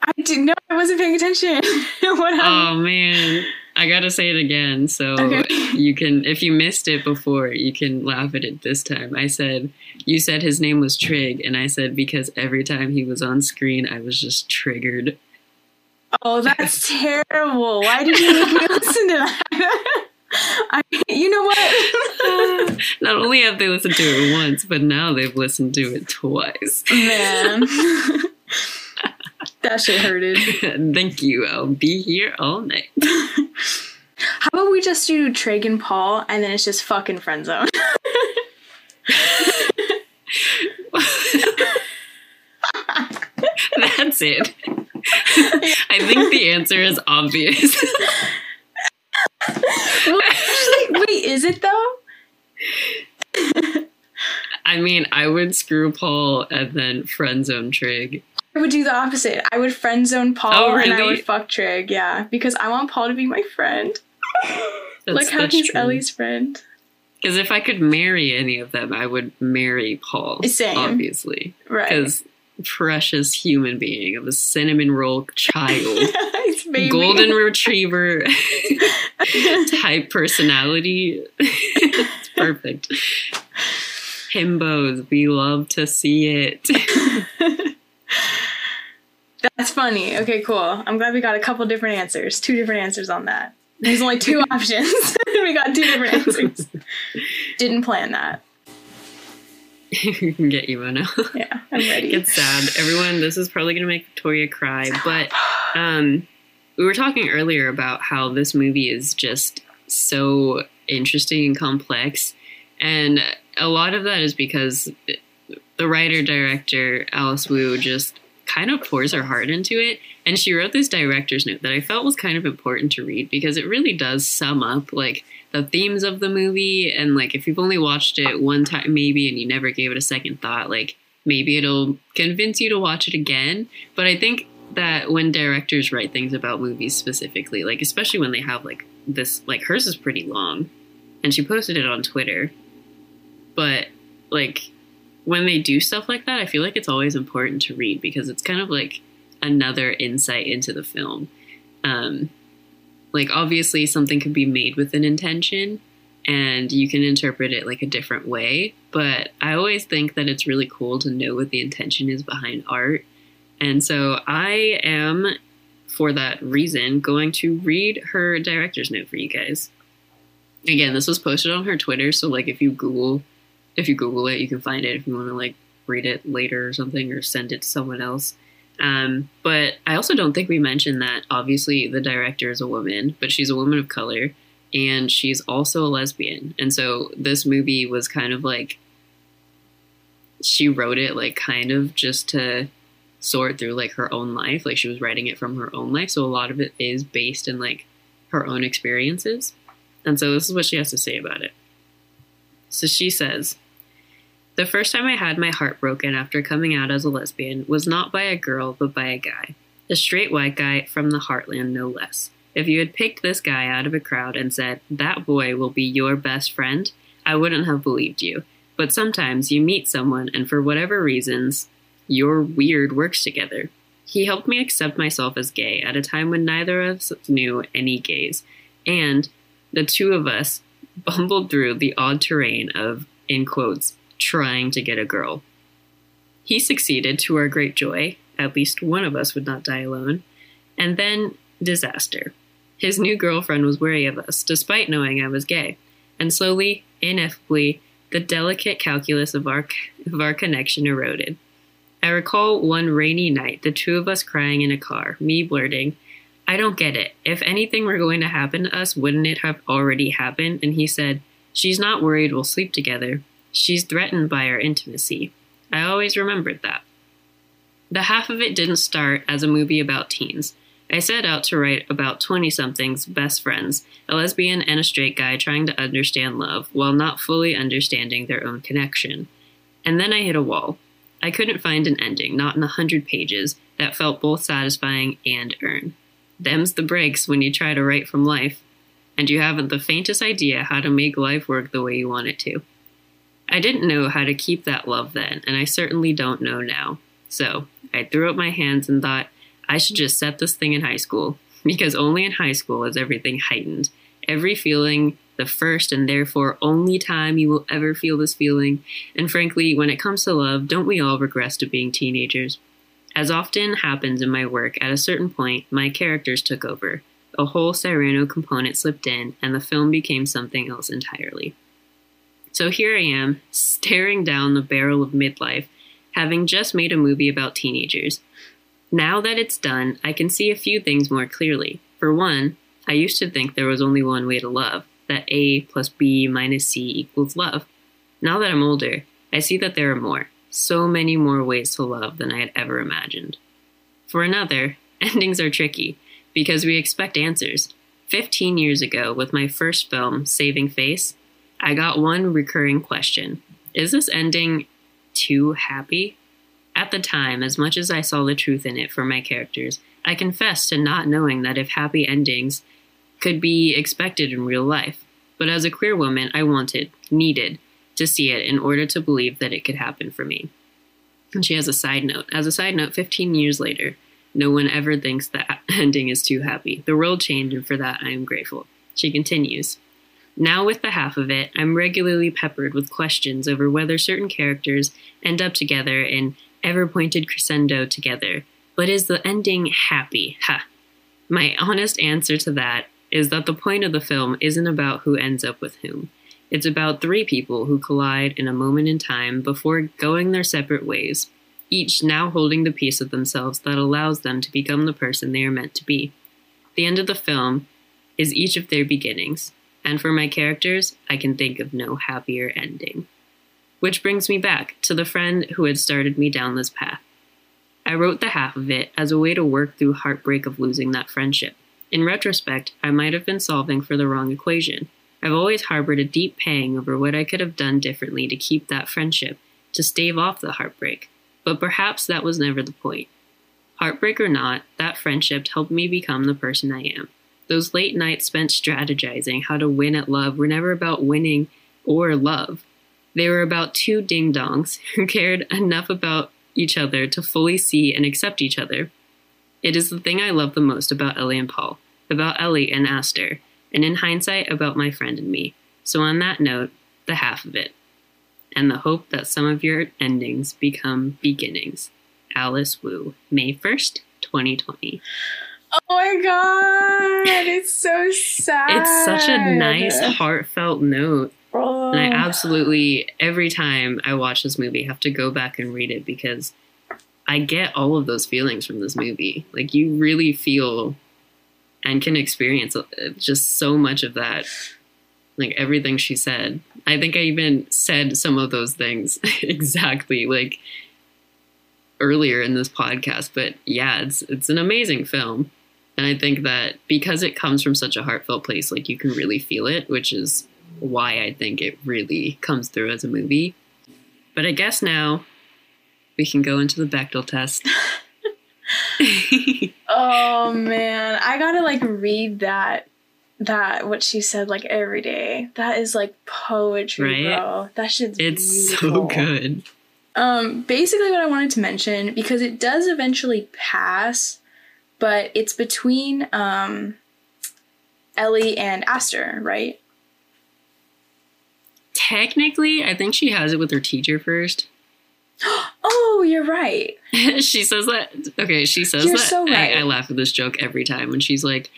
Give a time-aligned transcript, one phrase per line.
[0.01, 0.53] I didn't know.
[0.69, 1.55] I wasn't paying attention.
[2.01, 2.41] what happened?
[2.41, 5.43] Oh man, I gotta say it again so Okay.
[5.73, 6.25] you can.
[6.25, 9.15] If you missed it before, you can laugh at it this time.
[9.15, 9.71] I said
[10.05, 13.41] you said his name was Trig, and I said because every time he was on
[13.41, 15.17] screen, I was just triggered.
[16.21, 17.81] Oh, that's terrible.
[17.81, 19.41] Why did you make me listen to that?
[20.71, 22.81] I, you know what?
[23.01, 26.83] Not only have they listened to it once, but now they've listened to it twice.
[26.91, 27.61] Man.
[29.61, 30.37] that shit hurted.
[30.95, 31.45] Thank you.
[31.45, 32.89] I'll be here all night.
[33.03, 37.67] How about we just do Trig and Paul and then it's just fucking friend zone?
[43.77, 44.53] That's it.
[45.89, 47.75] I think the answer is obvious.
[50.07, 51.89] well, actually, wait, is it though?
[54.65, 58.23] I mean, I would screw Paul and then friend zone Trig.
[58.55, 59.43] I would do the opposite.
[59.51, 61.15] I would friend zone Paul Oh, and I really?
[61.15, 62.27] would fuck Trig, yeah.
[62.29, 63.97] Because I want Paul to be my friend.
[65.05, 65.79] That's, like how he's true.
[65.81, 66.61] Ellie's friend.
[67.21, 70.43] Because if I could marry any of them, I would marry Paul.
[70.43, 70.77] Same.
[70.77, 71.53] Obviously.
[71.67, 71.89] Right.
[71.89, 72.23] Because
[72.63, 76.09] precious human being of a cinnamon roll child.
[76.89, 78.23] Golden retriever
[79.81, 81.23] type personality.
[81.39, 82.91] it's perfect.
[84.33, 86.67] Himbos, we love to see it.
[89.57, 90.17] That's funny.
[90.17, 90.83] Okay, cool.
[90.85, 92.39] I'm glad we got a couple different answers.
[92.39, 93.53] Two different answers on that.
[93.79, 94.91] There's only two options.
[95.27, 96.67] we got two different answers.
[97.57, 98.41] Didn't plan that.
[100.01, 101.05] You can get you now.
[101.35, 102.13] Yeah, I'm ready.
[102.13, 102.63] It's sad.
[102.77, 105.31] Everyone, this is probably gonna make Victoria cry, but
[105.75, 106.27] um
[106.77, 112.33] we were talking earlier about how this movie is just so interesting and complex.
[112.81, 113.19] And
[113.57, 114.91] a lot of that is because
[115.77, 119.99] the writer director, Alice Wu, just kind of pours her heart into it.
[120.25, 123.29] And she wrote this director's note that I felt was kind of important to read
[123.29, 125.23] because it really does sum up like
[125.53, 126.91] the themes of the movie.
[126.91, 129.97] And like if you've only watched it one time, maybe, and you never gave it
[129.97, 133.69] a second thought, like maybe it'll convince you to watch it again.
[133.95, 138.41] But I think that when directors write things about movies specifically, like especially when they
[138.41, 140.69] have like this, like hers is pretty long,
[141.23, 142.51] and she posted it on Twitter.
[143.55, 143.87] But
[144.31, 144.71] like
[145.25, 148.27] when they do stuff like that, I feel like it's always important to read because
[148.27, 149.01] it's kind of like
[149.41, 151.29] another insight into the film.
[151.83, 152.31] Um,
[153.13, 155.79] like obviously something could be made with an intention
[156.25, 160.47] and you can interpret it like a different way, but I always think that it's
[160.47, 163.05] really cool to know what the intention is behind art.
[163.59, 165.27] And so I am
[165.87, 169.69] for that reason going to read her director's note for you guys.
[170.67, 173.21] Again, this was posted on her Twitter, so like if you Google
[173.75, 175.55] if you Google it, you can find it if you want to like
[175.87, 178.35] read it later or something or send it to someone else.
[178.79, 183.15] Um, but I also don't think we mentioned that obviously the director is a woman,
[183.19, 184.33] but she's a woman of color
[184.73, 186.55] and she's also a lesbian.
[186.57, 188.79] And so this movie was kind of like
[190.41, 192.67] she wrote it like kind of just to
[193.19, 194.65] sort through like her own life.
[194.65, 196.09] Like she was writing it from her own life.
[196.09, 197.85] So a lot of it is based in like
[198.29, 199.53] her own experiences.
[200.05, 201.53] And so this is what she has to say about it.
[202.69, 203.55] So she says,
[204.55, 207.87] the first time I had my heart broken after coming out as a lesbian was
[207.87, 209.55] not by a girl, but by a guy.
[209.89, 212.29] A straight white guy from the heartland, no less.
[212.53, 215.71] If you had picked this guy out of a crowd and said, that boy will
[215.71, 216.91] be your best friend,
[217.25, 218.43] I wouldn't have believed you.
[218.77, 221.67] But sometimes you meet someone, and for whatever reasons,
[222.07, 223.69] your weird works together.
[224.05, 227.63] He helped me accept myself as gay at a time when neither of us knew
[227.73, 228.43] any gays,
[228.85, 229.29] and
[229.71, 230.61] the two of us
[230.97, 235.43] bumbled through the odd terrain of, in quotes, trying to get a girl.
[236.43, 240.23] He succeeded to our great joy, at least one of us would not die alone,
[240.77, 242.33] and then disaster.
[242.77, 245.77] His new girlfriend was wary of us, despite knowing I was gay,
[246.19, 249.67] and slowly, ineffably, the delicate calculus of our,
[250.05, 251.37] of our connection eroded.
[252.01, 255.95] I recall one rainy night, the two of us crying in a car, me blurting,
[256.47, 257.13] I don't get it.
[257.23, 260.59] If anything were going to happen to us, wouldn't it have already happened?
[260.61, 261.21] And he said,
[261.53, 263.21] She's not worried we'll sleep together.
[263.53, 265.31] She's threatened by our intimacy.
[265.71, 266.81] I always remembered that.
[267.89, 270.55] The half of it didn't start as a movie about teens.
[270.91, 275.15] I set out to write about 20 somethings best friends, a lesbian and a straight
[275.15, 279.27] guy trying to understand love while not fully understanding their own connection.
[279.85, 280.79] And then I hit a wall.
[281.21, 285.55] I couldn't find an ending, not in a hundred pages, that felt both satisfying and
[285.61, 285.93] earned.
[286.39, 288.61] Them's the breaks when you try to write from life,
[289.15, 292.27] and you haven't the faintest idea how to make life work the way you want
[292.27, 292.61] it to.
[293.49, 296.99] I didn't know how to keep that love then, and I certainly don't know now.
[297.29, 299.27] So I threw up my hands and thought
[299.67, 302.97] I should just set this thing in high school, because only in high school is
[302.97, 303.89] everything heightened.
[304.27, 308.83] Every feeling, the first and therefore only time you will ever feel this feeling.
[309.15, 312.59] And frankly, when it comes to love, don't we all regress to being teenagers?
[313.15, 317.03] As often happens in my work, at a certain point, my characters took over.
[317.37, 321.55] A whole Cyrano component slipped in, and the film became something else entirely.
[322.53, 325.65] So here I am, staring down the barrel of midlife,
[326.11, 328.21] having just made a movie about teenagers.
[328.91, 331.81] Now that it's done, I can see a few things more clearly.
[331.97, 335.61] For one, I used to think there was only one way to love, that A
[335.61, 337.65] plus B minus C equals love.
[338.21, 341.83] Now that I'm older, I see that there are more, so many more ways to
[341.83, 343.37] love than I had ever imagined.
[344.05, 345.97] For another, endings are tricky
[346.35, 347.73] because we expect answers.
[348.09, 351.15] 15 years ago, with my first film, Saving Face,
[351.63, 353.41] I got one recurring question
[353.73, 354.67] Is this ending
[355.13, 356.17] too happy?
[356.75, 359.79] At the time, as much as I saw the truth in it for my characters,
[360.03, 362.63] I confessed to not knowing that if happy endings
[363.21, 365.05] could be expected in real life.
[365.37, 367.59] But as a queer woman, I wanted, needed,
[367.95, 370.49] to see it in order to believe that it could happen for me.
[371.33, 372.25] And she has a side note.
[372.33, 373.95] As a side note, 15 years later,
[374.33, 376.83] no one ever thinks that ending is too happy.
[376.85, 378.67] The world changed, and for that I am grateful.
[378.95, 379.77] She continues.
[380.35, 384.91] Now, with the half of it, I'm regularly peppered with questions over whether certain characters
[385.21, 388.43] end up together in ever pointed crescendo together.
[388.75, 390.37] But is the ending happy?
[390.43, 390.65] Ha!
[391.29, 395.15] My honest answer to that is that the point of the film isn't about who
[395.15, 396.09] ends up with whom.
[396.49, 400.85] It's about three people who collide in a moment in time before going their separate
[400.85, 401.29] ways,
[401.69, 405.43] each now holding the piece of themselves that allows them to become the person they
[405.43, 406.11] are meant to be.
[406.75, 407.67] The end of the film
[408.17, 409.51] is each of their beginnings,
[409.83, 413.07] and for my characters, I can think of no happier ending.
[413.79, 417.01] Which brings me back to the friend who had started me down this path.
[417.85, 420.91] I wrote the half of it as a way to work through heartbreak of losing
[420.91, 421.55] that friendship.
[421.91, 424.89] In retrospect, I might have been solving for the wrong equation.
[425.21, 428.67] I've always harbored a deep pang over what I could have done differently to keep
[428.67, 429.37] that friendship,
[429.73, 431.09] to stave off the heartbreak.
[431.43, 433.09] But perhaps that was never the point.
[433.75, 437.09] Heartbreak or not, that friendship helped me become the person I am.
[437.49, 441.47] Those late nights spent strategizing how to win at love were never about winning
[441.85, 442.63] or love.
[443.15, 447.93] They were about two ding dongs who cared enough about each other to fully see
[447.93, 448.91] and accept each other.
[449.61, 451.79] It is the thing I love the most about Ellie and Paul,
[452.09, 453.39] about Ellie and Aster,
[453.73, 455.55] and in hindsight, about my friend and me.
[455.83, 456.71] So, on that note,
[457.07, 457.73] the half of it.
[458.55, 461.89] And the hope that some of your endings become beginnings.
[462.35, 465.01] Alice Wu, May 1st, 2020.
[465.73, 468.69] Oh my god, it's so sad.
[468.81, 471.33] It's such a nice, heartfelt note.
[471.51, 471.91] Oh.
[471.91, 475.89] And I absolutely, every time I watch this movie, have to go back and read
[475.89, 476.53] it because
[477.27, 479.45] I get all of those feelings from this movie.
[479.51, 480.95] Like, you really feel
[481.83, 482.83] and can experience uh,
[483.17, 484.45] just so much of that.
[485.37, 486.59] Like, everything she said.
[486.85, 490.59] I think I even said some of those things exactly, like,
[491.99, 493.31] earlier in this podcast.
[493.33, 495.49] But yeah, it's, it's an amazing film.
[495.97, 499.11] And I think that because it comes from such a heartfelt place, like, you can
[499.11, 500.47] really feel it, which is
[500.79, 503.53] why I think it really comes through as a movie.
[504.35, 505.23] But I guess now
[506.17, 507.67] we can go into the Bechdel test.
[509.95, 512.87] Oh man, I gotta like read that
[513.39, 515.49] that what she said like every day.
[515.55, 517.35] That is like poetry, Right?
[517.39, 517.69] bro.
[517.75, 519.63] That shit's it's so good.
[520.15, 524.39] Um, basically, what I wanted to mention because it does eventually pass,
[525.03, 526.95] but it's between um,
[528.15, 529.77] Ellie and Aster, right?
[531.93, 534.67] Technically, I think she has it with her teacher first.
[535.85, 536.95] Oh, you're right.
[537.11, 538.11] she says that.
[538.39, 539.27] Okay, she says You're that.
[539.27, 539.75] so right.
[539.75, 541.69] I, I laugh at this joke every time when she's like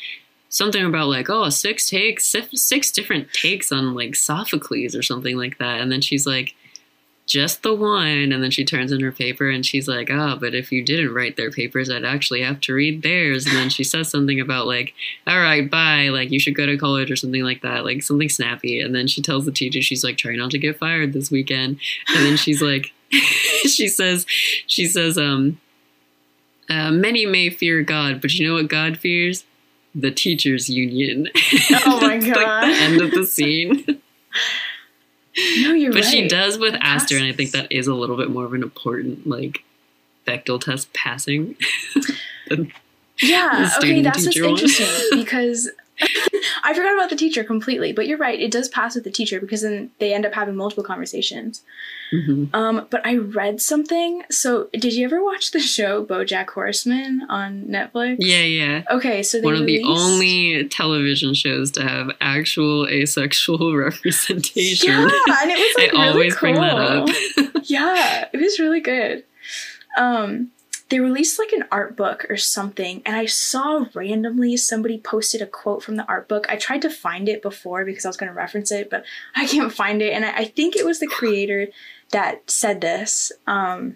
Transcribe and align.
something 0.49 0.85
about 0.85 1.07
like 1.07 1.29
oh 1.29 1.49
six 1.49 1.89
takes 1.89 2.27
six, 2.27 2.61
six 2.61 2.91
different 2.91 3.33
takes 3.33 3.71
on 3.71 3.95
like 3.95 4.15
Sophocles 4.15 4.93
or 4.93 5.01
something 5.01 5.35
like 5.37 5.57
that, 5.57 5.81
and 5.81 5.91
then 5.91 6.01
she's 6.01 6.27
like 6.27 6.53
just 7.25 7.63
the 7.63 7.73
one, 7.73 8.31
and 8.31 8.43
then 8.43 8.51
she 8.51 8.63
turns 8.63 8.91
in 8.91 9.01
her 9.01 9.11
paper 9.11 9.49
and 9.49 9.65
she's 9.65 9.87
like 9.87 10.09
oh 10.11 10.37
but 10.39 10.53
if 10.53 10.71
you 10.71 10.83
didn't 10.83 11.13
write 11.13 11.37
their 11.37 11.51
papers, 11.51 11.89
I'd 11.89 12.05
actually 12.05 12.41
have 12.41 12.61
to 12.61 12.73
read 12.73 13.01
theirs, 13.01 13.45
and 13.45 13.55
then 13.55 13.69
she 13.69 13.83
says 13.83 14.09
something 14.09 14.39
about 14.39 14.67
like 14.67 14.93
all 15.25 15.39
right 15.39 15.69
bye 15.69 16.09
like 16.09 16.31
you 16.31 16.39
should 16.39 16.55
go 16.55 16.65
to 16.65 16.77
college 16.77 17.09
or 17.11 17.15
something 17.15 17.43
like 17.43 17.61
that 17.61 17.85
like 17.85 18.03
something 18.03 18.29
snappy, 18.29 18.79
and 18.79 18.93
then 18.93 19.07
she 19.07 19.21
tells 19.21 19.45
the 19.45 19.51
teacher 19.51 19.81
she's 19.81 20.03
like 20.03 20.17
try 20.17 20.35
not 20.35 20.51
to 20.51 20.59
get 20.59 20.77
fired 20.77 21.13
this 21.13 21.31
weekend, 21.31 21.79
and 22.09 22.25
then 22.25 22.37
she's 22.37 22.61
like 22.61 22.93
she 23.11 23.87
says 23.87 24.25
she 24.67 24.85
says 24.87 25.17
um 25.17 25.59
uh, 26.69 26.91
many 26.91 27.25
may 27.25 27.49
fear 27.49 27.81
God, 27.81 28.21
but 28.21 28.33
you 28.33 28.47
know 28.47 28.55
what 28.55 28.67
God 28.67 28.97
fears? 28.97 29.45
The 29.93 30.11
teachers' 30.11 30.69
union. 30.69 31.29
Oh 31.85 31.99
my 32.01 32.15
It's 32.15 32.27
like 32.27 32.33
God. 32.35 32.63
the 32.63 32.73
end 32.73 33.01
of 33.01 33.11
the 33.11 33.25
scene. 33.25 33.85
No, 35.59 35.73
you're 35.73 35.91
but 35.91 36.03
right. 36.03 36.11
she 36.11 36.27
does 36.27 36.57
with 36.57 36.75
Aster, 36.79 37.17
and 37.17 37.25
I 37.25 37.33
think 37.33 37.51
that 37.51 37.71
is 37.71 37.87
a 37.87 37.93
little 37.93 38.15
bit 38.15 38.29
more 38.29 38.45
of 38.45 38.53
an 38.53 38.63
important 38.63 39.27
like 39.27 39.63
Bechdel 40.25 40.61
test 40.61 40.93
passing. 40.93 41.55
Yeah. 43.21 43.69
Okay, 43.77 44.01
that's 44.01 44.25
what's 44.25 44.37
interesting 44.37 44.89
because 45.19 45.69
I 46.63 46.73
forgot 46.73 46.93
about 46.93 47.09
the 47.09 47.15
teacher 47.15 47.43
completely. 47.43 47.91
But 47.93 48.07
you're 48.07 48.17
right; 48.17 48.39
it 48.39 48.51
does 48.51 48.67
pass 48.69 48.95
with 48.95 49.03
the 49.03 49.11
teacher 49.11 49.39
because 49.39 49.61
then 49.61 49.91
they 49.99 50.13
end 50.13 50.25
up 50.25 50.33
having 50.33 50.55
multiple 50.55 50.83
conversations. 50.83 51.61
Mhm. 52.13 52.53
Um, 52.53 52.87
but 52.89 53.05
I 53.05 53.15
read 53.17 53.61
something. 53.61 54.23
So, 54.29 54.69
did 54.73 54.93
you 54.93 55.05
ever 55.05 55.23
watch 55.23 55.51
the 55.51 55.59
show 55.59 56.05
BoJack 56.05 56.49
Horseman 56.49 57.25
on 57.29 57.65
Netflix? 57.65 58.17
Yeah, 58.19 58.41
yeah. 58.41 58.83
Okay, 58.91 59.23
so 59.23 59.39
they 59.39 59.45
One 59.45 59.55
of 59.55 59.65
the 59.65 59.83
only 59.83 60.67
television 60.67 61.33
shows 61.33 61.71
to 61.71 61.83
have 61.83 62.11
actual 62.21 62.87
asexual 62.87 63.75
representation. 63.77 64.89
Yeah, 64.89 65.09
and 65.41 65.51
it 65.51 65.57
was 65.57 65.75
like 65.77 65.93
I 65.93 66.07
really 66.07 66.11
always 66.11 66.35
cool. 66.35 66.51
bring 66.51 66.55
that 66.55 66.77
up. 66.77 67.09
yeah, 67.63 68.27
it 68.31 68.37
was 68.37 68.59
really 68.59 68.81
good. 68.81 69.23
Um, 69.97 70.51
they 70.89 70.99
released 70.99 71.39
like 71.39 71.51
an 71.51 71.65
art 71.71 71.95
book 71.95 72.25
or 72.29 72.37
something, 72.37 73.01
and 73.05 73.15
I 73.15 73.25
saw 73.25 73.85
randomly 73.93 74.55
somebody 74.57 74.99
posted 74.99 75.41
a 75.41 75.47
quote 75.47 75.81
from 75.81 75.95
the 75.95 76.05
art 76.05 76.27
book. 76.27 76.45
I 76.47 76.57
tried 76.57 76.83
to 76.83 76.89
find 76.89 77.27
it 77.27 77.41
before 77.41 77.85
because 77.85 78.05
I 78.05 78.09
was 78.09 78.17
going 78.17 78.31
to 78.31 78.37
reference 78.37 78.71
it, 78.71 78.89
but 78.89 79.03
I 79.35 79.47
can't 79.47 79.73
find 79.73 80.01
it. 80.01 80.13
And 80.13 80.25
I, 80.25 80.37
I 80.37 80.45
think 80.45 80.75
it 80.75 80.85
was 80.85 80.99
the 80.99 81.07
creator 81.07 81.67
that 82.11 82.49
said 82.49 82.81
this. 82.81 83.31
Um, 83.47 83.95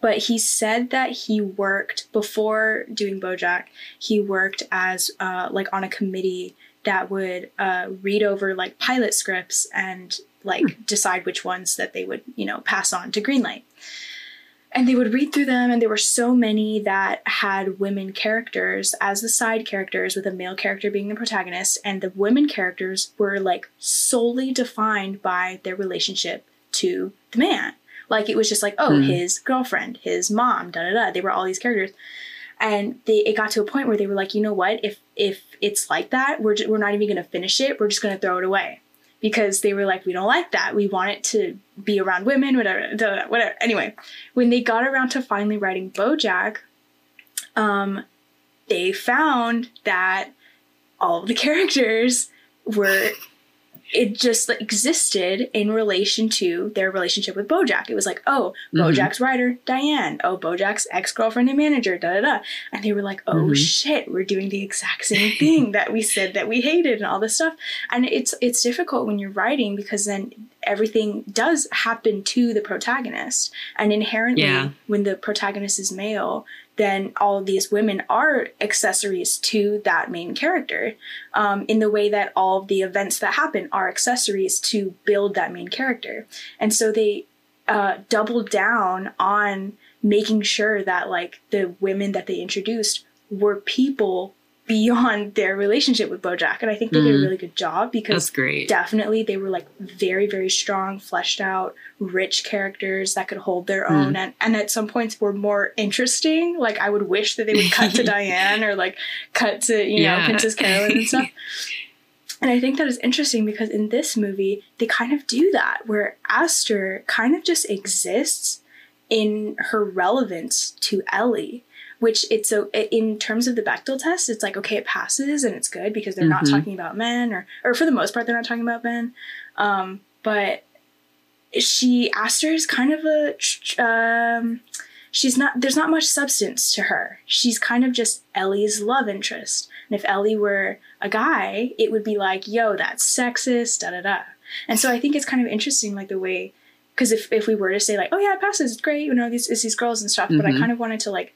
but 0.00 0.18
he 0.18 0.38
said 0.38 0.90
that 0.90 1.10
he 1.10 1.40
worked 1.40 2.12
before 2.12 2.84
doing 2.92 3.20
BoJack. 3.20 3.64
He 3.98 4.20
worked 4.20 4.62
as 4.70 5.10
uh, 5.18 5.48
like 5.50 5.66
on 5.72 5.82
a 5.82 5.88
committee 5.88 6.54
that 6.84 7.10
would 7.10 7.50
uh, 7.58 7.88
read 8.02 8.22
over 8.22 8.54
like 8.54 8.78
pilot 8.78 9.14
scripts 9.14 9.66
and 9.74 10.16
like 10.44 10.86
decide 10.86 11.26
which 11.26 11.44
ones 11.44 11.74
that 11.74 11.92
they 11.92 12.04
would 12.04 12.22
you 12.36 12.46
know 12.46 12.60
pass 12.60 12.92
on 12.92 13.10
to 13.10 13.20
Greenlight. 13.20 13.62
And 14.76 14.86
they 14.86 14.94
would 14.94 15.14
read 15.14 15.32
through 15.32 15.46
them, 15.46 15.70
and 15.70 15.80
there 15.80 15.88
were 15.88 15.96
so 15.96 16.34
many 16.34 16.78
that 16.80 17.22
had 17.26 17.80
women 17.80 18.12
characters 18.12 18.94
as 19.00 19.22
the 19.22 19.28
side 19.30 19.64
characters, 19.66 20.14
with 20.14 20.26
a 20.26 20.30
male 20.30 20.54
character 20.54 20.90
being 20.90 21.08
the 21.08 21.14
protagonist. 21.14 21.78
And 21.82 22.02
the 22.02 22.12
women 22.14 22.46
characters 22.46 23.12
were 23.16 23.40
like 23.40 23.70
solely 23.78 24.52
defined 24.52 25.22
by 25.22 25.60
their 25.64 25.74
relationship 25.76 26.44
to 26.72 27.12
the 27.32 27.38
man. 27.38 27.72
Like 28.10 28.28
it 28.28 28.36
was 28.36 28.50
just 28.50 28.62
like, 28.62 28.74
oh, 28.76 28.96
Hmm. 28.96 29.02
his 29.04 29.38
girlfriend, 29.38 29.98
his 30.02 30.30
mom, 30.30 30.70
da 30.72 30.82
da 30.82 30.92
da. 30.92 31.10
They 31.10 31.22
were 31.22 31.30
all 31.30 31.44
these 31.46 31.58
characters, 31.58 31.92
and 32.60 33.00
they 33.06 33.18
it 33.20 33.34
got 33.36 33.50
to 33.52 33.62
a 33.62 33.64
point 33.64 33.88
where 33.88 33.96
they 33.96 34.06
were 34.06 34.14
like, 34.14 34.34
you 34.34 34.42
know 34.42 34.52
what? 34.52 34.84
If 34.84 34.98
if 35.16 35.42
it's 35.62 35.88
like 35.88 36.10
that, 36.10 36.42
we're 36.42 36.54
ju- 36.54 36.68
we're 36.68 36.76
not 36.76 36.92
even 36.92 37.08
gonna 37.08 37.24
finish 37.24 37.62
it. 37.62 37.80
We're 37.80 37.88
just 37.88 38.02
gonna 38.02 38.18
throw 38.18 38.36
it 38.38 38.44
away 38.44 38.80
because 39.20 39.60
they 39.60 39.72
were 39.72 39.86
like, 39.86 40.04
we 40.04 40.12
don't 40.12 40.26
like 40.26 40.52
that. 40.52 40.74
We 40.74 40.86
want 40.86 41.10
it 41.10 41.24
to 41.24 41.58
be 41.82 42.00
around 42.00 42.26
women, 42.26 42.56
whatever, 42.56 43.26
whatever. 43.28 43.54
Anyway, 43.60 43.94
when 44.34 44.50
they 44.50 44.60
got 44.60 44.86
around 44.86 45.10
to 45.10 45.22
finally 45.22 45.56
writing 45.56 45.90
BoJack, 45.90 46.58
um, 47.54 48.04
they 48.68 48.92
found 48.92 49.70
that 49.84 50.30
all 51.00 51.24
the 51.24 51.34
characters 51.46 52.30
were 52.64 53.10
it 53.92 54.14
just 54.14 54.50
existed 54.50 55.48
in 55.52 55.70
relation 55.70 56.28
to 56.28 56.70
their 56.74 56.90
relationship 56.90 57.36
with 57.36 57.46
Bojack. 57.48 57.88
It 57.88 57.94
was 57.94 58.06
like, 58.06 58.22
oh, 58.26 58.52
Mhm. 58.74 58.80
Bojack's 58.94 59.20
writer, 59.20 59.58
Diane. 59.64 60.20
Oh, 60.24 60.36
Bojack's 60.36 60.86
ex 60.90 61.12
girlfriend 61.12 61.48
and 61.48 61.56
manager, 61.58 61.96
da 61.96 62.14
da 62.14 62.20
da. 62.20 62.38
And 62.72 62.82
they 62.84 62.92
were 62.92 63.02
like, 63.02 63.22
oh 63.26 63.34
Mhm. 63.50 63.56
shit, 63.56 64.10
we're 64.10 64.24
doing 64.24 64.48
the 64.48 64.62
exact 64.62 65.04
same 65.04 65.32
thing 65.36 65.72
that 65.72 65.92
we 65.92 66.02
said 66.02 66.34
that 66.34 66.48
we 66.48 66.60
hated 66.60 66.94
and 66.98 67.06
all 67.06 67.20
this 67.20 67.34
stuff. 67.36 67.54
And 67.90 68.04
it's 68.06 68.34
it's 68.40 68.62
difficult 68.62 69.06
when 69.06 69.18
you're 69.18 69.30
writing 69.30 69.76
because 69.76 70.04
then 70.04 70.32
everything 70.64 71.22
does 71.32 71.68
happen 71.70 72.24
to 72.24 72.52
the 72.52 72.60
protagonist. 72.60 73.52
And 73.76 73.92
inherently, 73.92 74.42
Yeah. 74.44 74.70
when 74.88 75.04
the 75.04 75.14
protagonist 75.14 75.78
is 75.78 75.92
male, 75.92 76.44
then 76.76 77.12
all 77.18 77.38
of 77.38 77.46
these 77.46 77.70
women 77.72 78.02
are 78.08 78.48
accessories 78.60 79.38
to 79.38 79.80
that 79.84 80.10
main 80.10 80.34
character 80.34 80.94
um, 81.34 81.64
in 81.68 81.78
the 81.78 81.90
way 81.90 82.08
that 82.08 82.32
all 82.36 82.60
of 82.60 82.68
the 82.68 82.82
events 82.82 83.18
that 83.18 83.34
happen 83.34 83.68
are 83.72 83.88
accessories 83.88 84.60
to 84.60 84.94
build 85.04 85.34
that 85.34 85.52
main 85.52 85.68
character. 85.68 86.26
And 86.60 86.72
so 86.72 86.92
they 86.92 87.26
uh, 87.66 87.98
doubled 88.08 88.50
down 88.50 89.12
on 89.18 89.72
making 90.02 90.42
sure 90.42 90.84
that 90.84 91.10
like 91.10 91.40
the 91.50 91.74
women 91.80 92.12
that 92.12 92.26
they 92.26 92.36
introduced 92.36 93.04
were 93.30 93.56
people 93.56 94.35
beyond 94.66 95.34
their 95.36 95.56
relationship 95.56 96.10
with 96.10 96.22
Bojack. 96.22 96.58
And 96.62 96.70
I 96.70 96.74
think 96.74 96.90
they 96.92 97.00
did 97.00 97.14
a 97.14 97.18
Mhm. 97.18 97.22
really 97.22 97.36
good 97.36 97.54
job 97.56 97.92
because 97.92 98.24
That's 98.24 98.30
great. 98.30 98.68
definitely 98.68 99.22
they 99.22 99.36
were 99.36 99.50
like 99.50 99.66
very 99.78 100.26
very 100.26 100.50
strong 100.50 100.98
fleshed 100.98 101.40
out 101.40 101.74
rich 102.00 102.44
characters 102.44 103.14
that 103.14 103.28
could 103.28 103.38
hold 103.38 103.66
their 103.66 103.88
own 103.88 104.16
and, 104.16 104.34
and 104.40 104.54
at 104.56 104.70
some 104.70 104.86
points 104.86 105.20
were 105.20 105.32
more 105.32 105.72
interesting 105.76 106.58
like 106.58 106.78
i 106.78 106.90
would 106.90 107.08
wish 107.08 107.36
that 107.36 107.46
they 107.46 107.54
would 107.54 107.70
cut 107.72 107.94
to 107.94 108.02
diane 108.14 108.62
or 108.62 108.74
like 108.74 108.96
cut 109.32 109.62
to 109.62 109.82
you 109.84 110.02
know 110.02 110.20
princess 110.24 110.54
carolyn 110.54 110.98
and 110.98 111.06
stuff 111.08 111.30
and 112.42 112.50
i 112.50 112.60
think 112.60 112.76
that 112.76 112.86
is 112.86 112.98
interesting 112.98 113.44
because 113.46 113.70
in 113.70 113.88
this 113.88 114.14
movie 114.16 114.62
they 114.78 114.86
kind 114.86 115.12
of 115.12 115.26
do 115.26 115.50
that 115.52 115.78
where 115.86 116.16
aster 116.28 117.02
kind 117.06 117.34
of 117.34 117.42
just 117.44 117.68
exists 117.70 118.60
in 119.08 119.56
her 119.70 119.82
relevance 119.84 120.72
to 120.80 121.02
ellie 121.12 121.64
which 121.98 122.24
it's 122.30 122.48
so 122.48 122.68
in 122.72 123.18
terms 123.18 123.46
of 123.48 123.56
the 123.56 123.62
Bechdel 123.62 123.98
test, 123.98 124.28
it's 124.28 124.42
like 124.42 124.56
okay, 124.56 124.76
it 124.76 124.84
passes 124.84 125.44
and 125.44 125.54
it's 125.54 125.68
good 125.68 125.92
because 125.92 126.14
they're 126.14 126.28
not 126.28 126.44
Mhm. 126.44 126.50
talking 126.50 126.74
about 126.74 126.96
men, 126.96 127.32
or 127.32 127.46
or 127.64 127.74
for 127.74 127.84
the 127.86 127.92
most 127.92 128.12
part, 128.14 128.26
they're 128.26 128.34
not 128.36 128.44
talking 128.44 128.62
about 128.62 128.84
men. 128.84 129.14
Um, 129.56 130.00
but 130.22 130.64
she 131.58 132.10
Aster 132.12 132.48
is 132.52 132.66
kind 132.66 132.92
of 132.92 133.00
a 133.04 133.34
um, 133.82 134.60
she's 135.10 135.38
not. 135.38 135.60
There's 135.60 135.76
not 135.76 135.90
much 135.90 136.04
substance 136.04 136.72
to 136.74 136.82
her. 136.82 137.20
She's 137.26 137.58
kind 137.58 137.84
of 137.84 137.92
just 137.92 138.22
Ellie's 138.34 138.80
love 138.82 139.08
interest. 139.08 139.68
And 139.88 139.98
if 139.98 140.04
Ellie 140.08 140.36
were 140.36 140.78
a 141.00 141.08
guy, 141.08 141.72
it 141.78 141.92
would 141.92 142.02
be 142.04 142.16
like, 142.16 142.48
yo, 142.48 142.76
that's 142.76 143.04
sexist, 143.04 143.80
da 143.80 143.90
da 143.90 144.00
da. 144.02 144.18
And 144.68 144.78
so 144.80 144.90
I 144.90 144.98
think 145.00 145.14
it's 145.14 145.24
kind 145.24 145.44
of 145.44 145.50
interesting, 145.50 145.94
like 145.94 146.08
the 146.08 146.18
way. 146.18 146.52
Because 146.94 147.12
if, 147.12 147.30
if 147.32 147.46
we 147.46 147.54
were 147.54 147.72
to 147.72 147.78
say 147.78 147.96
like, 147.96 148.08
oh 148.10 148.18
yeah, 148.18 148.34
it 148.34 148.40
passes, 148.40 148.72
it's 148.72 148.80
great, 148.80 149.04
you 149.04 149.14
know, 149.14 149.28
these 149.30 149.48
it's 149.48 149.62
these 149.62 149.74
girls 149.76 150.00
and 150.02 150.10
stuff, 150.10 150.30
but 150.34 150.46
I 150.46 150.50
Mhm. 150.52 150.58
kind 150.58 150.72
of 150.72 150.78
wanted 150.78 150.98
to 151.00 151.10
like 151.10 151.34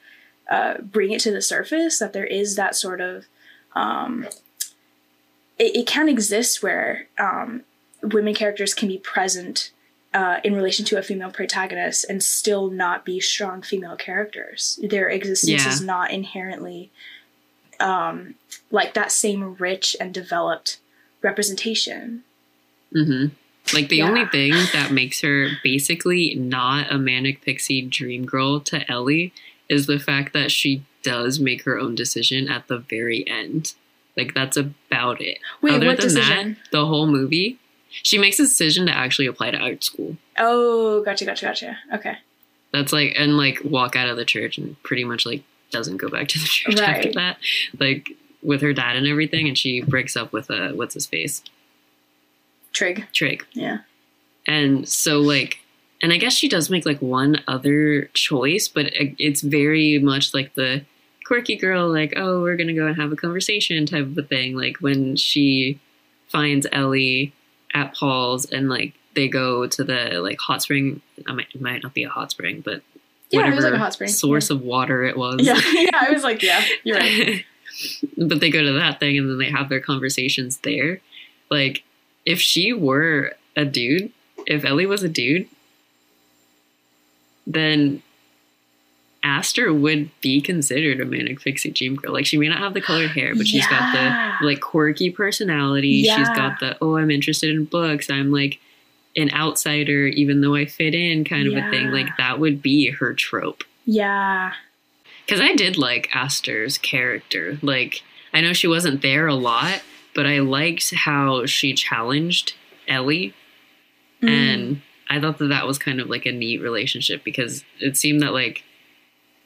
uh, 0.51 0.79
bring 0.79 1.13
it 1.13 1.21
to 1.21 1.31
the 1.31 1.41
surface 1.43 1.99
that 1.99 2.13
there 2.13 2.27
is 2.27 2.57
that 2.57 2.75
sort 2.75 3.01
of 3.01 3.27
um, 3.75 4.27
it, 5.59 5.77
it 5.77 5.87
can 5.87 6.09
exist 6.09 6.63
where 6.63 7.07
um, 7.19 7.63
women 8.03 8.35
characters 8.35 8.75
can 8.75 8.89
be 8.89 8.99
present 8.99 9.71
uh, 10.13 10.41
in 10.43 10.55
relation 10.55 10.85
to 10.87 10.99
a 10.99 11.03
female 11.03 11.31
protagonist 11.31 12.05
and 12.09 12.23
still 12.23 12.69
not 12.69 13.05
be 13.05 13.21
strong 13.21 13.63
female 13.63 13.95
characters. 13.97 14.81
Their 14.83 15.09
existence 15.09 15.65
Yeah. 15.65 15.69
is 15.69 15.81
not 15.81 16.11
inherently 16.11 16.91
um, 17.79 18.35
like 18.71 18.95
that 18.95 19.13
same 19.13 19.55
rich 19.55 19.97
and 20.01 20.13
developed 20.13 20.79
representation. 21.23 22.25
hmm 22.93 23.27
Like 23.73 23.89
the 23.89 23.99
Yeah. 23.99 24.09
only 24.09 24.27
thing 24.27 24.53
that 24.73 24.91
makes 24.91 25.21
her 25.21 25.51
basically 25.63 26.35
not 26.35 26.91
a 26.93 26.99
manic 26.99 27.41
pixie 27.43 27.83
dream 27.83 28.25
girl 28.25 28.59
to 28.61 28.91
Ellie 28.91 29.33
is 29.71 29.87
the 29.87 29.99
fact 29.99 30.35
that 30.35 30.51
she 30.51 30.85
does 31.03 31.41
make 31.41 31.63
her 31.63 31.79
own 31.79 31.95
decision 31.95 32.49
at 32.51 32.69
the 32.69 32.77
very 32.79 33.27
end. 33.27 33.73
Like 34.17 34.35
that's 34.35 34.59
about 34.59 35.23
it. 35.23 35.39
Wait, 35.63 35.73
Other 35.73 35.87
what 35.87 35.97
than 35.97 36.07
decision? 36.09 36.49
that, 36.61 36.71
the 36.73 36.85
whole 36.85 37.07
movie, 37.07 37.59
she 37.89 38.19
makes 38.19 38.39
a 38.39 38.43
decision 38.43 38.85
to 38.87 38.93
actually 38.93 39.27
apply 39.27 39.53
to 39.53 39.59
art 39.59 39.83
school. 39.83 40.17
Oh, 40.37 41.03
gotcha, 41.03 41.25
gotcha, 41.25 41.47
gotcha. 41.47 41.79
Okay. 41.95 42.19
That's 42.73 42.93
like 42.93 43.15
and 43.17 43.39
like 43.39 43.61
walk 43.65 43.97
out 43.97 44.09
of 44.09 44.19
the 44.19 44.25
church 44.27 44.59
and 44.59 44.81
pretty 44.83 45.05
much 45.05 45.25
like 45.25 45.43
doesn't 45.71 45.97
go 45.97 46.11
back 46.11 46.29
to 46.29 46.39
the 46.39 46.45
church 46.49 46.79
after 46.81 47.13
that. 47.15 47.39
Like 47.79 48.11
with 48.43 48.61
her 48.61 48.73
dad 48.75 48.97
and 48.97 49.07
everything, 49.07 49.49
and 49.49 49.57
she 49.57 49.81
breaks 49.81 50.17
up 50.17 50.33
with 50.33 50.51
a 50.51 50.73
what's 50.75 50.95
his 50.95 51.07
face 51.07 51.43
Trig. 52.73 53.07
Trig. 53.13 53.45
Yeah. 53.53 53.79
And 54.47 54.89
so, 54.89 55.21
like, 55.21 55.59
and 56.03 56.13
I 56.13 56.17
guess 56.19 56.33
she 56.35 56.49
does 56.49 56.71
make 56.71 56.87
like 56.87 57.01
one 57.03 57.43
other 57.49 58.05
choice, 58.15 58.69
but 58.69 58.87
it's 58.95 59.41
very 59.43 59.99
much 59.99 60.33
like 60.35 60.55
the 60.55 60.85
quirky 61.27 61.57
girl, 61.57 61.89
like, 61.91 62.15
oh, 62.17 62.41
we're 62.43 62.57
gonna 62.57 62.75
go 62.75 62.87
and 62.87 62.97
have 62.97 63.13
a 63.13 63.17
conversation 63.17 63.87
type 63.87 64.05
of 64.07 64.19
a 64.19 64.23
thing. 64.23 64.57
Like 64.57 64.79
when 64.79 65.17
she 65.17 65.79
finds 66.29 66.67
Ellie 66.73 67.33
at 67.75 67.95
Paul's 67.95 68.47
and 68.47 68.69
like 68.69 68.95
they 69.15 69.29
go 69.29 69.67
to 69.67 69.85
the 69.85 70.21
like 70.23 70.39
hot 70.39 70.63
spring. 70.63 71.03
I 71.29 71.33
might, 71.33 71.47
it 71.55 71.61
might 71.61 71.83
not 71.83 71.95
be 71.95 72.05
a 72.05 72.09
hot 72.09 72.31
spring, 72.31 72.63
but 72.65 72.83
Yeah, 73.31 73.41
it 73.41 73.43
whatever 73.43 73.57
was 73.57 73.65
like 73.65 73.75
a 73.75 73.79
hot 73.79 73.93
spring. 73.93 74.11
source 74.11 74.51
of 74.51 74.63
water 74.63 75.05
it 75.05 75.17
was. 75.17 75.41
Yeah, 75.43 75.61
yeah. 75.75 75.91
I 76.01 76.11
was 76.11 76.23
like, 76.25 76.43
yeah, 76.43 76.65
you're 76.85 76.97
right. 76.99 77.45
but 78.17 78.41
they 78.41 78.51
go 78.51 78.63
to 78.63 78.73
that 78.75 79.01
thing 79.01 79.19
and 79.19 79.29
then 79.29 79.39
they 79.39 79.51
have 79.51 79.69
their 79.69 79.81
conversations 79.81 80.59
there. 80.59 81.01
Like, 81.51 81.83
if 82.25 82.41
she 82.41 82.73
were 82.73 83.35
a 83.57 83.65
dude, 83.65 84.13
if 84.47 84.65
Ellie 84.65 84.87
was 84.87 85.03
a 85.03 85.09
dude, 85.09 85.49
then 87.53 88.03
Aster 89.23 89.73
would 89.73 90.11
be 90.21 90.41
considered 90.41 91.01
a 91.01 91.05
manic 91.05 91.41
pixie 91.41 91.71
dream 91.71 91.97
girl. 91.97 92.13
Like, 92.13 92.27
she 92.27 92.39
may 92.39 92.49
not 92.49 92.59
have 92.59 92.75
the 92.75 92.81
colored 92.81 93.11
hair, 93.11 93.35
but 93.35 93.47
she's 93.47 93.67
got 93.67 93.93
the 93.93 94.47
like 94.47 94.61
quirky 94.61 95.11
personality. 95.11 96.05
She's 96.05 96.29
got 96.31 96.61
the 96.61 96.77
oh, 96.81 96.97
I'm 96.97 97.11
interested 97.11 97.51
in 97.51 97.65
books. 97.65 98.09
I'm 98.09 98.33
like 98.33 98.59
an 99.17 99.31
outsider, 99.33 100.07
even 100.07 100.41
though 100.41 100.55
I 100.55 100.67
fit 100.67 100.95
in, 100.95 101.25
kind 101.25 101.49
of 101.49 101.55
a 101.55 101.71
thing. 101.71 101.91
Like 101.91 102.17
that 102.17 102.39
would 102.39 102.63
be 102.63 102.91
her 102.91 103.13
trope. 103.13 103.65
Yeah. 103.85 104.53
Because 105.27 105.41
I 105.41 105.55
did 105.55 105.77
like 105.77 106.09
Aster's 106.15 106.79
character. 106.79 107.59
Like, 107.63 108.03
I 108.33 108.41
know 108.41 108.53
she 108.53 108.67
wasn't 108.67 109.03
there 109.03 109.27
a 109.27 109.35
lot, 109.35 109.83
but 110.15 110.27
I 110.27 110.39
liked 110.39 110.95
how 110.95 111.47
she 111.47 111.75
challenged 111.75 112.55
Ellie. 112.89 113.35
Mm. 114.23 114.29
And 114.29 114.83
I 115.11 115.21
thought 115.21 115.39
that 115.39 115.49
that 115.49 115.67
was 115.67 115.77
kind 115.79 116.01
of 116.01 116.09
like 116.09 116.25
a 116.25 116.33
neat 116.33 116.63
relationship 116.63 117.25
because 117.25 117.65
it 117.81 117.97
seemed 117.97 118.23
that, 118.23 118.33
like, 118.33 118.63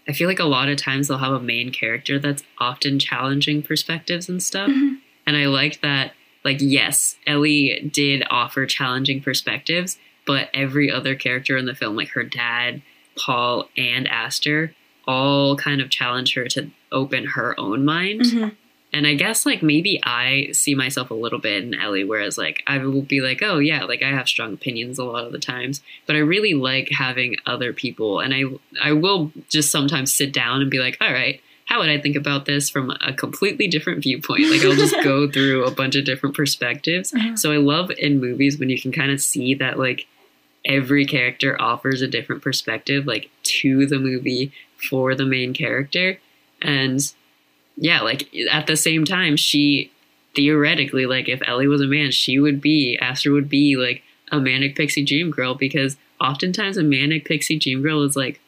I 0.07 0.13
feel 0.13 0.29
like 0.29 0.39
a 0.39 0.45
lot 0.45 0.69
of 0.69 0.77
times 0.77 1.09
they'll 1.09 1.19
have 1.19 1.33
a 1.33 1.41
main 1.41 1.73
character 1.73 2.19
that's 2.19 2.45
often 2.59 2.99
challenging 2.99 3.63
perspectives 3.63 4.29
and 4.29 4.43
stuff. 4.43 4.69
Mhm. 4.69 4.99
And 5.27 5.37
I 5.37 5.47
liked 5.47 5.81
that, 5.81 6.13
like, 6.45 6.59
yes, 6.61 7.17
Ellie 7.27 7.91
did 7.91 8.23
offer 8.31 8.67
challenging 8.67 9.23
perspectives, 9.23 9.99
but 10.27 10.51
every 10.53 10.91
other 10.91 11.15
character 11.15 11.57
in 11.57 11.65
the 11.65 11.75
film, 11.75 11.97
like 11.97 12.11
her 12.11 12.25
dad, 12.25 12.83
Paul, 13.17 13.71
and 13.77 14.07
Aster, 14.07 14.75
all 15.07 15.57
kind 15.57 15.81
of 15.81 15.89
challenge 15.89 16.35
her 16.35 16.47
to 16.49 16.71
open 16.93 17.25
her 17.29 17.59
own 17.59 17.85
mind. 17.85 18.21
Mhm. 18.21 18.53
And 18.95 19.09
I 19.09 19.15
guess, 19.15 19.45
like, 19.45 19.61
maybe 19.61 19.99
I 20.05 20.51
see 20.53 20.77
myself 20.77 21.11
a 21.11 21.15
little 21.15 21.41
bit 21.41 21.65
in 21.65 21.75
Ellie, 21.75 22.05
whereas, 22.05 22.39
like, 22.39 22.63
I 22.69 22.79
will 22.79 23.03
be 23.03 23.21
like, 23.21 23.43
oh, 23.43 23.59
yeah, 23.59 23.83
like, 23.83 24.05
I 24.05 24.11
have 24.11 24.29
strong 24.29 24.53
opinions 24.55 25.01
a 25.01 25.05
lot 25.05 25.27
of 25.27 25.33
the 25.33 25.41
times, 25.41 25.83
but 26.07 26.15
I 26.15 26.21
really 26.21 26.55
like 26.55 26.91
having 26.93 27.35
other 27.45 27.73
people. 27.73 28.21
And 28.21 28.33
I, 28.33 28.45
I 28.81 28.93
will 28.93 29.33
just 29.49 29.73
sometimes 29.73 30.15
sit 30.15 30.33
down 30.33 30.63
and 30.63 30.71
be 30.71 30.79
like, 30.79 30.97
all 31.01 31.13
right, 31.13 31.41
how 31.65 31.81
would 31.81 31.89
I 31.89 32.01
think 32.01 32.15
about 32.15 32.45
this 32.45 32.71
from 32.71 32.93
a 33.01 33.13
completely 33.13 33.67
different 33.67 34.01
viewpoint? 34.01 34.49
Like, 34.49 34.63
I'll 34.65 34.77
just 34.77 34.95
go 35.03 35.29
through 35.29 35.65
a 35.65 35.73
bunch 35.73 35.97
of 35.97 36.05
different 36.05 36.37
perspectives. 36.37 37.11
Mhm. 37.11 37.37
So 37.37 37.51
I 37.51 37.57
love 37.57 37.91
in 37.99 38.21
movies 38.21 38.61
when 38.61 38.71
you 38.71 38.81
can 38.81 38.93
kind 38.93 39.11
of 39.11 39.21
see 39.21 39.55
that, 39.55 39.77
like, 39.77 40.07
every 40.65 41.05
character 41.05 41.61
offers 41.61 42.01
a 42.01 42.07
different 42.07 42.43
perspective, 42.43 43.09
like, 43.09 43.29
to 43.43 43.87
the 43.87 43.99
movie 43.99 44.53
for 44.89 45.17
the 45.17 45.27
main 45.27 45.53
character. 45.53 46.21
And 46.63 47.01
yeah, 47.77 48.01
like 48.03 48.29
at 48.51 48.67
the 48.67 48.77
same 48.77 49.05
time, 49.05 49.37
she 49.37 49.91
theoretically, 50.35 51.07
like 51.07 51.29
if 51.29 51.41
Ellie 51.47 51.67
was 51.69 51.81
a 51.81 51.87
man, 51.87 52.11
she 52.11 52.39
would 52.39 52.61
be, 52.61 52.99
Aster 53.01 53.33
would 53.33 53.49
be 53.49 53.77
like 53.77 54.03
a 54.33 54.41
manic 54.41 54.75
pixie 54.77 55.05
dream 55.05 55.31
girl 55.31 55.55
because 55.55 55.97
oftentimes 56.21 56.77
a 56.77 56.83
manic 56.83 57.25
pixie 57.25 57.59
dream 57.59 57.83
girl 57.83 58.03
is 58.03 58.17
like 58.17 58.41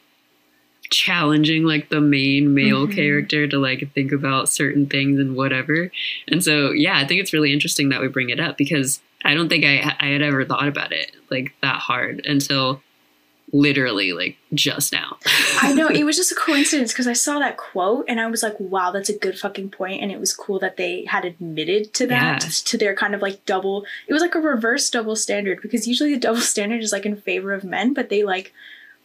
challenging 0.91 1.65
like 1.65 1.89
the 1.89 2.01
main 2.01 2.55
male 2.55 2.87
Mhm. 2.87 2.95
character 2.95 3.47
to 3.49 3.59
like 3.59 3.93
think 3.93 4.13
about 4.13 4.49
certain 4.49 4.87
things 4.87 5.19
and 5.19 5.35
whatever. 5.35 5.91
And 6.29 6.43
so, 6.45 6.71
yeah, 6.71 6.97
I 6.97 7.05
think 7.05 7.21
it's 7.21 7.33
really 7.33 7.53
interesting 7.53 7.89
that 7.89 8.01
we 8.01 8.09
bring 8.09 8.31
it 8.31 8.39
up 8.39 8.57
because 8.57 9.01
I 9.25 9.35
don't 9.35 9.49
think 9.49 9.65
I 9.65 9.97
I 9.99 10.07
had 10.07 10.23
ever 10.23 10.45
thought 10.45 10.69
about 10.69 10.93
it 10.93 11.11
like 11.31 11.53
that 11.61 11.77
hard 11.81 12.25
until 12.25 12.83
literally 13.53 14.13
like 14.13 14.37
just 14.55 14.93
now. 14.93 15.17
I 15.63 15.73
know 15.73 15.89
it 15.89 16.05
was 16.11 16.17
just 16.17 16.33
a 16.33 16.35
coincidence 16.35 16.93
because 16.93 17.07
I 17.07 17.13
saw 17.13 17.39
that 17.39 17.57
quote 17.57 18.05
and 18.09 18.21
I 18.21 18.27
was 18.27 18.43
like, 18.43 18.59
wow, 18.59 18.91
that's 18.91 19.09
a 19.09 19.17
good 19.17 19.39
fucking 19.39 19.71
point. 19.71 20.03
And 20.03 20.11
it 20.11 20.19
was 20.19 20.33
cool 20.35 20.59
that 20.59 20.77
they 20.77 21.05
had 21.05 21.25
admitted 21.25 21.95
to 21.95 22.07
that, 22.09 22.43
Yeah. 22.45 22.51
to 22.65 22.79
their 22.79 22.95
kind 22.95 23.15
of 23.15 23.23
like 23.23 23.45
double, 23.47 23.87
it 24.09 24.13
was 24.13 24.23
like 24.23 24.35
a 24.35 24.41
reverse 24.41 24.91
double 24.91 25.17
standard 25.17 25.63
because 25.63 25.87
usually 25.87 26.13
the 26.15 26.21
double 26.21 26.41
standard 26.53 26.83
is 26.83 26.93
like 26.93 27.07
in 27.07 27.17
favor 27.17 27.53
of 27.53 27.65
men, 27.65 27.95
but 27.95 28.09
they 28.09 28.25
like 28.25 28.53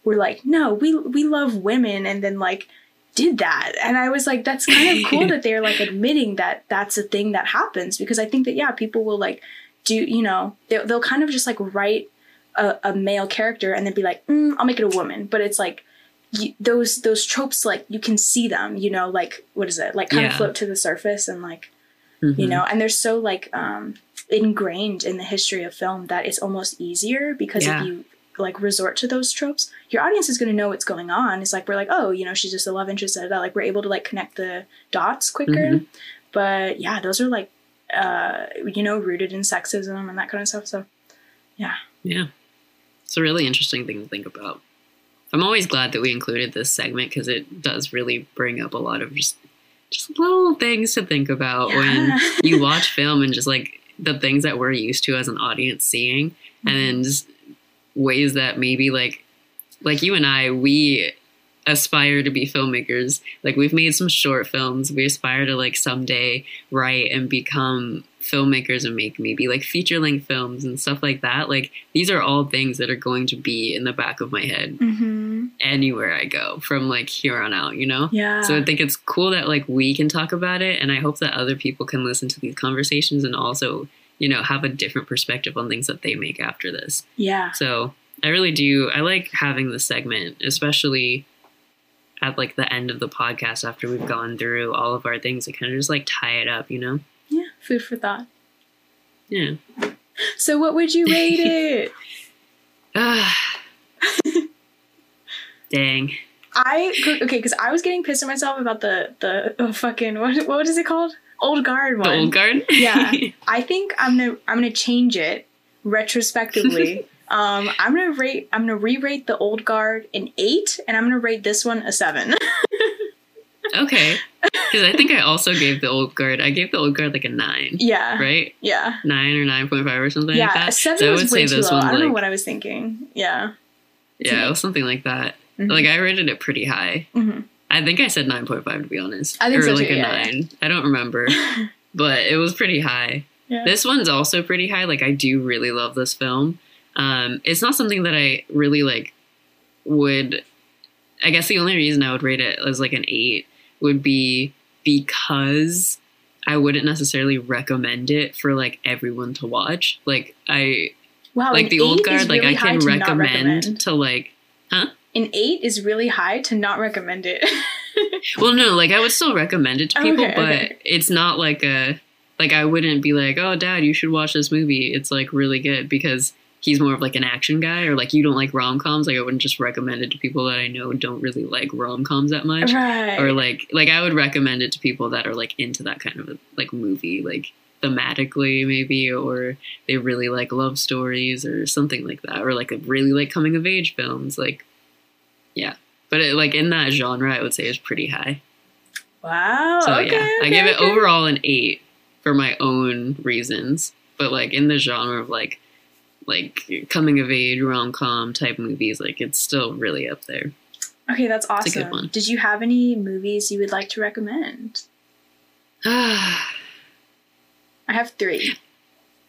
were 0.04 0.16
like, 0.16 0.44
no, 0.44 0.74
we, 0.74 0.96
we 0.98 1.24
love 1.24 1.56
women. 1.58 2.06
And 2.06 2.24
then 2.24 2.40
like, 2.40 2.68
did 3.14 3.40
that 3.40 3.74
and 3.84 3.98
i 3.98 4.08
was 4.08 4.26
like 4.26 4.46
that's 4.46 4.66
kind 4.66 4.98
of 4.98 5.06
cool 5.10 5.28
that 5.28 5.44
they're 5.44 5.60
like 5.62 5.80
admitting 5.82 6.38
that 6.38 6.64
that's 6.70 6.98
a 6.98 7.04
thing 7.04 7.34
that 7.34 7.46
happens 7.46 7.98
because 7.98 8.18
i 8.18 8.24
think 8.26 8.46
that 8.46 8.54
yeah 8.54 8.72
people 8.72 9.04
will 9.04 9.18
like 9.18 9.42
do 9.84 9.94
you 9.96 10.22
know 10.22 10.56
they'll, 10.70 10.88
they'll 10.88 11.02
kind 11.02 11.22
of 11.22 11.30
just 11.30 11.46
like 11.46 11.58
write 11.60 12.10
a, 12.56 12.76
a 12.84 12.96
male 12.96 13.28
character 13.28 13.74
and 13.74 13.86
then 13.86 13.94
be 13.94 14.04
like 14.04 14.26
mm, 14.28 14.54
i'll 14.58 14.66
make 14.66 14.80
it 14.80 14.84
a 14.84 14.98
woman 14.98 15.26
but 15.26 15.42
it's 15.42 15.58
like 15.60 15.84
you, 16.32 16.54
those 16.60 17.02
those 17.02 17.26
tropes 17.26 17.66
like 17.66 17.86
you 17.90 18.00
can 18.00 18.18
see 18.18 18.48
them 18.48 18.76
you 18.78 18.90
know 18.90 19.10
like 19.10 19.46
what 19.54 19.68
is 19.68 19.78
it 19.80 19.96
like 19.96 20.10
kind 20.10 20.26
of 20.26 20.32
Yeah. 20.32 20.38
float 20.38 20.56
to 20.56 20.66
the 20.66 20.76
surface 20.76 21.28
and 21.28 21.42
like 21.42 21.72
you 22.22 22.34
Mhm. 22.34 22.50
know 22.50 22.64
and 22.66 22.80
they're 22.80 22.90
so 22.90 23.18
like 23.18 23.50
um 23.54 23.96
ingrained 24.30 25.04
in 25.04 25.18
the 25.18 25.24
history 25.24 25.64
of 25.64 25.74
film 25.74 26.08
that 26.08 26.26
it's 26.26 26.40
almost 26.40 26.80
easier 26.80 27.34
because 27.34 27.66
Yeah. 27.66 27.82
if 27.82 27.88
you 27.88 28.06
like 28.38 28.62
resort 28.62 28.96
to 28.98 29.08
those 29.08 29.32
tropes 29.32 29.70
your 29.90 30.02
audience 30.04 30.30
is 30.30 30.38
going 30.38 30.50
to 30.50 30.56
know 30.56 30.70
what's 30.70 30.86
going 30.86 31.10
on 31.12 31.42
it's 31.42 31.52
like 31.54 31.68
we're 31.68 31.76
like 31.76 31.90
oh 31.92 32.12
you 32.12 32.24
know 32.26 32.34
she's 32.34 32.52
just 32.52 32.66
a 32.68 32.72
love 32.72 32.90
interest 32.90 33.16
da, 33.16 33.22
da, 33.24 33.28
da. 33.28 33.40
like 33.40 33.54
we're 33.56 33.62
able 33.62 33.82
to 33.82 33.90
like 33.90 34.04
connect 34.04 34.36
the 34.38 34.66
dots 34.92 35.30
quicker 35.30 35.54
Mhm. 35.54 35.86
but 36.32 36.80
yeah 36.80 37.00
those 37.02 37.20
are 37.22 37.28
like 37.28 37.50
uh 37.94 38.46
you 38.66 38.82
know 38.84 38.98
rooted 38.98 39.34
in 39.34 39.42
sexism 39.42 40.10
and 40.10 40.18
that 40.18 40.30
kind 40.30 40.42
of 40.42 40.48
stuff 40.48 40.66
so 40.66 40.86
yeah. 41.58 41.76
Yeah. 42.04 42.28
It's 43.12 43.18
a 43.18 43.22
really 43.22 43.46
interesting 43.46 43.86
thing 43.86 44.02
to 44.04 44.08
think 44.08 44.26
about. 44.26 44.62
I'm 45.34 45.44
always 45.44 45.68
glad 45.68 45.92
that 45.92 46.02
we 46.02 46.14
included 46.14 46.54
this 46.54 46.72
segment 46.72 47.10
because 47.10 47.28
it 47.28 47.62
does 47.62 47.92
really 47.92 48.26
bring 48.36 48.62
up 48.62 48.74
a 48.74 48.78
lot 48.78 49.02
of 49.02 49.14
just 49.14 49.36
just 49.90 50.18
little 50.18 50.56
things 50.56 50.94
to 50.94 51.06
think 51.06 51.28
about 51.28 51.68
when 51.72 52.18
you 52.46 52.62
watch 52.62 52.94
film 52.94 53.22
and 53.22 53.34
just 53.34 53.48
like 53.48 53.82
the 54.00 54.18
things 54.18 54.44
that 54.44 54.58
we're 54.58 54.72
used 54.72 55.04
to 55.04 55.18
as 55.18 55.28
an 55.28 55.38
audience 55.38 55.84
seeing 55.84 56.34
and 56.66 56.78
then 56.78 56.94
mm-hmm. 56.94 57.04
just 57.04 57.28
ways 57.96 58.36
that 58.36 58.58
maybe 58.58 58.92
like 58.92 59.26
like 59.82 60.02
you 60.02 60.16
and 60.16 60.26
I 60.26 60.52
we 60.52 61.12
aspire 61.68 62.24
to 62.24 62.30
be 62.30 62.48
filmmakers. 62.48 63.20
Like 63.44 63.58
we've 63.58 63.74
made 63.74 63.94
some 63.94 64.08
short 64.08 64.48
films. 64.48 64.90
We 64.90 65.04
aspire 65.04 65.46
to 65.48 65.58
like 65.58 65.76
someday 65.76 66.46
write 66.72 67.12
and 67.12 67.28
become 67.28 68.06
filmmakers 68.22 68.86
and 68.86 68.96
make 68.96 69.20
maybe 69.20 69.48
like 69.48 69.64
feature 69.64 70.00
length 70.00 70.26
films 70.26 70.64
and 70.64 70.80
stuff 70.80 71.02
like 71.02 71.22
that 71.22 71.50
like 71.50 71.72
these 71.94 72.10
are 72.10 72.22
all 72.22 72.46
things 72.46 72.78
that 72.78 72.90
are 72.90 72.96
going 72.96 73.26
to 73.28 73.36
be 73.36 73.76
in 73.76 73.84
the 73.84 73.94
back 73.94 74.22
of 74.22 74.32
my 74.32 74.42
head 74.42 74.78
hmm 74.80 75.48
anywhere 75.60 76.14
I 76.14 76.26
go 76.26 76.60
from 76.60 76.88
like 76.88 77.10
here 77.10 77.42
on 77.42 77.54
out 77.54 77.76
you 77.76 77.86
know 77.86 78.10
yeah 78.12 78.42
so 78.42 78.58
I 78.58 78.64
think 78.64 78.80
it's 78.80 78.96
cool 78.96 79.32
that 79.32 79.48
like 79.48 79.66
we 79.68 79.96
can 79.96 80.10
talk 80.10 80.32
about 80.32 80.62
it, 80.62 80.82
and 80.82 80.92
I 80.92 81.00
hope 81.00 81.20
that 81.20 81.34
other 81.34 81.56
people 81.56 81.86
can 81.86 82.04
listen 82.04 82.28
to 82.30 82.40
these 82.40 82.56
conversations 82.56 83.24
and 83.24 83.36
also, 83.36 83.88
you 84.20 84.28
know, 84.30 84.44
have 84.44 84.64
a 84.64 84.70
different 84.70 85.08
perspective 85.08 85.58
on 85.58 85.70
things 85.70 85.88
that 85.88 86.02
they 86.02 86.16
make 86.16 86.40
after 86.40 86.72
this. 86.72 87.06
yeah 87.18 87.52
So 87.52 87.94
I 88.24 88.28
really 88.30 88.52
do. 88.52 88.90
I 88.92 89.02
like 89.02 89.30
having 89.34 89.72
this 89.72 89.86
segment, 89.86 90.42
especially 90.44 91.26
at 92.22 92.38
like 92.38 92.56
the 92.56 92.72
end 92.72 92.92
of 92.92 93.00
the 93.00 93.10
podcast 93.10 93.68
after 93.68 93.90
we've 93.90 94.06
gone 94.06 94.38
through 94.38 94.74
all 94.74 94.94
of 94.94 95.06
our 95.06 95.18
things 95.18 95.46
to 95.46 95.52
kind 95.52 95.72
of 95.72 95.78
just 95.78 95.90
like 95.90 96.06
tie 96.06 96.36
it 96.36 96.48
up, 96.48 96.70
you 96.70 96.80
know? 96.80 97.00
Food 97.62 97.84
for 97.84 97.96
thought 97.96 98.28
Yeah. 99.30 99.52
so 100.38 100.58
what 100.58 100.74
would 100.76 100.94
you 100.94 101.06
rate 101.08 101.40
it. 101.94 101.94
Dang. 105.70 106.12
I 106.54 106.94
okay 107.22 107.38
because 107.38 107.54
I 107.58 107.72
was 107.72 107.82
getting 107.82 108.04
pissed 108.04 108.24
at 108.24 108.28
myself 108.28 108.60
about 108.60 108.82
the 108.82 109.16
the 109.22 109.56
oh, 109.58 109.72
fucking 109.72 110.20
what 110.20 110.48
what 110.48 110.68
is 110.68 110.78
it 110.78 110.86
called 110.86 111.16
old 111.40 111.64
guard 111.64 111.98
one. 111.98 112.10
The 112.10 112.16
old 112.16 112.34
guard? 112.34 112.66
Yeah. 112.70 113.12
I 113.48 113.62
think 113.62 113.94
I'm 113.98 114.18
gonna 114.18 114.38
I'm 114.48 114.58
gonna 114.58 114.72
change 114.72 115.16
it 115.16 115.48
retrospectively. 115.84 117.08
um, 117.30 117.70
I'm 117.80 117.96
gonna 117.96 118.14
rate 118.14 118.50
I'm 118.52 118.64
gonna 118.64 118.76
re-rate 118.76 119.28
the 119.28 119.38
old 119.38 119.64
guard 119.64 120.08
an 120.14 120.34
eight, 120.38 120.80
and 120.88 120.98
I'm 120.98 121.04
gonna 121.04 121.20
rate 121.20 121.44
this 121.44 121.64
one 121.64 121.80
a 121.84 121.92
seven. 121.94 122.36
Okay. 123.76 124.18
Because 124.72 124.88
I 124.88 124.94
think 124.94 125.12
I 125.12 125.20
also 125.20 125.54
gave 125.54 125.82
the 125.82 125.90
old 125.90 126.16
guard, 126.16 126.42
I 126.42 126.50
gave 126.50 126.72
the 126.72 126.78
old 126.78 126.96
guard 126.96 127.14
like 127.14 127.26
a 127.26 127.30
nine, 127.30 127.76
yeah. 127.80 128.18
right? 128.20 128.56
Yeah. 128.62 128.98
Nine 129.04 129.36
or 129.36 129.46
9.5 129.46 130.00
or 130.00 130.10
something 130.10 130.36
Yeah. 130.36 130.46
like 130.46 130.54
that. 130.56 130.74
seven 130.74 130.98
So 130.98 131.08
I 131.10 131.12
was 131.12 131.24
would 131.24 131.32
way 131.32 131.46
say 131.46 131.56
too 131.58 131.62
low. 131.62 131.78
I 131.78 131.92
don't 131.92 132.00
know 132.00 132.12
what 132.12 132.24
I 132.24 132.30
was 132.30 132.44
thinking. 132.44 133.08
Yeah. 133.14 133.52
Yeah, 134.18 134.48
it 134.48 134.50
was 134.50 134.60
something 134.60 134.84
like 134.84 135.04
that. 135.04 135.36
Mhm. 135.60 135.70
Like 135.70 135.86
I 135.86 135.98
rated 135.98 136.28
it 136.28 136.40
pretty 136.40 136.66
high. 136.66 137.08
Mhm. 137.16 137.44
I 137.70 137.84
think 137.84 138.00
I 138.00 138.08
said 138.08 138.28
nine 138.28 138.48
point 138.48 138.64
five 138.64 138.82
to 138.82 138.88
be 138.88 138.98
honest. 138.98 139.38
I 139.42 139.50
think 139.50 139.60
or 139.62 139.68
so 139.68 139.74
like 139.74 139.88
too, 139.88 139.94
a 139.94 139.98
yeah, 139.98 140.16
yeah. 140.16 140.32
nine. 140.32 140.50
I 140.62 140.68
don't 140.68 140.84
remember. 140.84 141.28
but 141.94 142.20
it 142.26 142.38
was 142.38 142.54
pretty 142.56 142.80
high. 142.80 143.26
Yeah. 143.48 143.64
This 143.66 143.86
one's 143.86 144.10
also 144.10 144.42
pretty 144.42 144.70
high. 144.70 144.86
Like 144.86 145.04
I 145.04 145.12
do 145.12 145.42
really 145.44 145.72
love 145.72 145.94
this 145.94 146.14
film. 146.14 146.58
Um, 146.96 147.42
it's 147.44 147.62
not 147.62 147.76
something 147.76 148.04
that 148.04 148.16
I 148.16 148.44
really 148.52 148.82
like 148.84 149.14
would 149.86 150.44
I 151.24 151.30
guess 151.30 151.48
the 151.48 151.60
only 151.60 151.76
reason 151.76 152.02
I 152.02 152.12
would 152.12 152.24
rate 152.24 152.42
it 152.42 152.58
as 152.60 152.80
like 152.80 152.94
an 152.94 153.06
eight 153.08 153.46
would 153.82 154.02
be 154.02 154.54
because 154.84 156.00
I 156.48 156.58
wouldn't 156.58 156.86
necessarily 156.86 157.38
recommend 157.38 158.10
it 158.10 158.36
for 158.36 158.54
like 158.54 158.80
everyone 158.86 159.34
to 159.36 159.48
watch. 159.48 160.00
Like 160.06 160.36
I 160.48 160.92
wow. 161.36 161.54
like 161.54 161.70
the 161.70 161.82
old 161.82 162.04
guard, 162.04 162.30
like 162.30 162.44
I 162.44 162.56
can 162.56 162.80
not 162.80 162.84
recommend 162.86 163.82
to 163.82 163.94
like 163.94 164.32
huh? 164.72 164.88
An 165.14 165.30
eight 165.34 165.62
is 165.62 165.84
really 165.84 166.08
high 166.08 166.40
to 166.44 166.56
not 166.56 166.80
recommend 166.80 167.26
it. 167.26 167.44
Well, 168.38 168.54
no, 168.54 168.76
like 168.76 168.92
I 168.92 169.00
would 169.00 169.12
still 169.12 169.36
recommend 169.36 169.82
it 169.82 169.90
to 169.92 170.02
people, 170.02 170.24
Okay, 170.24 170.34
but 170.36 170.50
okay. 170.50 170.78
it's 170.86 171.10
not 171.10 171.38
like 171.38 171.64
a 171.64 172.00
like 172.40 172.54
I 172.54 172.66
wouldn't 172.66 173.02
be 173.02 173.14
like, 173.14 173.38
"Oh, 173.38 173.56
dad, 173.56 173.84
you 173.84 173.94
should 173.94 174.12
watch 174.12 174.34
this 174.34 174.52
movie. 174.52 174.94
It's 174.94 175.12
like 175.12 175.34
really 175.34 175.60
good" 175.60 175.90
because 175.90 176.34
he's 176.62 176.80
more 176.80 176.94
of 176.94 177.02
like 177.02 177.16
an 177.16 177.24
action 177.24 177.60
guy 177.60 177.84
or 177.84 177.96
like 177.96 178.14
you 178.14 178.24
don't 178.24 178.36
like 178.36 178.54
rom-coms, 178.54 179.08
like 179.08 179.18
I 179.18 179.22
wouldn't 179.22 179.42
just 179.42 179.60
recommend 179.60 180.02
it 180.02 180.12
to 180.12 180.18
people 180.18 180.46
that 180.46 180.60
I 180.60 180.68
know 180.68 180.94
don't 180.94 181.22
really 181.22 181.44
like 181.44 181.70
rom-coms 181.74 182.32
that 182.32 182.46
much. 182.46 182.72
right. 182.74 183.20
Or 183.20 183.34
like 183.34 183.68
like 183.74 183.90
I 183.90 184.02
would 184.02 184.14
recommend 184.14 184.62
it 184.62 184.72
to 184.74 184.80
people 184.80 185.10
that 185.10 185.28
are 185.28 185.36
like 185.36 185.54
into 185.60 185.84
that 185.84 186.00
kind 186.00 186.20
of 186.20 186.30
a, 186.30 186.38
like 186.56 186.72
movie, 186.72 187.22
like 187.22 187.52
thematically 187.82 188.66
maybe 188.66 189.12
or 189.12 189.58
they 189.88 189.98
really 189.98 190.30
like 190.30 190.52
love 190.52 190.78
stories 190.78 191.46
or 191.46 191.66
something 191.66 192.08
like 192.08 192.22
that 192.22 192.42
or 192.42 192.54
like 192.54 192.72
really 192.86 193.12
like 193.12 193.32
coming 193.32 193.56
of 193.56 193.66
age 193.66 193.96
films 193.96 194.38
like 194.38 194.64
yeah. 195.56 195.76
But 196.10 196.22
it, 196.22 196.36
like 196.36 196.54
in 196.54 196.70
that 196.72 196.92
genre, 196.92 197.34
I 197.34 197.42
would 197.42 197.54
say 197.54 197.66
is 197.66 197.78
pretty 197.78 198.08
high. 198.08 198.42
wow. 199.24 199.80
So 199.82 199.94
okay, 199.94 200.12
yeah, 200.12 200.20
I 200.20 200.40
okay, 200.42 200.50
give 200.50 200.66
it 200.66 200.80
overall 200.80 201.26
an 201.26 201.40
eight 201.44 201.82
for 202.22 202.34
my 202.34 202.58
own 202.60 203.16
reasons. 203.24 203.94
But 204.18 204.32
like 204.32 204.54
in 204.54 204.68
the 204.68 204.78
genre 204.78 205.22
of 205.22 205.30
like 205.30 205.60
like 206.32 206.88
coming 206.90 207.20
of 207.20 207.30
age 207.30 207.62
rom 207.62 207.92
com 207.92 208.34
type 208.34 208.58
movies, 208.58 209.00
like 209.00 209.22
it's 209.22 209.38
still 209.38 209.76
really 209.76 210.10
up 210.10 210.26
there. 210.26 210.52
Okay, 211.12 211.28
that's 211.28 211.48
awesome. 211.50 212.08
Did 212.08 212.28
you 212.28 212.38
have 212.38 212.62
any 212.62 212.96
movies 212.96 213.52
you 213.52 213.60
would 213.60 213.72
like 213.72 213.90
to 213.90 214.02
recommend? 214.02 214.84
I 215.86 216.40
have 217.88 218.12
three. 218.12 218.56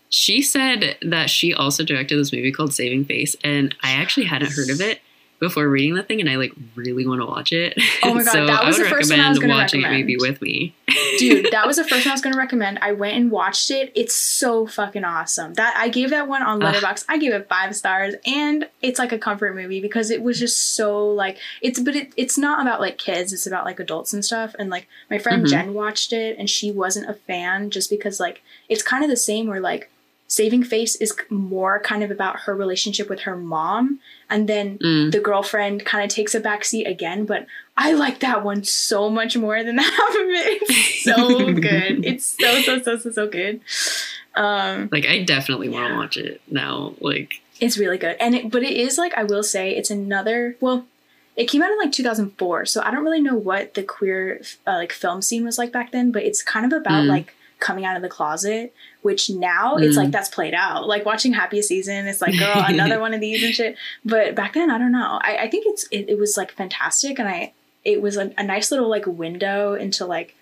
she 0.09 0.41
said 0.43 0.97
that 1.03 1.29
she 1.29 1.53
also 1.53 1.85
directed 1.85 2.19
this 2.19 2.33
movie 2.33 2.53
called 2.53 2.73
Saving 2.73 3.05
Face, 3.05 3.35
and 3.43 3.75
I 3.83 3.93
actually 3.93 4.27
hadn't 4.27 4.53
heard 4.53 4.71
of 4.71 4.81
it 4.81 5.01
before 5.43 5.69
reading 5.69 5.95
the 5.95 6.05
thing, 6.05 6.21
and 6.21 6.31
I 6.31 6.37
like 6.37 6.53
really 6.77 7.05
want 7.07 7.21
to 7.21 7.27
watch 7.27 7.53
it. 7.53 7.75
Oh 8.05 8.15
my 8.15 8.23
God, 8.25 8.33
so 8.33 8.47
that 8.47 8.65
was 8.65 8.79
the 8.79 8.85
first 8.85 9.11
one 9.11 9.19
I 9.21 9.29
was 9.29 9.41
gonna 9.41 9.53
watching 9.53 9.83
it 9.83 9.91
maybe 9.91 10.17
with 10.17 10.41
me. 10.41 10.75
Dude, 11.19 11.49
that 11.51 11.67
was 11.67 11.77
the 11.77 11.85
first 11.85 12.07
one 12.07 12.13
I 12.13 12.15
was 12.15 12.21
going 12.21 12.33
to 12.35 12.39
recommend. 12.39 12.79
I 12.81 12.93
went 12.93 13.17
and 13.17 13.31
watched 13.31 13.71
it. 13.71 13.91
It's 13.95 14.15
so 14.15 14.67
fucking 14.67 15.05
awesome. 15.05 15.55
That 15.55 15.75
I 15.77 15.89
gave 15.89 16.11
that 16.11 16.29
one 16.29 16.43
on 16.43 16.63
Ugh. 16.63 16.75
Letterboxd. 16.75 17.05
I 17.09 17.19
gave 17.19 17.33
it 17.33 17.49
five 17.49 17.75
stars, 17.75 18.15
and 18.25 18.69
it's 18.83 18.99
like 18.99 19.11
a 19.13 19.19
comfort 19.19 19.55
movie 19.57 19.81
because 19.81 20.11
it 20.11 20.23
was 20.23 20.39
just 20.39 20.75
so 20.77 21.07
like 21.09 21.39
it's. 21.61 21.81
But 21.81 21.97
it, 21.97 22.13
it's 22.17 22.39
not 22.39 22.61
about 22.63 22.81
like 22.81 22.97
kids. 22.99 23.33
It's 23.33 23.47
about 23.47 23.65
like 23.65 23.81
adults 23.81 24.13
and 24.13 24.25
stuff. 24.25 24.55
And 24.59 24.71
like 24.71 24.87
my 25.11 25.19
friend 25.19 25.45
Mhm. 25.45 25.51
Jen 25.51 25.75
watched 25.75 26.13
it, 26.13 26.39
and 26.39 26.49
she 26.49 26.71
wasn't 26.71 27.11
a 27.11 27.15
fan 27.15 27.71
just 27.71 27.91
because 27.91 28.21
like 28.21 28.43
it's 28.69 28.83
kind 28.83 29.03
of 29.03 29.11
the 29.11 29.17
same 29.17 29.49
where 29.49 29.61
like 29.61 29.91
Saving 30.33 30.63
Face 30.65 30.95
is 30.97 31.13
more 31.29 31.79
kind 31.81 32.03
of 32.03 32.11
about 32.11 32.41
her 32.45 32.57
relationship 32.57 33.11
with 33.11 33.21
her 33.21 33.37
mom, 33.37 34.01
and 34.31 34.49
then 34.49 34.79
Mm. 34.79 35.13
the 35.13 35.21
girlfriend 35.21 35.85
kind 35.85 36.03
of 36.05 36.11
takes 36.15 36.35
a 36.35 36.41
backseat 36.41 36.89
again, 36.89 37.27
but 37.27 37.47
I 37.77 37.93
like 37.93 38.21
that 38.21 38.43
one 38.43 38.65
so 38.65 39.11
much 39.11 39.37
more 39.37 39.63
than 39.63 39.77
the 39.81 39.83
half 39.83 40.15
of 40.23 40.29
it. 40.45 40.63
It's 40.63 41.05
so 41.05 41.53
good. 41.69 42.05
It's 42.07 42.25
so 42.41 42.51
so 42.63 42.81
so 42.83 42.97
so 42.99 43.11
so 43.11 43.27
good. 43.29 43.61
Um, 44.35 44.89
Like 44.91 45.07
I 45.07 45.23
definitely 45.23 45.69
want 45.69 45.89
to 45.91 45.97
watch 45.97 46.17
it 46.17 46.41
now. 46.51 46.95
Like 47.01 47.43
it's 47.61 47.77
really 47.77 47.99
good, 47.99 48.17
and 48.19 48.35
it, 48.35 48.51
but 48.51 48.63
it 48.63 48.73
is 48.73 48.97
like 48.97 49.13
I 49.17 49.25
will 49.25 49.43
say 49.43 49.77
it's 49.77 49.91
another. 49.91 50.57
Well, 50.61 50.87
it 51.37 51.45
came 51.47 51.63
out 51.63 51.71
in 51.71 51.79
like 51.79 51.93
2004, 51.93 52.65
so 52.67 52.81
I 52.83 52.91
don't 52.91 53.05
really 53.05 53.21
know 53.21 53.37
what 53.37 53.75
the 53.75 53.83
queer 53.83 54.41
uh, 54.67 54.73
like 54.75 54.93
film 54.93 55.21
scene 55.21 55.45
was 55.45 55.59
like 55.59 55.73
back 55.73 55.93
then, 55.93 56.11
but 56.11 56.23
it's 56.23 56.43
kind 56.43 56.65
of 56.65 56.73
about 56.73 57.05
Mm. 57.05 57.09
like 57.09 57.35
coming 57.63 57.85
out 57.87 57.97
of 57.97 58.03
the 58.03 58.09
closet, 58.09 58.75
which 59.03 59.31
now 59.31 59.77
it's 59.77 59.95
Mm. 59.95 60.01
like 60.03 60.11
that's 60.11 60.29
played 60.29 60.53
out. 60.53 60.87
Like 60.87 61.07
watching 61.07 61.33
Happiest 61.33 61.69
Season, 61.69 62.07
it's 62.07 62.21
like, 62.21 62.39
girl, 62.39 62.53
another 62.69 63.01
one 63.01 63.15
of 63.15 63.21
these 63.21 63.43
and 63.43 63.55
shit. 63.55 63.77
But 64.05 64.35
back 64.35 64.53
then, 64.55 64.71
I 64.71 64.79
don't 64.79 64.93
know. 64.93 65.19
I, 65.23 65.39
I 65.45 65.49
think 65.51 65.65
it's 65.67 65.87
it, 65.91 66.09
it 66.11 66.19
was 66.19 66.37
like 66.37 66.53
fantastic, 66.53 67.19
and 67.19 67.29
I 67.29 67.53
it 67.85 68.03
was 68.03 68.17
a, 68.17 68.33
a 68.37 68.43
nice 68.45 68.71
little 68.71 68.89
like 68.91 69.07
window 69.07 69.75
into 69.75 70.05
like 70.05 70.35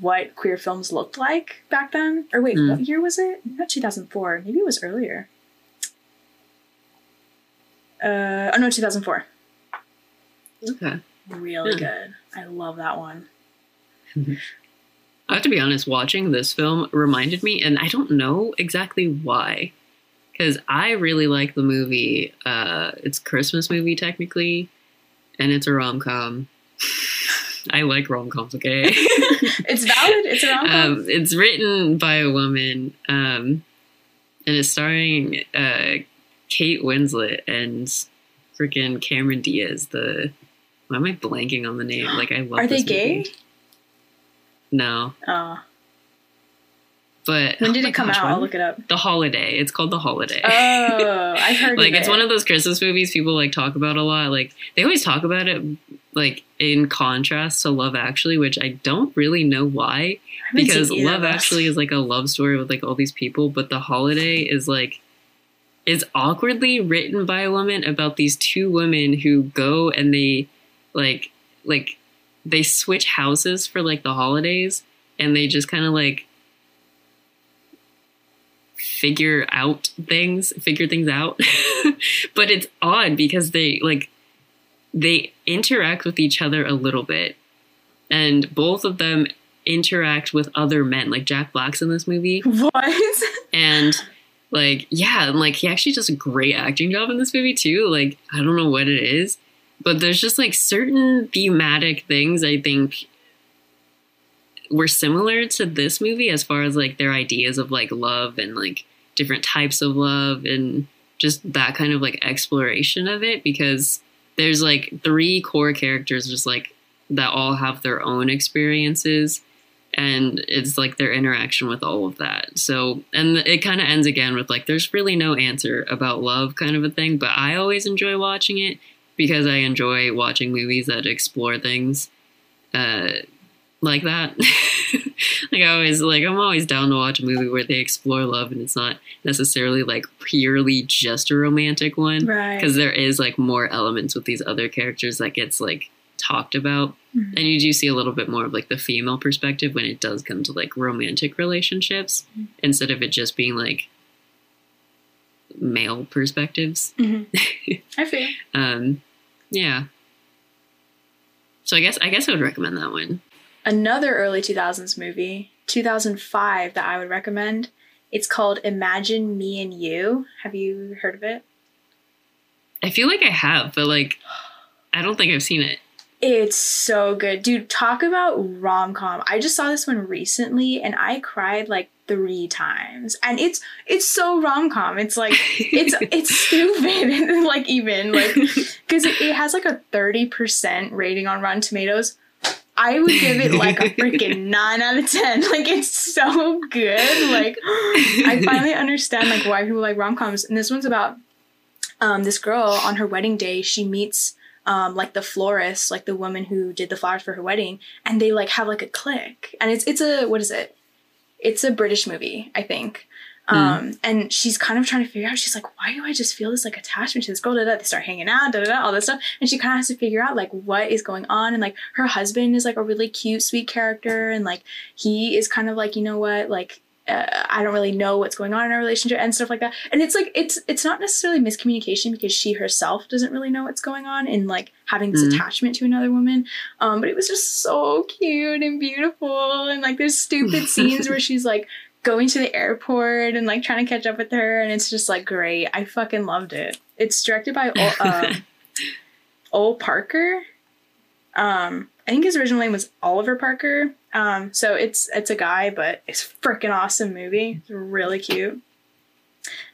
what 0.00 0.34
queer 0.34 0.56
films 0.58 0.90
looked 0.90 1.16
like 1.18 1.62
back 1.70 1.92
then. 1.92 2.26
Or 2.32 2.40
wait, 2.42 2.56
Mm. 2.56 2.70
what 2.70 2.80
year 2.88 3.00
was 3.00 3.18
it? 3.18 3.40
Not 3.44 3.68
two 3.68 3.80
thousand 3.80 4.08
four. 4.10 4.42
Maybe 4.44 4.58
it 4.58 4.64
was 4.64 4.82
earlier. 4.82 5.28
Uh, 8.02 8.50
oh 8.52 8.58
no, 8.58 8.70
two 8.70 8.82
thousand 8.82 9.02
four. 9.02 9.24
Okay. 10.68 11.00
Really 11.28 11.72
Yeah. 11.72 11.78
good. 11.78 12.14
I 12.36 12.44
love 12.44 12.76
that 12.76 12.98
one. 12.98 13.28
I 15.34 15.38
have 15.38 15.42
to 15.42 15.48
be 15.48 15.58
honest, 15.58 15.88
watching 15.88 16.30
this 16.30 16.52
film 16.52 16.88
reminded 16.92 17.42
me, 17.42 17.60
and 17.60 17.76
I 17.76 17.88
don't 17.88 18.12
know 18.12 18.54
exactly 18.56 19.08
why, 19.08 19.72
because 20.30 20.58
I 20.68 20.92
really 20.92 21.26
like 21.26 21.56
the 21.56 21.62
movie. 21.62 22.32
Uh, 22.46 22.92
it's 22.98 23.18
a 23.18 23.22
Christmas 23.22 23.68
movie 23.68 23.96
technically, 23.96 24.68
and 25.40 25.50
it's 25.50 25.66
a 25.66 25.72
rom 25.72 25.98
com. 25.98 26.46
I 27.72 27.82
like 27.82 28.08
rom 28.08 28.30
coms. 28.30 28.54
Okay, 28.54 28.84
It's 28.94 29.84
valid. 29.84 30.26
It's 30.26 30.44
a 30.44 30.50
rom 30.50 30.66
com. 30.68 30.92
um, 30.92 31.04
it's 31.08 31.34
written 31.34 31.98
by 31.98 32.16
a 32.18 32.30
woman, 32.30 32.94
um, 33.08 33.64
and 34.46 34.56
it's 34.56 34.68
starring 34.68 35.42
uh, 35.52 35.94
Kate 36.48 36.80
Winslet 36.82 37.40
and 37.48 37.88
freaking 38.56 39.02
Cameron 39.02 39.40
Diaz. 39.40 39.88
The 39.88 40.30
why 40.86 40.98
am 40.98 41.04
I 41.06 41.12
blanking 41.12 41.68
on 41.68 41.76
the 41.76 41.84
name? 41.84 42.06
Like 42.06 42.30
I 42.30 42.42
love. 42.42 42.60
Are 42.60 42.66
they 42.68 42.76
this 42.76 42.84
gay? 42.84 43.24
No, 44.74 45.14
Oh, 45.28 45.60
but 47.26 47.58
when 47.60 47.70
oh 47.70 47.72
did 47.72 47.84
my 47.84 47.88
it 47.90 47.92
come 47.94 48.08
gosh, 48.08 48.18
out? 48.18 48.26
I'll 48.26 48.40
look 48.40 48.54
it 48.54 48.60
up. 48.60 48.86
The 48.88 48.96
Holiday. 48.96 49.56
It's 49.58 49.70
called 49.72 49.90
The 49.90 49.98
Holiday. 49.98 50.40
Oh, 50.44 51.34
I've 51.38 51.56
heard. 51.60 51.78
like 51.78 51.94
of 51.94 52.00
it's 52.00 52.08
one 52.08 52.20
of 52.20 52.28
those 52.28 52.44
Christmas 52.44 52.82
movies 52.82 53.12
people 53.12 53.34
like 53.34 53.52
talk 53.52 53.76
about 53.76 53.96
a 53.96 54.02
lot. 54.02 54.30
Like 54.30 54.52
they 54.76 54.82
always 54.82 55.02
talk 55.04 55.22
about 55.22 55.48
it 55.48 55.62
like 56.12 56.42
in 56.58 56.88
contrast 56.88 57.62
to 57.62 57.70
Love 57.70 57.94
Actually, 57.94 58.36
which 58.36 58.58
I 58.60 58.70
don't 58.82 59.16
really 59.16 59.44
know 59.44 59.64
why. 59.66 60.18
Because 60.54 60.90
Love. 60.90 61.24
Actually 61.24 61.64
is 61.66 61.76
like 61.76 61.90
a 61.92 61.96
love 61.96 62.28
story 62.28 62.58
with 62.58 62.68
like 62.68 62.82
all 62.84 62.94
these 62.94 63.12
people, 63.12 63.48
but 63.48 63.70
The 63.70 63.78
Holiday 63.80 64.38
is 64.42 64.68
like 64.68 65.00
is 65.86 66.04
awkwardly 66.14 66.80
written 66.80 67.24
by 67.26 67.40
a 67.42 67.50
woman 67.50 67.84
about 67.84 68.16
these 68.16 68.36
two 68.36 68.70
women 68.70 69.12
who 69.20 69.44
go 69.44 69.88
and 69.90 70.12
they 70.12 70.48
like 70.94 71.30
like 71.64 71.96
they 72.44 72.62
switch 72.62 73.06
houses 73.06 73.66
for 73.66 73.82
like 73.82 74.02
the 74.02 74.14
holidays 74.14 74.82
and 75.18 75.34
they 75.34 75.46
just 75.46 75.68
kind 75.68 75.84
of 75.84 75.92
like 75.92 76.26
figure 78.76 79.46
out 79.50 79.90
things 80.06 80.52
figure 80.62 80.86
things 80.86 81.08
out. 81.08 81.40
But 82.34 82.50
it's 82.50 82.66
odd 82.82 83.16
because 83.16 83.52
they 83.52 83.78
like 83.82 84.10
they 84.92 85.32
interact 85.46 86.04
with 86.04 86.18
each 86.18 86.42
other 86.42 86.64
a 86.66 86.72
little 86.72 87.02
bit 87.02 87.36
and 88.10 88.52
both 88.54 88.84
of 88.84 88.98
them 88.98 89.26
interact 89.64 90.34
with 90.34 90.48
other 90.54 90.84
men 90.84 91.10
like 91.10 91.24
jack 91.24 91.52
black's 91.52 91.80
in 91.80 91.88
this 91.88 92.06
movie. 92.06 92.40
What? 92.40 93.22
and 93.52 93.94
like 94.50 94.86
yeah 94.90 95.28
and 95.28 95.38
like 95.38 95.56
he 95.56 95.68
actually 95.68 95.92
does 95.92 96.08
a 96.08 96.16
great 96.16 96.54
acting 96.54 96.90
job 96.90 97.10
in 97.10 97.18
this 97.18 97.34
movie 97.34 97.54
too 97.54 97.88
like 97.88 98.16
i 98.32 98.38
don't 98.38 98.56
know 98.56 98.68
what 98.68 98.88
it 98.88 99.02
is 99.02 99.36
but 99.82 100.00
there's 100.00 100.20
just 100.20 100.38
like 100.38 100.54
certain 100.54 101.28
thematic 101.28 102.04
things 102.06 102.44
i 102.44 102.60
think 102.60 103.06
were 104.70 104.88
similar 104.88 105.46
to 105.46 105.66
this 105.66 106.00
movie 106.00 106.30
as 106.30 106.42
far 106.42 106.62
as 106.62 106.76
like 106.76 106.98
their 106.98 107.12
ideas 107.12 107.58
of 107.58 107.70
like 107.70 107.90
love 107.90 108.38
and 108.38 108.54
like 108.54 108.84
different 109.14 109.44
types 109.44 109.82
of 109.82 109.94
love 109.94 110.44
and 110.44 110.86
just 111.18 111.52
that 111.52 111.74
kind 111.74 111.92
of 111.92 112.00
like 112.00 112.18
exploration 112.22 113.06
of 113.06 113.22
it 113.22 113.44
because 113.44 114.02
there's 114.36 114.62
like 114.62 114.92
three 115.02 115.40
core 115.40 115.72
characters 115.72 116.28
just 116.28 116.46
like 116.46 116.74
that 117.10 117.30
all 117.30 117.54
have 117.54 117.82
their 117.82 118.02
own 118.02 118.28
experiences 118.28 119.42
and 119.96 120.44
it's 120.48 120.76
like 120.76 120.96
their 120.96 121.12
interaction 121.12 121.68
with 121.68 121.82
all 121.82 122.06
of 122.06 122.18
that. 122.18 122.58
So 122.58 123.02
and 123.12 123.36
it 123.38 123.58
kind 123.58 123.80
of 123.80 123.86
ends 123.86 124.06
again 124.06 124.34
with 124.34 124.50
like 124.50 124.66
there's 124.66 124.92
really 124.92 125.14
no 125.14 125.34
answer 125.34 125.86
about 125.88 126.22
love 126.22 126.56
kind 126.56 126.74
of 126.74 126.82
a 126.84 126.90
thing 126.90 127.16
but 127.16 127.30
i 127.36 127.54
always 127.54 127.86
enjoy 127.86 128.18
watching 128.18 128.58
it 128.58 128.78
because 129.16 129.46
i 129.46 129.56
enjoy 129.56 130.12
watching 130.14 130.52
movies 130.52 130.86
that 130.86 131.06
explore 131.06 131.58
things 131.58 132.10
uh 132.72 133.08
like 133.80 134.02
that 134.02 134.34
like 135.52 135.62
i 135.62 135.66
always 135.66 136.00
like 136.00 136.24
i'm 136.24 136.38
always 136.38 136.64
down 136.66 136.88
to 136.88 136.96
watch 136.96 137.20
a 137.20 137.24
movie 137.24 137.48
where 137.48 137.64
they 137.64 137.74
explore 137.74 138.24
love 138.24 138.50
and 138.50 138.60
it's 138.60 138.76
not 138.76 138.96
necessarily 139.24 139.82
like 139.82 140.06
purely 140.20 140.82
just 140.82 141.30
a 141.30 141.36
romantic 141.36 141.96
one 141.98 142.24
Right. 142.24 142.56
because 142.56 142.76
there 142.76 142.92
is 142.92 143.18
like 143.18 143.38
more 143.38 143.68
elements 143.68 144.14
with 144.14 144.24
these 144.24 144.42
other 144.46 144.68
characters 144.68 145.18
that 145.18 145.30
gets 145.34 145.60
like 145.60 145.90
talked 146.16 146.54
about 146.54 146.94
Mhm. 147.14 147.34
and 147.36 147.46
you 147.46 147.60
do 147.60 147.72
see 147.72 147.86
a 147.86 147.94
little 147.94 148.12
bit 148.12 148.28
more 148.28 148.44
of 148.44 148.52
like 148.52 148.68
the 148.68 148.76
female 148.78 149.18
perspective 149.18 149.74
when 149.74 149.84
it 149.84 150.00
does 150.00 150.22
come 150.22 150.42
to 150.44 150.52
like 150.52 150.76
romantic 150.76 151.36
relationships 151.38 152.26
Mhm. 152.38 152.46
instead 152.60 152.90
of 152.90 153.02
it 153.02 153.08
just 153.12 153.36
being 153.36 153.54
like 153.54 153.88
male 155.58 156.04
perspectives 156.06 156.94
Mhm. 156.98 157.26
I 157.98 158.04
feel. 158.04 158.28
um 158.54 159.02
yeah 159.50 159.84
so 161.64 161.76
i 161.76 161.80
guess 161.80 161.96
i 162.00 162.08
guess 162.08 162.28
i 162.28 162.32
would 162.32 162.40
recommend 162.40 162.76
that 162.76 162.90
one 162.92 163.20
Another 163.66 164.14
early 164.14 164.42
2000s 164.42 164.98
movie, 164.98 165.50
2005, 165.68 166.74
that 166.74 166.84
I 166.86 166.98
would 166.98 167.08
recommend. 167.08 167.70
It's 168.12 168.26
called 168.26 168.58
Imagine 168.62 169.38
Me 169.38 169.58
and 169.62 169.72
You. 169.72 170.26
Have 170.42 170.54
you 170.54 170.98
heard 171.00 171.14
of 171.14 171.22
it? 171.22 171.42
i 172.82 172.90
feel 172.90 173.08
like 173.08 173.22
i 173.22 173.30
have 173.30 173.74
but 173.74 173.86
like 173.86 174.18
i 174.92 175.00
don't 175.00 175.16
think 175.16 175.32
i've 175.32 175.42
seen 175.42 175.62
it 175.62 175.78
It's 176.20 176.56
so 176.56 177.14
good. 177.14 177.42
Dude, 177.42 177.70
talk 177.70 178.02
about 178.02 178.34
rom 178.36 178.92
com. 178.92 179.22
I 179.26 179.38
just 179.38 179.56
saw 179.56 179.70
this 179.70 179.86
one 179.86 180.06
recently 180.06 180.82
and 180.82 180.94
I 180.98 181.20
cried 181.20 181.70
like 181.70 181.88
three 182.06 182.48
times. 182.48 183.16
And 183.22 183.38
it's 183.38 183.60
it's 183.86 184.08
so 184.08 184.40
rom 184.40 184.70
com. 184.70 184.98
It's 184.98 185.16
like 185.16 185.34
it's 185.58 185.94
it's 186.00 186.34
stupid. 186.34 187.44
like 187.46 187.68
even 187.68 188.12
like 188.12 188.34
because 188.86 189.04
it, 189.04 189.20
it 189.20 189.34
has 189.34 189.54
like 189.54 189.64
a 189.64 189.80
30% 189.92 190.92
rating 190.92 191.26
on 191.26 191.40
Rotten 191.40 191.60
Tomatoes. 191.60 192.16
I 192.76 192.98
would 192.98 193.20
give 193.20 193.40
it 193.40 193.52
like 193.52 193.78
a 193.78 193.90
freaking 193.90 194.46
9 194.46 194.82
out 194.82 194.96
of 194.96 195.08
10. 195.08 195.42
Like 195.42 195.68
it's 195.68 195.96
so 195.96 196.60
good. 196.70 197.30
Like 197.30 197.56
I 197.64 198.42
finally 198.44 198.74
understand 198.74 199.30
like 199.30 199.46
why 199.46 199.62
people 199.64 199.80
like 199.80 199.96
rom 199.96 200.16
coms. 200.16 200.44
And 200.44 200.56
this 200.56 200.70
one's 200.70 200.84
about 200.84 201.16
um, 202.00 202.24
this 202.24 202.38
girl 202.38 202.78
on 202.82 202.96
her 202.96 203.06
wedding 203.06 203.36
day. 203.36 203.62
She 203.62 203.84
meets 203.84 204.34
um, 204.66 204.94
like 204.94 205.12
the 205.12 205.22
florist, 205.22 205.90
like 205.90 206.04
the 206.04 206.16
woman 206.16 206.44
who 206.44 206.72
did 206.72 206.90
the 206.90 206.96
flowers 206.96 207.22
for 207.22 207.34
her 207.34 207.42
wedding, 207.42 207.78
and 208.04 208.20
they 208.20 208.32
like 208.32 208.50
have 208.50 208.66
like 208.66 208.82
a 208.82 208.86
click. 208.86 209.54
And 209.60 209.70
it's 209.70 209.84
it's 209.84 210.00
a 210.00 210.26
what 210.26 210.40
is 210.40 210.50
it? 210.50 210.76
It's 211.44 211.62
a 211.62 211.70
British 211.70 212.06
movie, 212.08 212.50
I 212.54 212.62
think. 212.62 213.06
Um, 213.46 213.98
and 214.02 214.32
she's 214.32 214.56
kind 214.56 214.78
of 214.78 214.86
trying 214.86 215.04
to 215.04 215.10
figure 215.10 215.28
out. 215.28 215.38
She's 215.38 215.54
like, 215.54 215.66
why 215.78 215.92
do 215.92 216.02
I 216.02 216.14
just 216.14 216.34
feel 216.34 216.50
this 216.50 216.64
like 216.64 216.78
attachment 216.78 217.26
to 217.26 217.32
this 217.32 217.40
girl? 217.40 217.54
Da, 217.54 217.64
da, 217.64 217.76
They 217.76 217.84
start 217.84 218.04
hanging 218.04 218.28
out, 218.28 218.52
da, 218.52 218.64
da, 218.64 218.64
da, 218.64 218.82
all 218.82 218.92
this 218.92 219.04
stuff, 219.04 219.20
and 219.40 219.50
she 219.50 219.58
kind 219.58 219.72
of 219.72 219.76
has 219.76 219.88
to 219.88 219.96
figure 219.96 220.22
out 220.22 220.34
like 220.34 220.50
what 220.50 220.90
is 220.90 221.02
going 221.02 221.26
on. 221.26 221.52
And 221.52 221.60
like 221.60 221.76
her 221.94 222.06
husband 222.06 222.56
is 222.56 222.64
like 222.64 222.76
a 222.76 222.82
really 222.82 223.08
cute, 223.08 223.42
sweet 223.42 223.68
character, 223.68 224.30
and 224.30 224.44
like 224.44 224.62
he 224.94 225.36
is 225.36 225.46
kind 225.46 225.68
of 225.68 225.76
like 225.76 225.94
you 225.94 226.02
know 226.02 226.18
what, 226.18 226.48
like 226.48 226.80
uh, 227.06 227.44
I 227.50 227.62
don't 227.62 227.74
really 227.74 227.92
know 227.92 228.16
what's 228.18 228.34
going 228.36 228.54
on 228.54 228.64
in 228.66 228.72
our 228.72 228.78
relationship 228.78 229.18
and 229.20 229.34
stuff 229.34 229.50
like 229.50 229.60
that. 229.60 229.74
And 229.92 230.00
it's 230.00 230.14
like 230.14 230.32
it's 230.34 230.58
it's 230.68 230.84
not 230.84 231.00
necessarily 231.00 231.38
miscommunication 231.40 232.10
because 232.12 232.32
she 232.32 232.54
herself 232.54 233.06
doesn't 233.08 233.32
really 233.32 233.50
know 233.50 233.64
what's 233.64 233.80
going 233.82 234.06
on 234.06 234.26
in 234.26 234.46
like 234.46 234.72
having 234.86 235.12
this 235.12 235.22
Mhm. 235.22 235.34
attachment 235.34 235.74
to 235.76 235.84
another 235.84 236.10
woman. 236.10 236.46
Um, 236.80 237.00
but 237.00 237.10
it 237.10 237.16
was 237.16 237.28
just 237.28 237.60
so 237.60 238.04
cute 238.04 238.62
and 238.62 238.80
beautiful. 238.80 239.68
And 239.68 239.82
like 239.82 239.98
there's 239.98 240.16
stupid 240.18 240.66
scenes 240.68 241.08
where 241.08 241.20
she's 241.20 241.44
like 241.44 241.68
going 242.04 242.28
to 242.28 242.38
the 242.38 242.54
airport 242.54 243.34
and 243.34 243.46
like 243.46 243.62
trying 243.62 243.84
to 243.84 243.88
catch 243.88 244.06
up 244.06 244.16
with 244.18 244.30
her, 244.30 244.62
and 244.62 244.72
it's 244.72 244.88
just 244.90 245.08
like 245.08 245.24
great. 245.26 245.68
I 245.74 245.84
fucking 245.84 246.24
loved 246.26 246.52
it. 246.52 246.78
It's 246.96 247.22
directed 247.22 247.54
by 247.54 247.70
Ol, 247.76 247.90
um, 248.00 248.44
Ol 249.52 249.74
Parker. 249.76 250.42
Um, 251.34 251.88
I 252.06 252.10
think 252.12 252.24
his 252.24 252.36
original 252.36 252.60
name 252.60 252.72
was 252.72 252.90
Oliver 253.02 253.36
Parker. 253.36 253.94
Um, 254.14 254.52
so 254.54 254.74
it's 254.74 255.10
it's 255.14 255.28
a 255.30 255.34
guy, 255.34 255.70
but 255.70 256.02
it's 256.06 256.22
a 256.24 256.28
freaking 256.46 256.70
awesome 256.72 257.12
movie. 257.12 257.58
It's 257.60 257.70
really 257.70 258.18
cute. 258.20 258.60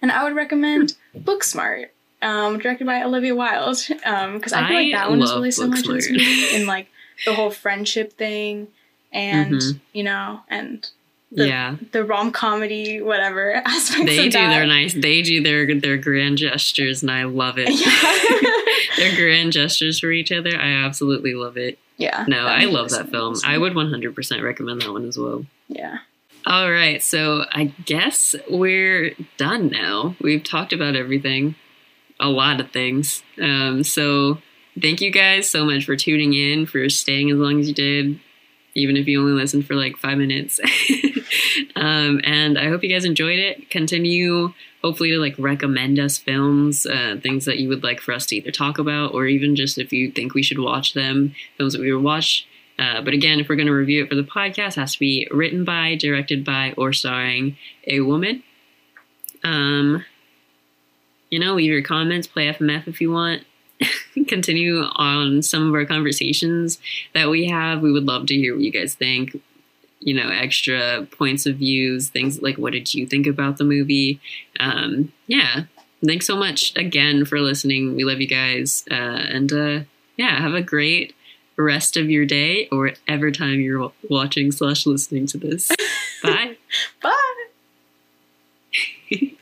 And 0.02 0.10
I 0.10 0.24
would 0.24 0.34
recommend 0.34 0.96
Booksmart, 1.16 1.88
um, 2.22 2.58
directed 2.58 2.86
by 2.86 3.02
Olivia 3.02 3.34
Wilde, 3.34 3.76
because 3.88 4.52
I 4.52 4.66
feel 4.66 4.76
like 4.76 4.86
I 4.94 4.98
that 4.98 5.10
one 5.10 5.22
is 5.22 5.30
really 5.32 5.50
similar 5.50 5.80
to 5.82 5.92
this 5.92 6.10
movie 6.10 6.54
in 6.56 6.66
like 6.66 6.88
the 7.26 7.34
whole 7.34 7.50
friendship 7.50 8.14
thing, 8.14 8.68
and 9.12 9.52
Mhm. 9.56 9.80
you 9.92 10.02
know, 10.04 10.40
and 10.48 10.88
the- 11.32 11.46
yeah 11.46 11.76
the 11.92 12.02
rom 12.02 12.32
comedy 12.32 13.00
whatever 13.00 13.52
aspects 13.64 14.04
they 14.06 14.18
of 14.18 14.24
do 14.24 14.30
that. 14.32 14.48
their 14.50 14.66
nice 14.66 14.94
they 14.94 15.22
do 15.22 15.40
their 15.40 15.78
their 15.78 15.96
grand 15.96 16.38
gestures 16.38 17.02
and 17.02 17.10
i 17.12 17.22
love 17.22 17.54
it 17.56 17.68
Yeah. 17.70 18.96
their 18.96 19.14
grand 19.14 19.52
gestures 19.52 20.00
for 20.00 20.10
each 20.10 20.32
other 20.32 20.50
i 20.58 20.72
absolutely 20.72 21.34
love 21.34 21.56
it 21.56 21.78
yeah. 22.00 22.24
no 22.26 22.46
i 22.46 22.64
love 22.64 22.90
that 22.90 23.08
film 23.10 23.34
i 23.46 23.56
would 23.56 23.74
100% 23.74 24.42
recommend 24.42 24.82
that 24.82 24.90
one 24.92 25.06
as 25.06 25.16
well 25.16 25.44
Yeah. 25.68 25.98
All 26.46 26.70
right, 26.72 27.02
so 27.02 27.44
I 27.52 27.64
guess 27.84 28.34
we're 28.50 29.14
done 29.36 29.68
now. 29.68 30.16
We've 30.22 30.42
talked 30.42 30.72
about 30.72 30.96
everything, 30.96 31.54
a 32.18 32.28
lot 32.30 32.60
of 32.60 32.70
things. 32.70 33.22
Um, 33.38 33.84
so 33.84 34.38
thank 34.80 35.02
you 35.02 35.10
guys 35.12 35.50
so 35.50 35.66
much 35.66 35.84
for 35.84 35.96
tuning 35.96 36.32
in, 36.32 36.64
for 36.64 36.88
staying 36.88 37.30
as 37.30 37.36
long 37.36 37.60
as 37.60 37.68
you 37.68 37.74
did, 37.74 38.20
even 38.80 38.96
if 38.96 39.06
you 39.06 39.20
only 39.20 39.32
listen 39.32 39.62
for 39.62 39.74
like 39.74 39.96
five 39.96 40.18
minutes. 40.18 40.60
um, 41.76 42.20
and 42.24 42.58
I 42.58 42.68
hope 42.68 42.82
you 42.82 42.88
guys 42.88 43.04
enjoyed 43.04 43.38
it. 43.38 43.70
Continue, 43.70 44.52
hopefully, 44.82 45.10
to 45.10 45.18
like 45.18 45.34
recommend 45.38 45.98
us 45.98 46.18
films, 46.18 46.86
uh, 46.86 47.16
things 47.22 47.44
that 47.44 47.58
you 47.58 47.68
would 47.68 47.82
like 47.82 48.00
for 48.00 48.12
us 48.12 48.26
to 48.26 48.36
either 48.36 48.50
talk 48.50 48.78
about, 48.78 49.14
or 49.14 49.26
even 49.26 49.56
just 49.56 49.78
if 49.78 49.92
you 49.92 50.10
think 50.10 50.34
we 50.34 50.42
should 50.42 50.58
watch 50.58 50.94
them, 50.94 51.34
films 51.56 51.72
that 51.74 51.80
we 51.80 51.92
would 51.92 52.04
watch. 52.04 52.46
Uh, 52.78 53.02
but 53.02 53.12
again, 53.12 53.38
if 53.38 53.48
we're 53.48 53.56
going 53.56 53.66
to 53.66 53.74
review 53.74 54.02
it 54.02 54.08
for 54.08 54.14
the 54.14 54.22
podcast, 54.22 54.68
it 54.68 54.80
has 54.80 54.94
to 54.94 54.98
be 54.98 55.28
written 55.30 55.64
by, 55.64 55.94
directed 55.96 56.44
by, 56.44 56.72
or 56.78 56.92
starring 56.94 57.56
a 57.86 58.00
woman. 58.00 58.42
Um, 59.44 60.04
you 61.30 61.38
know, 61.38 61.54
leave 61.54 61.70
your 61.70 61.82
comments, 61.82 62.26
play 62.26 62.52
FMF 62.52 62.88
if 62.88 63.00
you 63.00 63.12
want. 63.12 63.44
Continue 64.28 64.82
on 64.96 65.42
some 65.42 65.68
of 65.68 65.74
our 65.74 65.84
conversations 65.84 66.78
that 67.14 67.28
we 67.30 67.46
have. 67.46 67.80
We 67.80 67.92
would 67.92 68.06
love 68.06 68.26
to 68.26 68.34
hear 68.34 68.54
what 68.54 68.62
you 68.62 68.70
guys 68.70 68.94
think. 68.94 69.40
You 70.02 70.14
know, 70.14 70.30
extra 70.30 71.06
points 71.10 71.44
of 71.44 71.56
views, 71.56 72.08
things 72.08 72.40
like 72.40 72.56
what 72.56 72.72
did 72.72 72.94
you 72.94 73.06
think 73.06 73.26
about 73.26 73.58
the 73.58 73.64
movie? 73.64 74.18
Um, 74.58 75.12
yeah, 75.26 75.64
thanks 76.04 76.26
so 76.26 76.36
much 76.36 76.74
again 76.74 77.26
for 77.26 77.38
listening. 77.38 77.96
We 77.96 78.04
love 78.04 78.18
you 78.20 78.26
guys, 78.26 78.84
uh, 78.90 78.94
and 78.94 79.52
uh, 79.52 79.80
yeah, 80.16 80.40
have 80.40 80.54
a 80.54 80.62
great 80.62 81.14
rest 81.56 81.96
of 81.96 82.08
your 82.10 82.24
day 82.24 82.68
or 82.72 82.86
whatever 82.86 83.30
time 83.30 83.60
you're 83.60 83.92
watching 84.08 84.50
slash 84.52 84.86
listening 84.86 85.26
to 85.26 85.38
this. 85.38 85.70
Bye. 86.22 86.56
Bye. 87.02 87.44